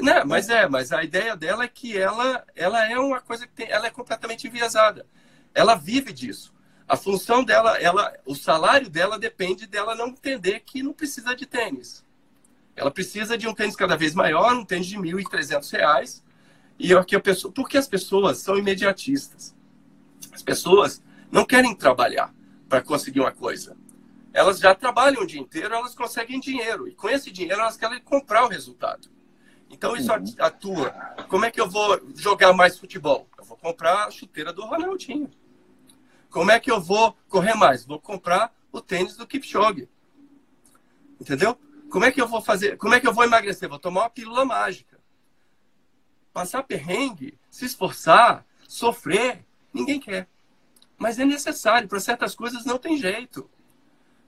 Né, 0.00 0.22
mas 0.24 0.48
é, 0.48 0.68
mas 0.68 0.92
a 0.92 1.02
ideia 1.02 1.34
dela 1.34 1.64
é 1.64 1.68
que 1.68 1.98
ela, 1.98 2.44
ela 2.54 2.88
é 2.88 2.96
uma 2.96 3.20
coisa 3.20 3.46
que 3.46 3.52
tem, 3.52 3.68
ela 3.68 3.86
é 3.86 3.90
completamente 3.90 4.46
enviesada. 4.46 5.04
Ela 5.52 5.74
vive 5.74 6.12
disso. 6.12 6.54
A 6.86 6.96
função 6.96 7.42
dela, 7.42 7.76
ela, 7.78 8.12
o 8.24 8.34
salário 8.34 8.88
dela 8.88 9.18
depende 9.18 9.66
dela 9.66 9.94
não 9.94 10.08
entender 10.08 10.60
que 10.60 10.82
não 10.82 10.92
precisa 10.92 11.34
de 11.34 11.46
tênis. 11.46 12.04
Ela 12.76 12.90
precisa 12.90 13.36
de 13.36 13.48
um 13.48 13.54
tênis 13.54 13.74
cada 13.74 13.96
vez 13.96 14.14
maior, 14.14 14.54
um 14.54 14.64
tênis 14.64 14.86
de 14.86 14.96
R$ 14.96 15.02
1.300, 15.02 16.22
e 16.78 16.94
aqui 16.94 17.14
a 17.14 17.20
pessoa, 17.20 17.52
porque 17.52 17.78
as 17.78 17.86
pessoas 17.86 18.38
são 18.38 18.56
imediatistas. 18.56 19.54
As 20.32 20.42
pessoas 20.42 21.02
não 21.30 21.44
querem 21.44 21.74
trabalhar 21.74 22.34
para 22.68 22.82
conseguir 22.82 23.20
uma 23.20 23.32
coisa. 23.32 23.76
Elas 24.32 24.58
já 24.58 24.74
trabalham 24.74 25.22
o 25.22 25.26
dia 25.26 25.40
inteiro, 25.40 25.74
elas 25.74 25.94
conseguem 25.94 26.40
dinheiro. 26.40 26.88
E 26.88 26.94
com 26.94 27.08
esse 27.08 27.30
dinheiro 27.30 27.60
elas 27.60 27.76
querem 27.76 28.00
comprar 28.00 28.44
o 28.44 28.48
resultado. 28.48 29.08
Então 29.70 29.96
isso 29.96 30.12
uhum. 30.12 30.24
atua. 30.38 30.90
Como 31.28 31.44
é 31.44 31.50
que 31.50 31.60
eu 31.60 31.68
vou 31.68 32.00
jogar 32.14 32.52
mais 32.52 32.78
futebol? 32.78 33.28
Eu 33.38 33.44
vou 33.44 33.56
comprar 33.56 34.06
a 34.06 34.10
chuteira 34.10 34.52
do 34.52 34.62
Ronaldinho. 34.62 35.30
Como 36.30 36.50
é 36.50 36.58
que 36.58 36.70
eu 36.70 36.80
vou 36.80 37.16
correr 37.28 37.54
mais? 37.54 37.84
Vou 37.84 38.00
comprar 38.00 38.54
o 38.70 38.80
tênis 38.80 39.16
do 39.16 39.26
Kipchoge. 39.26 39.88
Entendeu? 41.20 41.58
Como 41.90 42.04
é 42.06 42.10
que 42.10 42.20
eu 42.20 42.26
vou 42.26 42.40
fazer? 42.40 42.76
Como 42.78 42.94
é 42.94 43.00
que 43.00 43.06
eu 43.06 43.12
vou 43.12 43.24
emagrecer? 43.24 43.68
Vou 43.68 43.78
tomar 43.78 44.02
uma 44.02 44.10
pílula 44.10 44.44
mágica. 44.44 44.91
Passar 46.32 46.62
perrengue, 46.62 47.34
se 47.50 47.64
esforçar, 47.64 48.44
sofrer, 48.66 49.40
ninguém 49.72 50.00
quer. 50.00 50.26
Mas 50.96 51.18
é 51.18 51.24
necessário. 51.24 51.88
Para 51.88 52.00
certas 52.00 52.34
coisas 52.34 52.64
não 52.64 52.78
tem 52.78 52.96
jeito. 52.96 53.48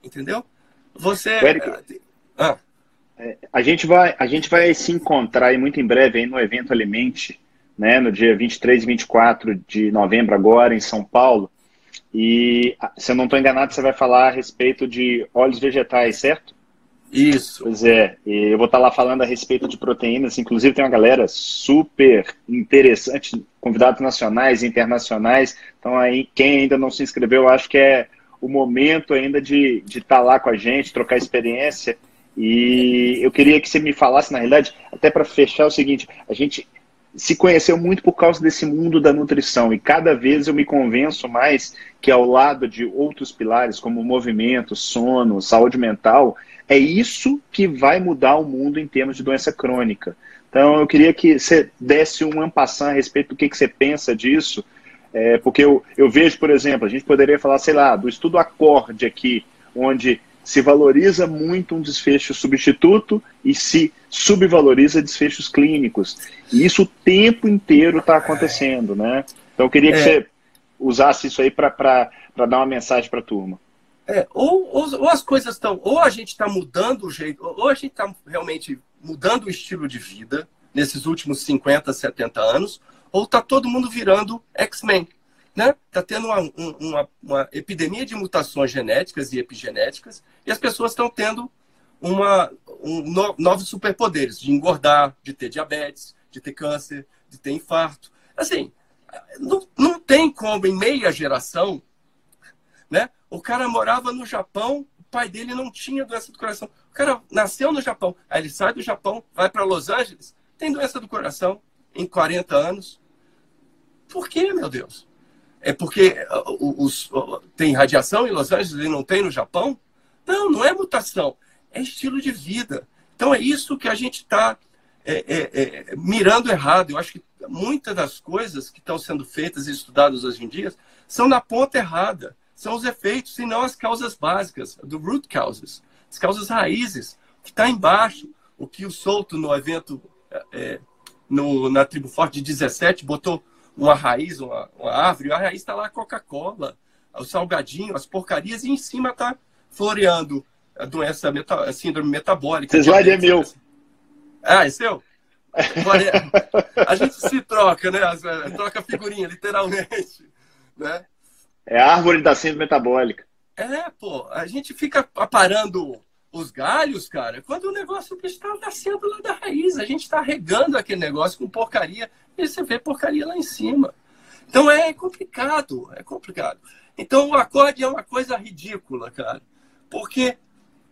Entendeu? 0.03 0.45
Você. 0.93 1.31
Eric, 1.31 1.99
ah. 2.37 2.57
É, 3.17 3.37
a, 3.51 3.61
gente 3.61 3.87
vai, 3.87 4.15
a 4.19 4.27
gente 4.27 4.49
vai 4.49 4.73
se 4.73 4.91
encontrar 4.91 5.47
aí 5.47 5.57
muito 5.57 5.79
em 5.79 5.87
breve 5.87 6.19
aí 6.19 6.25
no 6.25 6.39
evento 6.39 6.73
Alimente, 6.73 7.39
né, 7.77 7.99
no 7.99 8.11
dia 8.11 8.35
23 8.35 8.83
e 8.83 8.85
24 8.85 9.55
de 9.67 9.91
novembro, 9.91 10.35
agora, 10.35 10.75
em 10.75 10.81
São 10.81 11.03
Paulo. 11.03 11.49
E, 12.13 12.77
se 12.97 13.11
eu 13.11 13.15
não 13.15 13.25
estou 13.25 13.39
enganado, 13.39 13.73
você 13.73 13.81
vai 13.81 13.93
falar 13.93 14.27
a 14.27 14.31
respeito 14.31 14.87
de 14.87 15.27
óleos 15.33 15.59
vegetais, 15.59 16.17
certo? 16.17 16.53
Isso. 17.15 17.63
Pois 17.63 17.83
é, 17.83 18.17
e 18.25 18.51
eu 18.51 18.57
vou 18.57 18.65
estar 18.65 18.77
lá 18.77 18.91
falando 18.91 19.21
a 19.21 19.25
respeito 19.25 19.67
de 19.67 19.77
proteínas. 19.77 20.37
Inclusive, 20.37 20.73
tem 20.73 20.83
uma 20.83 20.91
galera 20.91 21.27
super 21.27 22.25
interessante, 22.47 23.43
convidados 23.61 24.01
nacionais 24.01 24.61
e 24.61 24.67
internacionais. 24.67 25.57
Então, 25.79 25.97
aí, 25.97 26.27
quem 26.35 26.59
ainda 26.59 26.77
não 26.77 26.91
se 26.91 27.03
inscreveu, 27.03 27.43
eu 27.43 27.49
acho 27.49 27.69
que 27.69 27.77
é 27.77 28.07
o 28.41 28.49
momento 28.49 29.13
ainda 29.13 29.41
de 29.41 29.77
estar 29.77 29.99
de 29.99 30.01
tá 30.01 30.19
lá 30.19 30.39
com 30.39 30.49
a 30.49 30.55
gente, 30.55 30.93
trocar 30.93 31.17
experiência. 31.17 31.97
E 32.37 33.19
eu 33.21 33.31
queria 33.31 33.61
que 33.61 33.69
você 33.69 33.79
me 33.79 33.93
falasse, 33.93 34.33
na 34.33 34.39
realidade, 34.39 34.73
até 34.91 35.09
para 35.09 35.23
fechar 35.23 35.65
o 35.65 35.71
seguinte: 35.71 36.07
a 36.27 36.33
gente 36.33 36.67
se 37.15 37.35
conheceu 37.35 37.77
muito 37.77 38.03
por 38.03 38.13
causa 38.13 38.41
desse 38.41 38.65
mundo 38.65 38.99
da 38.99 39.13
nutrição 39.13 39.73
e 39.73 39.79
cada 39.79 40.13
vez 40.13 40.47
eu 40.47 40.53
me 40.53 40.65
convenço 40.65 41.29
mais 41.29 41.73
que 42.01 42.11
ao 42.11 42.25
lado 42.25 42.67
de 42.67 42.85
outros 42.85 43.31
pilares 43.31 43.79
como 43.79 44.03
movimento, 44.03 44.75
sono, 44.75 45.41
saúde 45.41 45.77
mental, 45.77 46.35
é 46.67 46.77
isso 46.77 47.39
que 47.51 47.67
vai 47.67 47.99
mudar 47.99 48.35
o 48.37 48.43
mundo 48.43 48.79
em 48.79 48.87
termos 48.87 49.17
de 49.17 49.23
doença 49.23 49.51
crônica. 49.51 50.15
Então 50.49 50.79
eu 50.79 50.87
queria 50.87 51.13
que 51.13 51.37
você 51.37 51.69
desse 51.79 52.23
um 52.23 52.41
ampassão 52.41 52.87
a 52.87 52.93
respeito 52.93 53.29
do 53.29 53.35
que, 53.35 53.49
que 53.49 53.57
você 53.57 53.67
pensa 53.67 54.15
disso, 54.15 54.63
é, 55.13 55.37
porque 55.37 55.63
eu, 55.63 55.83
eu 55.97 56.09
vejo, 56.09 56.37
por 56.39 56.49
exemplo, 56.49 56.85
a 56.85 56.89
gente 56.89 57.05
poderia 57.05 57.39
falar, 57.39 57.59
sei 57.59 57.73
lá, 57.73 57.95
do 57.95 58.09
estudo 58.09 58.37
acorde 58.37 59.05
aqui, 59.05 59.45
onde 59.75 60.19
se 60.43 60.61
valoriza 60.61 61.25
muito 61.25 61.75
um 61.75 61.81
desfecho 61.81 62.33
substituto 62.33 63.21
e 63.43 63.53
se 63.53 63.91
subvaloriza 64.09 65.01
desfechos 65.01 65.49
clínicos. 65.49 66.17
E 66.53 66.63
isso 66.63 66.83
o 66.83 66.85
tempo 66.85 67.47
inteiro 67.47 67.97
está 67.97 68.17
acontecendo, 68.17 68.95
né? 68.95 69.25
Então 69.53 69.65
eu 69.65 69.69
queria 69.69 69.91
que 69.91 69.97
é. 69.97 70.01
você 70.03 70.25
usasse 70.79 71.27
isso 71.27 71.41
aí 71.41 71.49
para 71.49 72.09
dar 72.35 72.57
uma 72.57 72.65
mensagem 72.65 73.09
para 73.09 73.19
a 73.19 73.23
turma. 73.23 73.59
É, 74.07 74.27
ou, 74.33 74.69
ou, 74.71 75.01
ou, 75.01 75.09
as 75.09 75.23
coisas 75.23 75.55
estão, 75.55 75.79
ou 75.83 75.99
a 75.99 76.09
gente 76.09 76.29
está 76.29 76.47
mudando 76.47 77.07
o 77.07 77.11
jeito, 77.11 77.43
ou 77.43 77.69
a 77.69 77.73
gente 77.73 77.91
está 77.91 78.13
realmente 78.27 78.79
mudando 79.01 79.45
o 79.45 79.49
estilo 79.49 79.87
de 79.87 79.97
vida 79.97 80.47
nesses 80.73 81.05
últimos 81.05 81.41
50, 81.41 81.91
70 81.91 82.39
anos, 82.39 82.79
ou 83.11 83.23
está 83.23 83.41
todo 83.41 83.69
mundo 83.69 83.89
virando 83.89 84.43
X-Men 84.53 85.07
né? 85.55 85.73
Está 85.87 86.03
tendo 86.03 86.27
uma, 86.27 86.39
uma, 86.79 87.09
uma, 87.23 87.49
epidemia 87.53 88.05
de 88.05 88.13
mutações 88.13 88.69
genéticas 88.69 89.31
e 89.31 89.39
epigenéticas 89.39 90.21
e 90.45 90.51
as 90.51 90.57
pessoas 90.57 90.91
estão 90.91 91.09
tendo 91.09 91.49
uma, 92.01 92.51
um, 92.83 93.01
no, 93.01 93.33
novos 93.37 93.67
superpoderes 93.67 94.37
de 94.37 94.51
engordar, 94.51 95.15
de 95.23 95.33
ter 95.33 95.47
diabetes, 95.47 96.13
de 96.29 96.41
ter 96.41 96.51
câncer, 96.51 97.07
de 97.29 97.37
ter 97.37 97.51
infarto. 97.51 98.11
Assim, 98.35 98.71
não, 99.39 99.65
não 99.77 99.99
tem 99.99 100.29
como 100.29 100.67
em 100.67 100.75
meia 100.75 101.11
geração? 101.11 101.81
O 103.29 103.41
cara 103.41 103.67
morava 103.67 104.11
no 104.11 104.25
Japão, 104.25 104.85
o 104.99 105.03
pai 105.03 105.29
dele 105.29 105.53
não 105.53 105.71
tinha 105.71 106.05
doença 106.05 106.31
do 106.31 106.37
coração. 106.37 106.69
O 106.89 106.93
cara 106.93 107.21
nasceu 107.31 107.71
no 107.71 107.81
Japão, 107.81 108.15
aí 108.29 108.41
ele 108.41 108.49
sai 108.49 108.73
do 108.73 108.81
Japão, 108.81 109.23
vai 109.33 109.49
para 109.49 109.63
Los 109.63 109.89
Angeles, 109.89 110.35
tem 110.57 110.71
doença 110.71 110.99
do 110.99 111.07
coração 111.07 111.61
em 111.93 112.05
40 112.05 112.55
anos. 112.55 112.99
Por 114.07 114.29
quê, 114.29 114.53
meu 114.53 114.69
Deus? 114.69 115.07
É 115.61 115.73
porque 115.73 116.15
uh, 116.29 116.83
os, 116.83 117.09
tem 117.55 117.73
radiação 117.73 118.27
em 118.27 118.31
Los 118.31 118.51
Angeles 118.51 118.85
e 118.85 118.89
não 118.89 119.03
tem 119.03 119.23
no 119.23 119.31
Japão? 119.31 119.79
Não, 120.25 120.49
não 120.49 120.63
é 120.63 120.71
mutação, 120.73 121.35
é 121.71 121.81
estilo 121.81 122.21
de 122.21 122.31
vida. 122.31 122.87
Então 123.15 123.33
é 123.33 123.39
isso 123.39 123.77
que 123.77 123.87
a 123.87 123.95
gente 123.95 124.17
está 124.17 124.57
é, 125.03 125.23
é, 125.27 125.61
é, 125.91 125.95
mirando 125.95 126.51
errado. 126.51 126.91
Eu 126.91 126.97
acho 126.97 127.13
que 127.13 127.23
muitas 127.47 127.95
das 127.95 128.19
coisas 128.19 128.69
que 128.69 128.79
estão 128.79 128.97
sendo 128.97 129.23
feitas 129.23 129.67
e 129.67 129.71
estudadas 129.71 130.23
hoje 130.23 130.43
em 130.43 130.47
dia 130.47 130.73
são 131.07 131.27
na 131.27 131.39
ponta 131.39 131.77
errada. 131.77 132.35
São 132.55 132.73
os 132.73 132.85
efeitos 132.85 133.37
e 133.37 133.45
não 133.45 133.61
as 133.61 133.75
causas 133.75 134.15
básicas, 134.15 134.77
do 134.81 134.97
root 134.97 135.27
causes, 135.27 135.83
as 136.09 136.17
causas 136.17 136.49
raízes, 136.49 137.17
que 137.43 137.49
está 137.49 137.69
embaixo. 137.69 138.29
O 138.57 138.65
que 138.65 138.85
o 138.85 138.91
Souto 138.91 139.37
no 139.37 139.53
evento 139.53 140.01
é, 140.31 140.43
é 140.53 140.79
no, 141.29 141.69
na 141.69 141.83
Tribo 141.83 142.07
Forte 142.07 142.39
de 142.39 142.53
17 142.53 143.05
botou 143.05 143.43
uma 143.75 143.93
raiz, 143.93 144.39
uma, 144.39 144.69
uma 144.79 144.91
árvore, 144.91 145.33
a 145.33 145.37
raiz 145.37 145.61
está 145.61 145.75
lá 145.75 145.87
a 145.87 145.89
Coca-Cola, 145.89 146.77
o 147.13 147.25
salgadinho, 147.25 147.95
as 147.95 148.05
porcarias, 148.05 148.63
e 148.63 148.71
em 148.71 148.77
cima 148.77 149.09
está 149.09 149.37
floreando 149.69 150.45
a 150.77 150.85
doença, 150.85 151.31
meta, 151.31 151.61
a 151.61 151.73
síndrome 151.73 152.09
metabólica. 152.09 152.77
Esse 152.77 152.89
slide 152.89 153.09
é 153.09 153.17
meu. 153.17 153.43
Ah, 154.41 154.65
é 154.65 154.69
seu? 154.69 155.03
a 156.87 156.95
gente 156.95 157.15
se 157.15 157.41
troca, 157.41 157.89
né? 157.89 157.99
Eh, 158.01 158.49
troca 158.51 158.81
figurinha, 158.81 159.27
literalmente. 159.27 160.29
Né? 160.77 161.05
É 161.65 161.79
a 161.79 161.95
árvore 161.95 162.21
da 162.21 162.35
síndrome 162.35 162.65
metabólica. 162.65 163.25
É, 163.55 163.89
pô, 163.89 164.27
a 164.31 164.45
gente 164.45 164.73
fica 164.73 165.07
aparando 165.15 166.01
os 166.31 166.51
galhos, 166.51 167.07
cara, 167.07 167.41
quando 167.41 167.65
o 167.65 167.71
negócio 167.71 168.17
está 168.23 168.53
nascendo 168.57 169.07
lá 169.07 169.19
da 169.21 169.33
raiz. 169.33 169.77
A 169.77 169.85
gente 169.85 170.03
está 170.03 170.19
regando 170.19 170.77
aquele 170.77 170.99
negócio 170.99 171.37
com 171.39 171.47
porcaria 171.47 172.11
e 172.37 172.47
você 172.47 172.61
vê 172.61 172.77
porcaria 172.77 173.25
lá 173.25 173.37
em 173.37 173.41
cima. 173.41 173.93
Então 174.47 174.69
é 174.69 174.93
complicado, 174.93 175.89
é 175.95 176.03
complicado. 176.03 176.59
Então 176.97 177.29
o 177.29 177.35
acorde 177.35 177.83
é 177.83 177.87
uma 177.87 178.03
coisa 178.03 178.35
ridícula, 178.35 179.09
cara. 179.09 179.41
Porque 179.89 180.37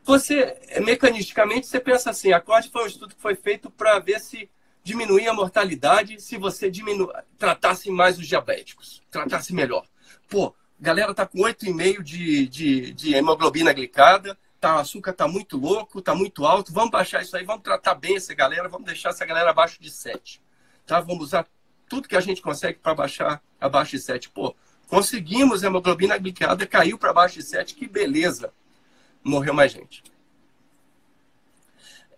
você, 0.04 0.58
mecanisticamente, 0.82 1.68
você 1.68 1.80
pensa 1.80 2.10
assim, 2.10 2.32
acorde 2.32 2.70
foi 2.70 2.84
um 2.84 2.88
estudo 2.88 3.16
que 3.16 3.22
foi 3.22 3.36
feito 3.36 3.70
para 3.70 4.00
ver 4.00 4.20
se 4.20 4.50
diminuía 4.82 5.32
a 5.32 5.34
mortalidade 5.34 6.22
se 6.22 6.38
você 6.38 6.72
diminu... 6.72 7.12
tratasse 7.38 7.92
mais 7.92 8.18
os 8.18 8.28
diabéticos, 8.28 9.04
tratasse 9.12 9.54
melhor. 9.54 9.86
Pô, 10.30 10.54
galera 10.84 11.14
tá 11.14 11.26
com 11.26 11.40
8,5 11.40 12.04
de, 12.04 12.46
de, 12.48 12.94
de 12.94 13.16
hemoglobina 13.16 13.72
glicada, 13.72 14.38
tá, 14.60 14.76
o 14.76 14.80
açúcar 14.80 15.12
está 15.12 15.26
muito 15.30 15.56
louco, 15.58 16.00
está 16.00 16.14
muito 16.14 16.46
alto, 16.46 16.74
vamos 16.74 16.92
baixar 16.92 17.22
isso 17.22 17.38
aí, 17.38 17.46
vamos 17.46 17.64
tratar 17.64 17.96
bem 17.96 18.18
essa 18.18 18.34
galera, 18.34 18.68
vamos 18.68 18.86
deixar 18.86 19.10
essa 19.10 19.26
galera 19.26 19.52
abaixo 19.52 19.82
de 19.82 19.90
7. 19.90 20.42
Tá? 20.86 21.00
Vamos 21.00 21.24
usar 21.24 21.48
tudo 21.88 22.10
que 22.10 22.18
a 22.18 22.20
gente 22.20 22.42
consegue 22.42 22.80
para 22.80 22.94
baixar 22.94 23.42
abaixo 23.62 23.92
de 23.92 24.00
7. 24.00 24.30
Pô, 24.30 24.54
conseguimos 24.90 25.64
a 25.64 25.68
hemoglobina 25.68 26.18
glicada, 26.18 26.68
caiu 26.68 26.98
para 26.98 27.14
baixo 27.14 27.36
de 27.36 27.44
7, 27.44 27.76
que 27.76 27.88
beleza. 27.88 28.54
Morreu 29.24 29.54
mais 29.54 29.72
gente. 29.72 30.04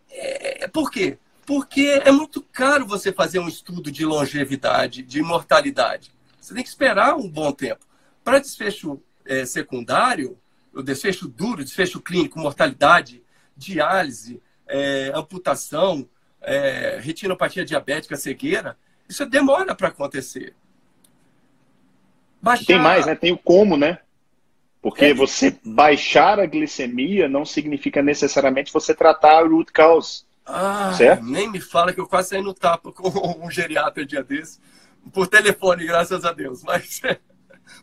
É, 0.10 0.68
por 0.70 0.90
quê? 0.90 1.20
Porque 1.46 2.02
é 2.04 2.12
muito 2.12 2.42
caro 2.42 2.88
você 2.88 3.14
fazer 3.14 3.38
um 3.38 3.48
estudo 3.48 3.92
de 3.92 4.04
longevidade, 4.04 5.04
de 5.04 5.20
imortalidade. 5.20 6.12
Você 6.42 6.56
tem 6.56 6.64
que 6.64 6.70
esperar 6.70 7.16
um 7.16 7.30
bom 7.30 7.52
tempo. 7.52 7.85
Para 8.26 8.40
desfecho 8.40 9.00
é, 9.24 9.46
secundário, 9.46 10.36
o 10.74 10.82
desfecho 10.82 11.28
duro, 11.28 11.64
desfecho 11.64 12.02
clínico, 12.02 12.40
mortalidade, 12.40 13.24
diálise, 13.56 14.42
é, 14.68 15.12
amputação, 15.14 16.10
é, 16.42 16.98
retinopatia 17.00 17.64
diabética, 17.64 18.18
cegueira, 18.18 18.76
isso 19.08 19.24
demora 19.28 19.76
para 19.76 19.90
acontecer. 19.90 20.56
Baixar... 22.42 22.66
Tem 22.66 22.80
mais, 22.80 23.06
né? 23.06 23.14
Tem 23.14 23.32
o 23.32 23.38
como, 23.38 23.78
né? 23.78 24.00
Porque 24.82 25.06
é... 25.06 25.14
você 25.14 25.60
baixar 25.64 26.40
a 26.40 26.48
glicemia 26.48 27.30
não 27.30 27.46
significa 27.46 28.02
necessariamente 28.02 28.74
você 28.74 28.96
tratar 28.96 29.38
a 29.38 29.48
root 29.48 29.72
cause. 29.72 30.24
Ah, 30.44 30.94
certo? 30.98 31.24
nem 31.24 31.50
me 31.50 31.62
fala 31.62 31.94
que 31.94 32.00
eu 32.00 32.08
quase 32.08 32.30
saí 32.30 32.42
no 32.42 32.56
tapa 32.56 32.92
com 32.92 33.08
um 33.46 33.52
geriatra 33.52 34.04
dia 34.04 34.24
desse, 34.24 34.60
por 35.14 35.28
telefone, 35.28 35.86
graças 35.86 36.26
a 36.26 36.32
Deus. 36.32 36.64
Mas 36.64 37.02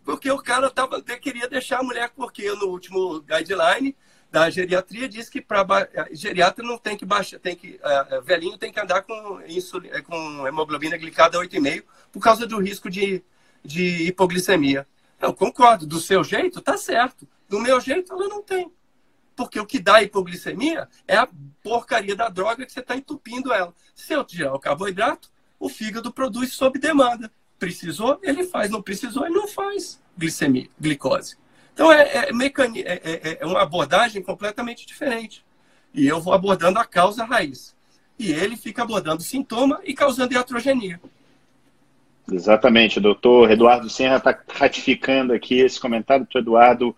porque 0.05 0.31
o 0.31 0.39
cara 0.39 0.71
tava, 0.71 1.01
queria 1.03 1.49
deixar 1.49 1.81
a 1.81 1.83
mulher, 1.83 2.11
porque 2.11 2.51
no 2.55 2.67
último 2.67 3.21
guideline 3.21 3.97
da 4.31 4.49
geriatria 4.49 5.09
diz 5.09 5.29
que 5.29 5.43
para 5.43 5.67
geriatra 6.13 6.65
não 6.65 6.79
tem 6.79 6.97
que 6.97 7.05
baixar, 7.05 7.39
tem 7.39 7.55
que 7.55 7.79
uh, 7.83 8.23
velhinho 8.23 8.57
tem 8.57 8.73
que 8.73 8.81
andar 8.81 9.03
com 9.03 9.43
insulina, 9.47 10.01
com 10.03 10.49
hemoglobina 10.49 10.97
glicada 10.97 11.39
8,5 11.39 11.85
por 12.11 12.21
causa 12.21 12.47
do 12.47 12.59
risco 12.59 12.89
de, 12.89 13.23
de 13.63 14.09
hipoglicemia. 14.09 14.87
Eu 15.21 15.33
concordo. 15.33 15.87
Do 15.87 16.01
seu 16.01 16.25
jeito, 16.25 16.61
tá 16.61 16.77
certo. 16.77 17.29
Do 17.49 17.61
meu 17.61 17.81
jeito, 17.81 18.13
ela 18.13 18.27
não 18.27 18.43
tem. 18.43 18.73
Porque 19.37 19.61
o 19.61 19.67
que 19.67 19.79
dá 19.79 20.03
hipoglicemia 20.03 20.89
é 21.07 21.17
a 21.17 21.29
porcaria 21.63 22.17
da 22.17 22.29
droga 22.29 22.67
que 22.67 22.73
você 22.73 22.81
está 22.81 22.97
entupindo 22.97 23.53
ela. 23.53 23.73
Se 23.95 24.13
eu 24.13 24.25
tirar 24.25 24.53
o 24.53 24.59
carboidrato, 24.59 25.31
o 25.61 25.69
fígado 25.69 26.13
produz 26.13 26.53
sob 26.55 26.79
demanda. 26.79 27.31
Precisou, 27.63 28.19
ele 28.25 28.43
faz. 28.43 28.69
Não 28.69 28.83
precisou, 28.83 29.25
ele 29.25 29.37
não 29.37 29.47
faz 29.47 30.03
glicemia, 30.19 30.67
glicose. 30.81 31.37
Então 31.73 31.93
é, 31.93 32.27
é, 32.29 32.33
mecani 32.33 32.83
é, 32.83 33.01
é, 33.05 33.39
é 33.41 33.47
uma 33.47 33.63
abordagem 33.63 34.21
completamente 34.21 34.85
diferente. 34.85 35.45
E 35.95 36.05
eu 36.05 36.21
vou 36.21 36.35
abordando 36.35 36.81
a 36.81 36.85
causa 36.85 37.25
raiz. 37.25 37.73
E 38.19 38.33
ele 38.33 38.57
fica 38.57 38.83
abordando 38.83 39.23
sintoma 39.23 39.81
e 39.85 39.95
causando 39.95 40.35
iatrogenia. 40.35 41.01
Exatamente, 42.33 42.99
doutor 42.99 43.49
Eduardo 43.53 43.89
Serra 43.89 44.17
está 44.17 44.37
ratificando 44.49 45.33
aqui 45.33 45.61
esse 45.61 45.79
comentário 45.79 46.27
do 46.29 46.39
Eduardo 46.41 46.97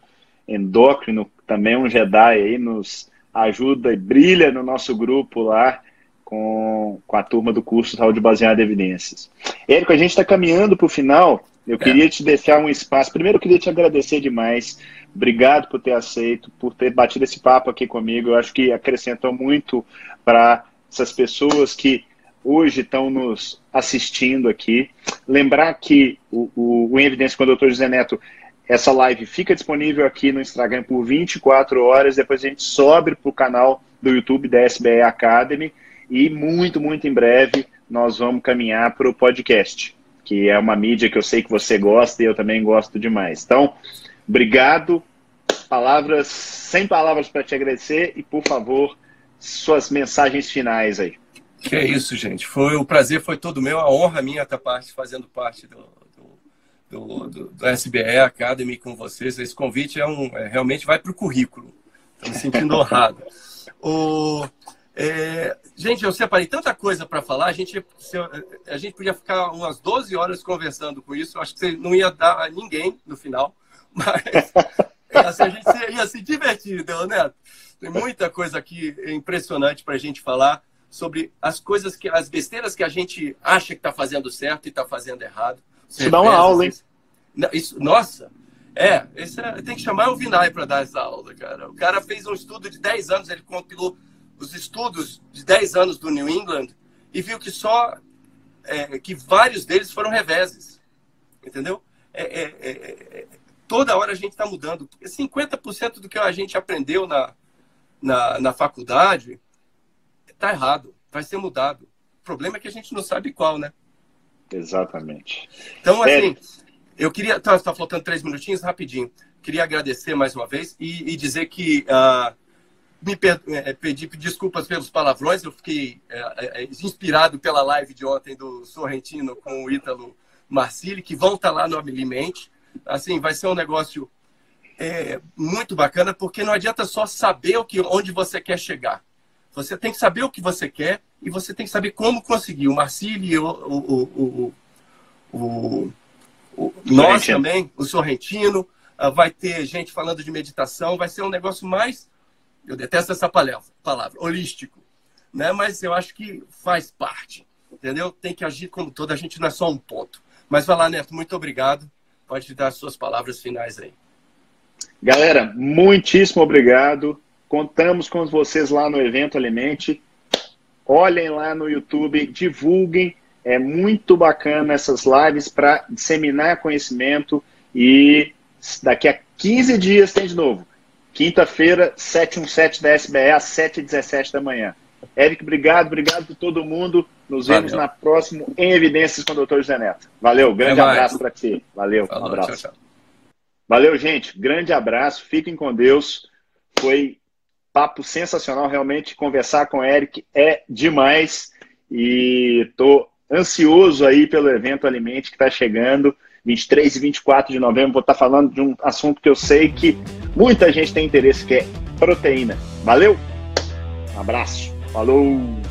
endócrino, 0.48 1.30
também 1.46 1.76
um 1.76 1.90
Jedi 1.90 2.40
aí, 2.40 2.56
nos 2.56 3.10
ajuda 3.34 3.92
e 3.92 3.96
brilha 3.96 4.50
no 4.50 4.62
nosso 4.62 4.96
grupo 4.96 5.42
lá 5.42 5.82
com, 6.24 7.00
com 7.06 7.16
a 7.16 7.22
turma 7.22 7.52
do 7.52 7.62
curso 7.62 7.96
Saúde 7.96 8.20
Baseada 8.20 8.60
em 8.60 8.64
Evidências. 8.64 9.30
Érico, 9.68 9.92
a 9.92 9.96
gente 9.96 10.10
está 10.10 10.24
caminhando 10.24 10.76
para 10.76 10.86
o 10.86 10.88
final. 10.88 11.44
Eu 11.66 11.76
é. 11.76 11.78
queria 11.78 12.08
te 12.08 12.22
deixar 12.22 12.58
um 12.58 12.68
espaço. 12.68 13.12
Primeiro, 13.12 13.36
eu 13.36 13.40
queria 13.40 13.58
te 13.58 13.68
agradecer 13.68 14.20
demais. 14.20 14.78
Obrigado 15.14 15.68
por 15.68 15.80
ter 15.80 15.92
aceito, 15.92 16.50
por 16.58 16.74
ter 16.74 16.90
batido 16.90 17.24
esse 17.24 17.40
papo 17.40 17.70
aqui 17.70 17.86
comigo. 17.86 18.30
Eu 18.30 18.36
acho 18.36 18.52
que 18.52 18.72
acrescentou 18.72 19.32
muito 19.32 19.84
para 20.24 20.64
essas 20.90 21.12
pessoas 21.12 21.74
que 21.74 22.04
hoje 22.42 22.82
estão 22.82 23.08
nos 23.10 23.60
assistindo 23.72 24.48
aqui. 24.48 24.90
Lembrar 25.26 25.72
que 25.74 26.18
o, 26.30 26.50
o, 26.54 26.88
o 26.92 27.00
Em 27.00 27.04
Evidência 27.04 27.36
com 27.36 27.44
o 27.44 27.56
Dr. 27.56 27.68
José 27.68 27.88
Neto 27.88 28.20
essa 28.66 28.92
live 28.92 29.26
fica 29.26 29.54
disponível 29.54 30.06
aqui 30.06 30.32
no 30.32 30.40
Instagram 30.40 30.82
por 30.82 31.04
24 31.04 31.84
horas, 31.84 32.16
depois 32.16 32.42
a 32.42 32.48
gente 32.48 32.62
sobe 32.62 33.14
para 33.14 33.28
o 33.28 33.32
canal 33.32 33.82
do 34.00 34.10
YouTube 34.10 34.48
da 34.48 34.64
SBE 34.64 35.02
Academy 35.02 35.72
e 36.11 36.28
muito, 36.30 36.80
muito 36.80 37.07
em 37.07 37.12
breve 37.12 37.66
nós 37.88 38.18
vamos 38.18 38.42
caminhar 38.42 38.94
para 38.94 39.09
o 39.09 39.14
podcast, 39.14 39.96
que 40.24 40.48
é 40.48 40.59
uma 40.59 40.74
mídia 40.74 41.11
que 41.11 41.18
eu 41.18 41.22
sei 41.22 41.42
que 41.42 41.50
você 41.50 41.78
gosta 41.78 42.22
e 42.22 42.26
eu 42.26 42.34
também 42.34 42.62
gosto 42.62 42.98
demais. 42.98 43.44
Então, 43.44 43.74
obrigado. 44.28 45.02
Palavras, 45.68 46.26
sem 46.26 46.86
palavras 46.86 47.28
para 47.28 47.42
te 47.42 47.55
agradecer 47.55 48.12
e, 48.16 48.22
por 48.22 48.42
favor, 48.46 48.96
suas 49.38 49.90
mensagens 49.90 50.50
finais 50.50 50.98
aí. 50.98 51.16
Que 51.61 51.76
é 51.76 51.84
isso, 51.84 52.14
gente. 52.16 52.46
Foi 52.46 52.76
o 52.76 52.84
prazer 52.84 53.20
foi 53.22 53.36
todo 53.36 53.62
meu, 53.62 53.78
a 53.78 53.90
honra 53.90 54.20
minha 54.20 54.42
estar 54.42 54.59
parte, 54.59 54.92
fazendo 54.92 55.26
parte 55.26 55.66
do, 55.66 55.88
do, 56.90 57.28
do, 57.28 57.48
do 57.48 57.68
SBE 57.68 58.18
Academy 58.18 58.76
com 58.76 58.94
vocês. 58.94 59.38
Esse 59.38 59.55
convite 59.55 60.00
é 60.00 60.07
um, 60.07 60.26
é, 60.36 60.48
realmente 60.48 60.86
vai 60.86 60.98
para 60.98 61.11
o 61.11 61.14
currículo. 61.14 61.74
Estou 62.16 62.30
me 62.30 62.36
sentindo 62.36 62.74
honrado. 62.74 63.22
O, 63.86 64.48
é, 64.97 65.57
gente, 65.74 66.05
eu 66.05 66.12
separei 66.12 66.47
tanta 66.47 66.72
coisa 66.74 67.05
para 67.05 67.20
falar. 67.20 67.47
A 67.47 67.53
gente, 67.53 67.84
a 68.66 68.78
gente 68.78 68.95
podia 68.95 69.12
ficar 69.12 69.51
umas 69.51 69.80
12 69.80 70.14
horas 70.16 70.42
conversando 70.42 71.03
com 71.03 71.16
isso. 71.16 71.36
Eu 71.36 71.42
acho 71.42 71.55
que 71.55 71.61
você 71.61 71.72
não 71.72 71.95
ia 71.95 72.11
dar 72.11 72.40
a 72.40 72.49
ninguém 72.49 73.01
no 73.05 73.16
final. 73.16 73.55
Mas 73.92 75.26
assim, 75.26 75.42
a 75.42 75.49
gente 75.49 75.92
ia 75.92 76.07
se 76.07 76.22
divertir, 76.22 76.84
né? 77.09 77.32
Tem 77.80 77.90
muita 77.90 78.30
coisa 78.30 78.59
aqui 78.59 78.97
impressionante 79.07 79.84
para 79.84 79.95
a 79.95 79.99
gente 79.99 80.20
falar 80.20 80.62
sobre 80.88 81.32
as 81.42 81.59
coisas 81.59 81.97
que, 81.97 82.09
as 82.09 82.28
besteiras 82.28 82.74
que 82.74 82.84
a 82.84 82.88
gente 82.88 83.36
acha 83.42 83.68
que 83.68 83.74
está 83.74 83.92
fazendo 83.92 84.30
certo 84.30 84.66
e 84.66 84.68
está 84.68 84.84
fazendo 84.86 85.22
errado. 85.22 85.61
Isso 85.88 86.09
dá 86.09 86.20
uma 86.20 86.34
aula, 86.34 86.66
hein? 86.66 86.72
Isso, 87.53 87.78
nossa, 87.80 88.30
é, 88.76 89.07
é, 89.16 89.62
tem 89.62 89.74
que 89.74 89.82
chamar 89.82 90.11
o 90.11 90.16
Vinay 90.16 90.51
para 90.51 90.64
dar 90.64 90.82
essa 90.82 91.01
aula, 91.01 91.34
cara. 91.34 91.68
O 91.68 91.74
cara 91.74 92.01
fez 92.01 92.26
um 92.26 92.32
estudo 92.32 92.70
de 92.70 92.78
10 92.78 93.11
anos, 93.11 93.28
ele 93.28 93.42
compilou 93.42 93.97
os 94.39 94.55
estudos 94.55 95.22
de 95.32 95.45
10 95.45 95.74
anos 95.76 95.99
do 95.99 96.11
New 96.11 96.28
England 96.28 96.68
e 97.12 97.22
viu 97.22 97.39
que 97.39 97.51
só 97.51 97.97
é, 98.64 98.99
que 98.99 99.14
vários 99.14 99.64
deles 99.64 99.91
foram 99.91 100.11
reveses. 100.11 100.80
Entendeu? 101.45 101.82
É, 102.12 102.22
é, 102.22 102.45
é, 102.61 102.70
é 103.20 103.26
toda 103.68 103.97
hora 103.97 104.12
a 104.12 104.14
gente 104.14 104.32
está 104.32 104.47
mudando. 104.47 104.89
50% 105.03 106.01
do 106.01 106.09
que 106.09 106.18
a 106.18 106.32
gente 106.32 106.57
aprendeu 106.57 107.07
na, 107.07 107.35
na, 108.01 108.41
na 108.41 108.53
faculdade 108.53 109.41
está 110.28 110.51
errado, 110.51 110.95
vai 111.11 111.22
ser 111.22 111.39
mudado. 111.39 111.89
O 112.20 112.24
problema 112.24 112.57
é 112.57 112.61
que 112.61 112.68
a 112.68 112.72
gente 112.72 112.93
não 112.93 113.03
sabe 113.03 113.32
qual, 113.32 113.59
né? 113.59 113.72
Exatamente. 114.51 115.49
Então, 115.80 116.03
assim, 116.03 116.37
eu 116.97 117.11
queria. 117.11 117.41
Tá, 117.41 117.59
tá 117.59 117.74
faltando 117.74 118.05
três 118.05 118.22
minutinhos, 118.22 118.62
rapidinho. 118.62 119.11
Queria 119.43 119.62
agradecer 119.62 120.14
mais 120.14 120.35
uma 120.35 120.47
vez 120.47 120.76
e, 120.78 121.12
e 121.12 121.16
dizer 121.16 121.47
que 121.47 121.85
uh, 121.89 122.35
me 123.05 123.18
é, 123.48 123.72
pedir 123.72 124.09
desculpas 124.09 124.66
pelos 124.66 124.88
palavrões. 124.88 125.42
Eu 125.42 125.52
fiquei 125.52 126.00
é, 126.09 126.62
é, 126.62 126.64
inspirado 126.64 127.38
pela 127.38 127.62
live 127.62 127.92
de 127.92 128.07
ontem 128.07 128.36
do 128.36 128.64
Sorrentino 128.64 129.36
com 129.36 129.64
o 129.64 129.70
Ítalo 129.70 130.16
Marcili, 130.48 131.02
que 131.02 131.14
vão 131.14 131.34
estar 131.34 131.50
tá 131.50 131.55
lá 131.55 131.68
no 131.68 131.76
Abilimente. 131.76 132.50
Assim, 132.86 133.20
vai 133.20 133.34
ser 133.34 133.46
um 133.46 133.55
negócio 133.55 134.11
é, 134.78 135.20
muito 135.36 135.76
bacana, 135.76 136.14
porque 136.14 136.42
não 136.42 136.52
adianta 136.52 136.84
só 136.84 137.07
saber 137.07 137.57
o 137.57 137.64
que, 137.64 137.80
onde 137.80 138.11
você 138.11 138.40
quer 138.40 138.59
chegar. 138.59 139.05
Você 139.52 139.76
tem 139.76 139.92
que 139.92 139.98
saber 139.98 140.22
o 140.24 140.30
que 140.30 140.40
você 140.40 140.68
quer 140.68 141.00
e 141.22 141.30
você 141.30 141.55
tem 141.55 141.66
que 141.66 141.72
saber 141.72 141.92
como 141.92 142.22
conseguir. 142.22 142.68
O 142.68 142.74
Marcili, 142.74 143.38
o, 143.38 143.46
o, 143.46 144.52
o, 145.32 145.32
o 145.32 145.94
nós 146.84 147.26
também, 147.26 147.70
o 147.76 147.84
Sorrentino, 147.84 148.66
uh, 148.98 149.12
vai 149.12 149.30
ter 149.30 149.64
gente 149.66 149.92
falando 149.92 150.22
de 150.22 150.30
meditação, 150.30 150.96
vai 150.96 151.09
ser 151.09 151.22
um 151.22 151.30
negócio 151.30 151.66
mais, 151.66 152.09
eu 152.66 152.76
detesto 152.76 153.12
essa 153.12 153.28
palavra, 153.28 154.18
holístico, 154.18 154.80
né? 155.32 155.52
mas 155.52 155.82
eu 155.82 155.92
acho 155.92 156.14
que 156.14 156.42
faz 156.48 156.90
parte, 156.90 157.46
entendeu? 157.72 158.10
Tem 158.10 158.34
que 158.34 158.44
agir 158.44 158.68
como 158.68 158.90
toda, 158.90 159.14
a 159.14 159.16
gente 159.16 159.40
não 159.40 159.48
é 159.48 159.50
só 159.50 159.70
um 159.70 159.76
ponto. 159.76 160.22
Mas 160.48 160.66
vai 160.66 160.76
lá, 160.76 160.88
Neto, 160.88 161.14
muito 161.14 161.34
obrigado. 161.34 161.90
Pode 162.26 162.54
dar 162.54 162.68
as 162.68 162.76
suas 162.76 162.96
palavras 162.96 163.40
finais 163.40 163.78
aí. 163.78 163.92
Galera, 165.02 165.52
muitíssimo 165.54 166.42
obrigado. 166.42 167.20
Contamos 167.48 168.08
com 168.08 168.26
vocês 168.26 168.70
lá 168.70 168.88
no 168.88 169.00
evento 169.00 169.36
Alimente. 169.36 170.02
Olhem 170.86 171.30
lá 171.30 171.54
no 171.54 171.68
YouTube, 171.68 172.26
divulguem 172.26 173.16
é 173.44 173.58
muito 173.58 174.16
bacana 174.16 174.72
essas 174.72 175.04
lives 175.04 175.48
para 175.48 175.84
disseminar 175.90 176.62
conhecimento 176.62 177.44
e 177.74 178.32
daqui 178.82 179.06
a 179.06 179.20
15 179.36 179.76
dias 179.76 180.12
tem 180.12 180.26
de 180.26 180.34
novo. 180.34 180.66
Quinta-feira, 181.14 181.92
717 181.96 182.82
da 182.82 182.92
SBE, 182.92 183.30
às 183.30 183.44
7h17 183.44 184.32
da 184.32 184.40
manhã. 184.40 184.74
Eric, 185.16 185.42
obrigado, 185.42 185.86
obrigado 185.86 186.26
por 186.26 186.34
todo 186.34 186.64
mundo. 186.64 187.08
Nos 187.28 187.46
vemos 187.46 187.70
Valeu. 187.70 187.86
na 187.86 187.88
próxima 187.88 188.44
em 188.58 188.72
Evidências 188.72 189.24
com 189.24 189.32
o 189.32 189.46
Dr. 189.46 189.56
José 189.58 189.78
Neto. 189.78 190.10
Valeu, 190.20 190.52
grande 190.54 190.80
abraço 190.80 191.16
para 191.16 191.30
ti. 191.30 191.64
Valeu, 191.74 192.06
Falou, 192.06 192.24
um 192.24 192.26
abraço. 192.26 192.48
Tchau, 192.48 192.72
tchau. 192.72 192.72
Valeu, 193.68 193.96
gente. 193.96 194.38
Grande 194.38 194.72
abraço. 194.72 195.24
Fiquem 195.24 195.54
com 195.54 195.72
Deus. 195.72 196.28
Foi 196.78 197.18
papo 197.72 198.02
sensacional, 198.02 198.68
realmente. 198.68 199.16
Conversar 199.16 199.66
com 199.66 199.78
o 199.78 199.84
Eric 199.84 200.24
é 200.34 200.62
demais. 200.68 201.52
E 201.90 202.70
tô 202.76 203.08
ansioso 203.30 204.06
aí 204.06 204.26
pelo 204.26 204.50
evento 204.50 204.86
Alimente 204.86 205.30
que 205.30 205.36
está 205.36 205.48
chegando. 205.48 206.14
23 206.45 206.97
e 206.97 207.01
24 207.01 207.53
de 207.53 207.59
novembro, 207.59 207.95
vou 207.95 208.01
estar 208.01 208.14
falando 208.14 208.53
de 208.53 208.61
um 208.61 208.74
assunto 208.82 209.20
que 209.20 209.28
eu 209.28 209.34
sei 209.34 209.70
que 209.70 209.97
muita 210.36 210.70
gente 210.72 210.92
tem 210.92 211.07
interesse, 211.07 211.45
que 211.45 211.55
é 211.55 211.66
proteína. 211.99 212.57
Valeu? 212.84 213.16
Um 214.14 214.20
abraço. 214.20 214.74
Falou! 214.92 215.63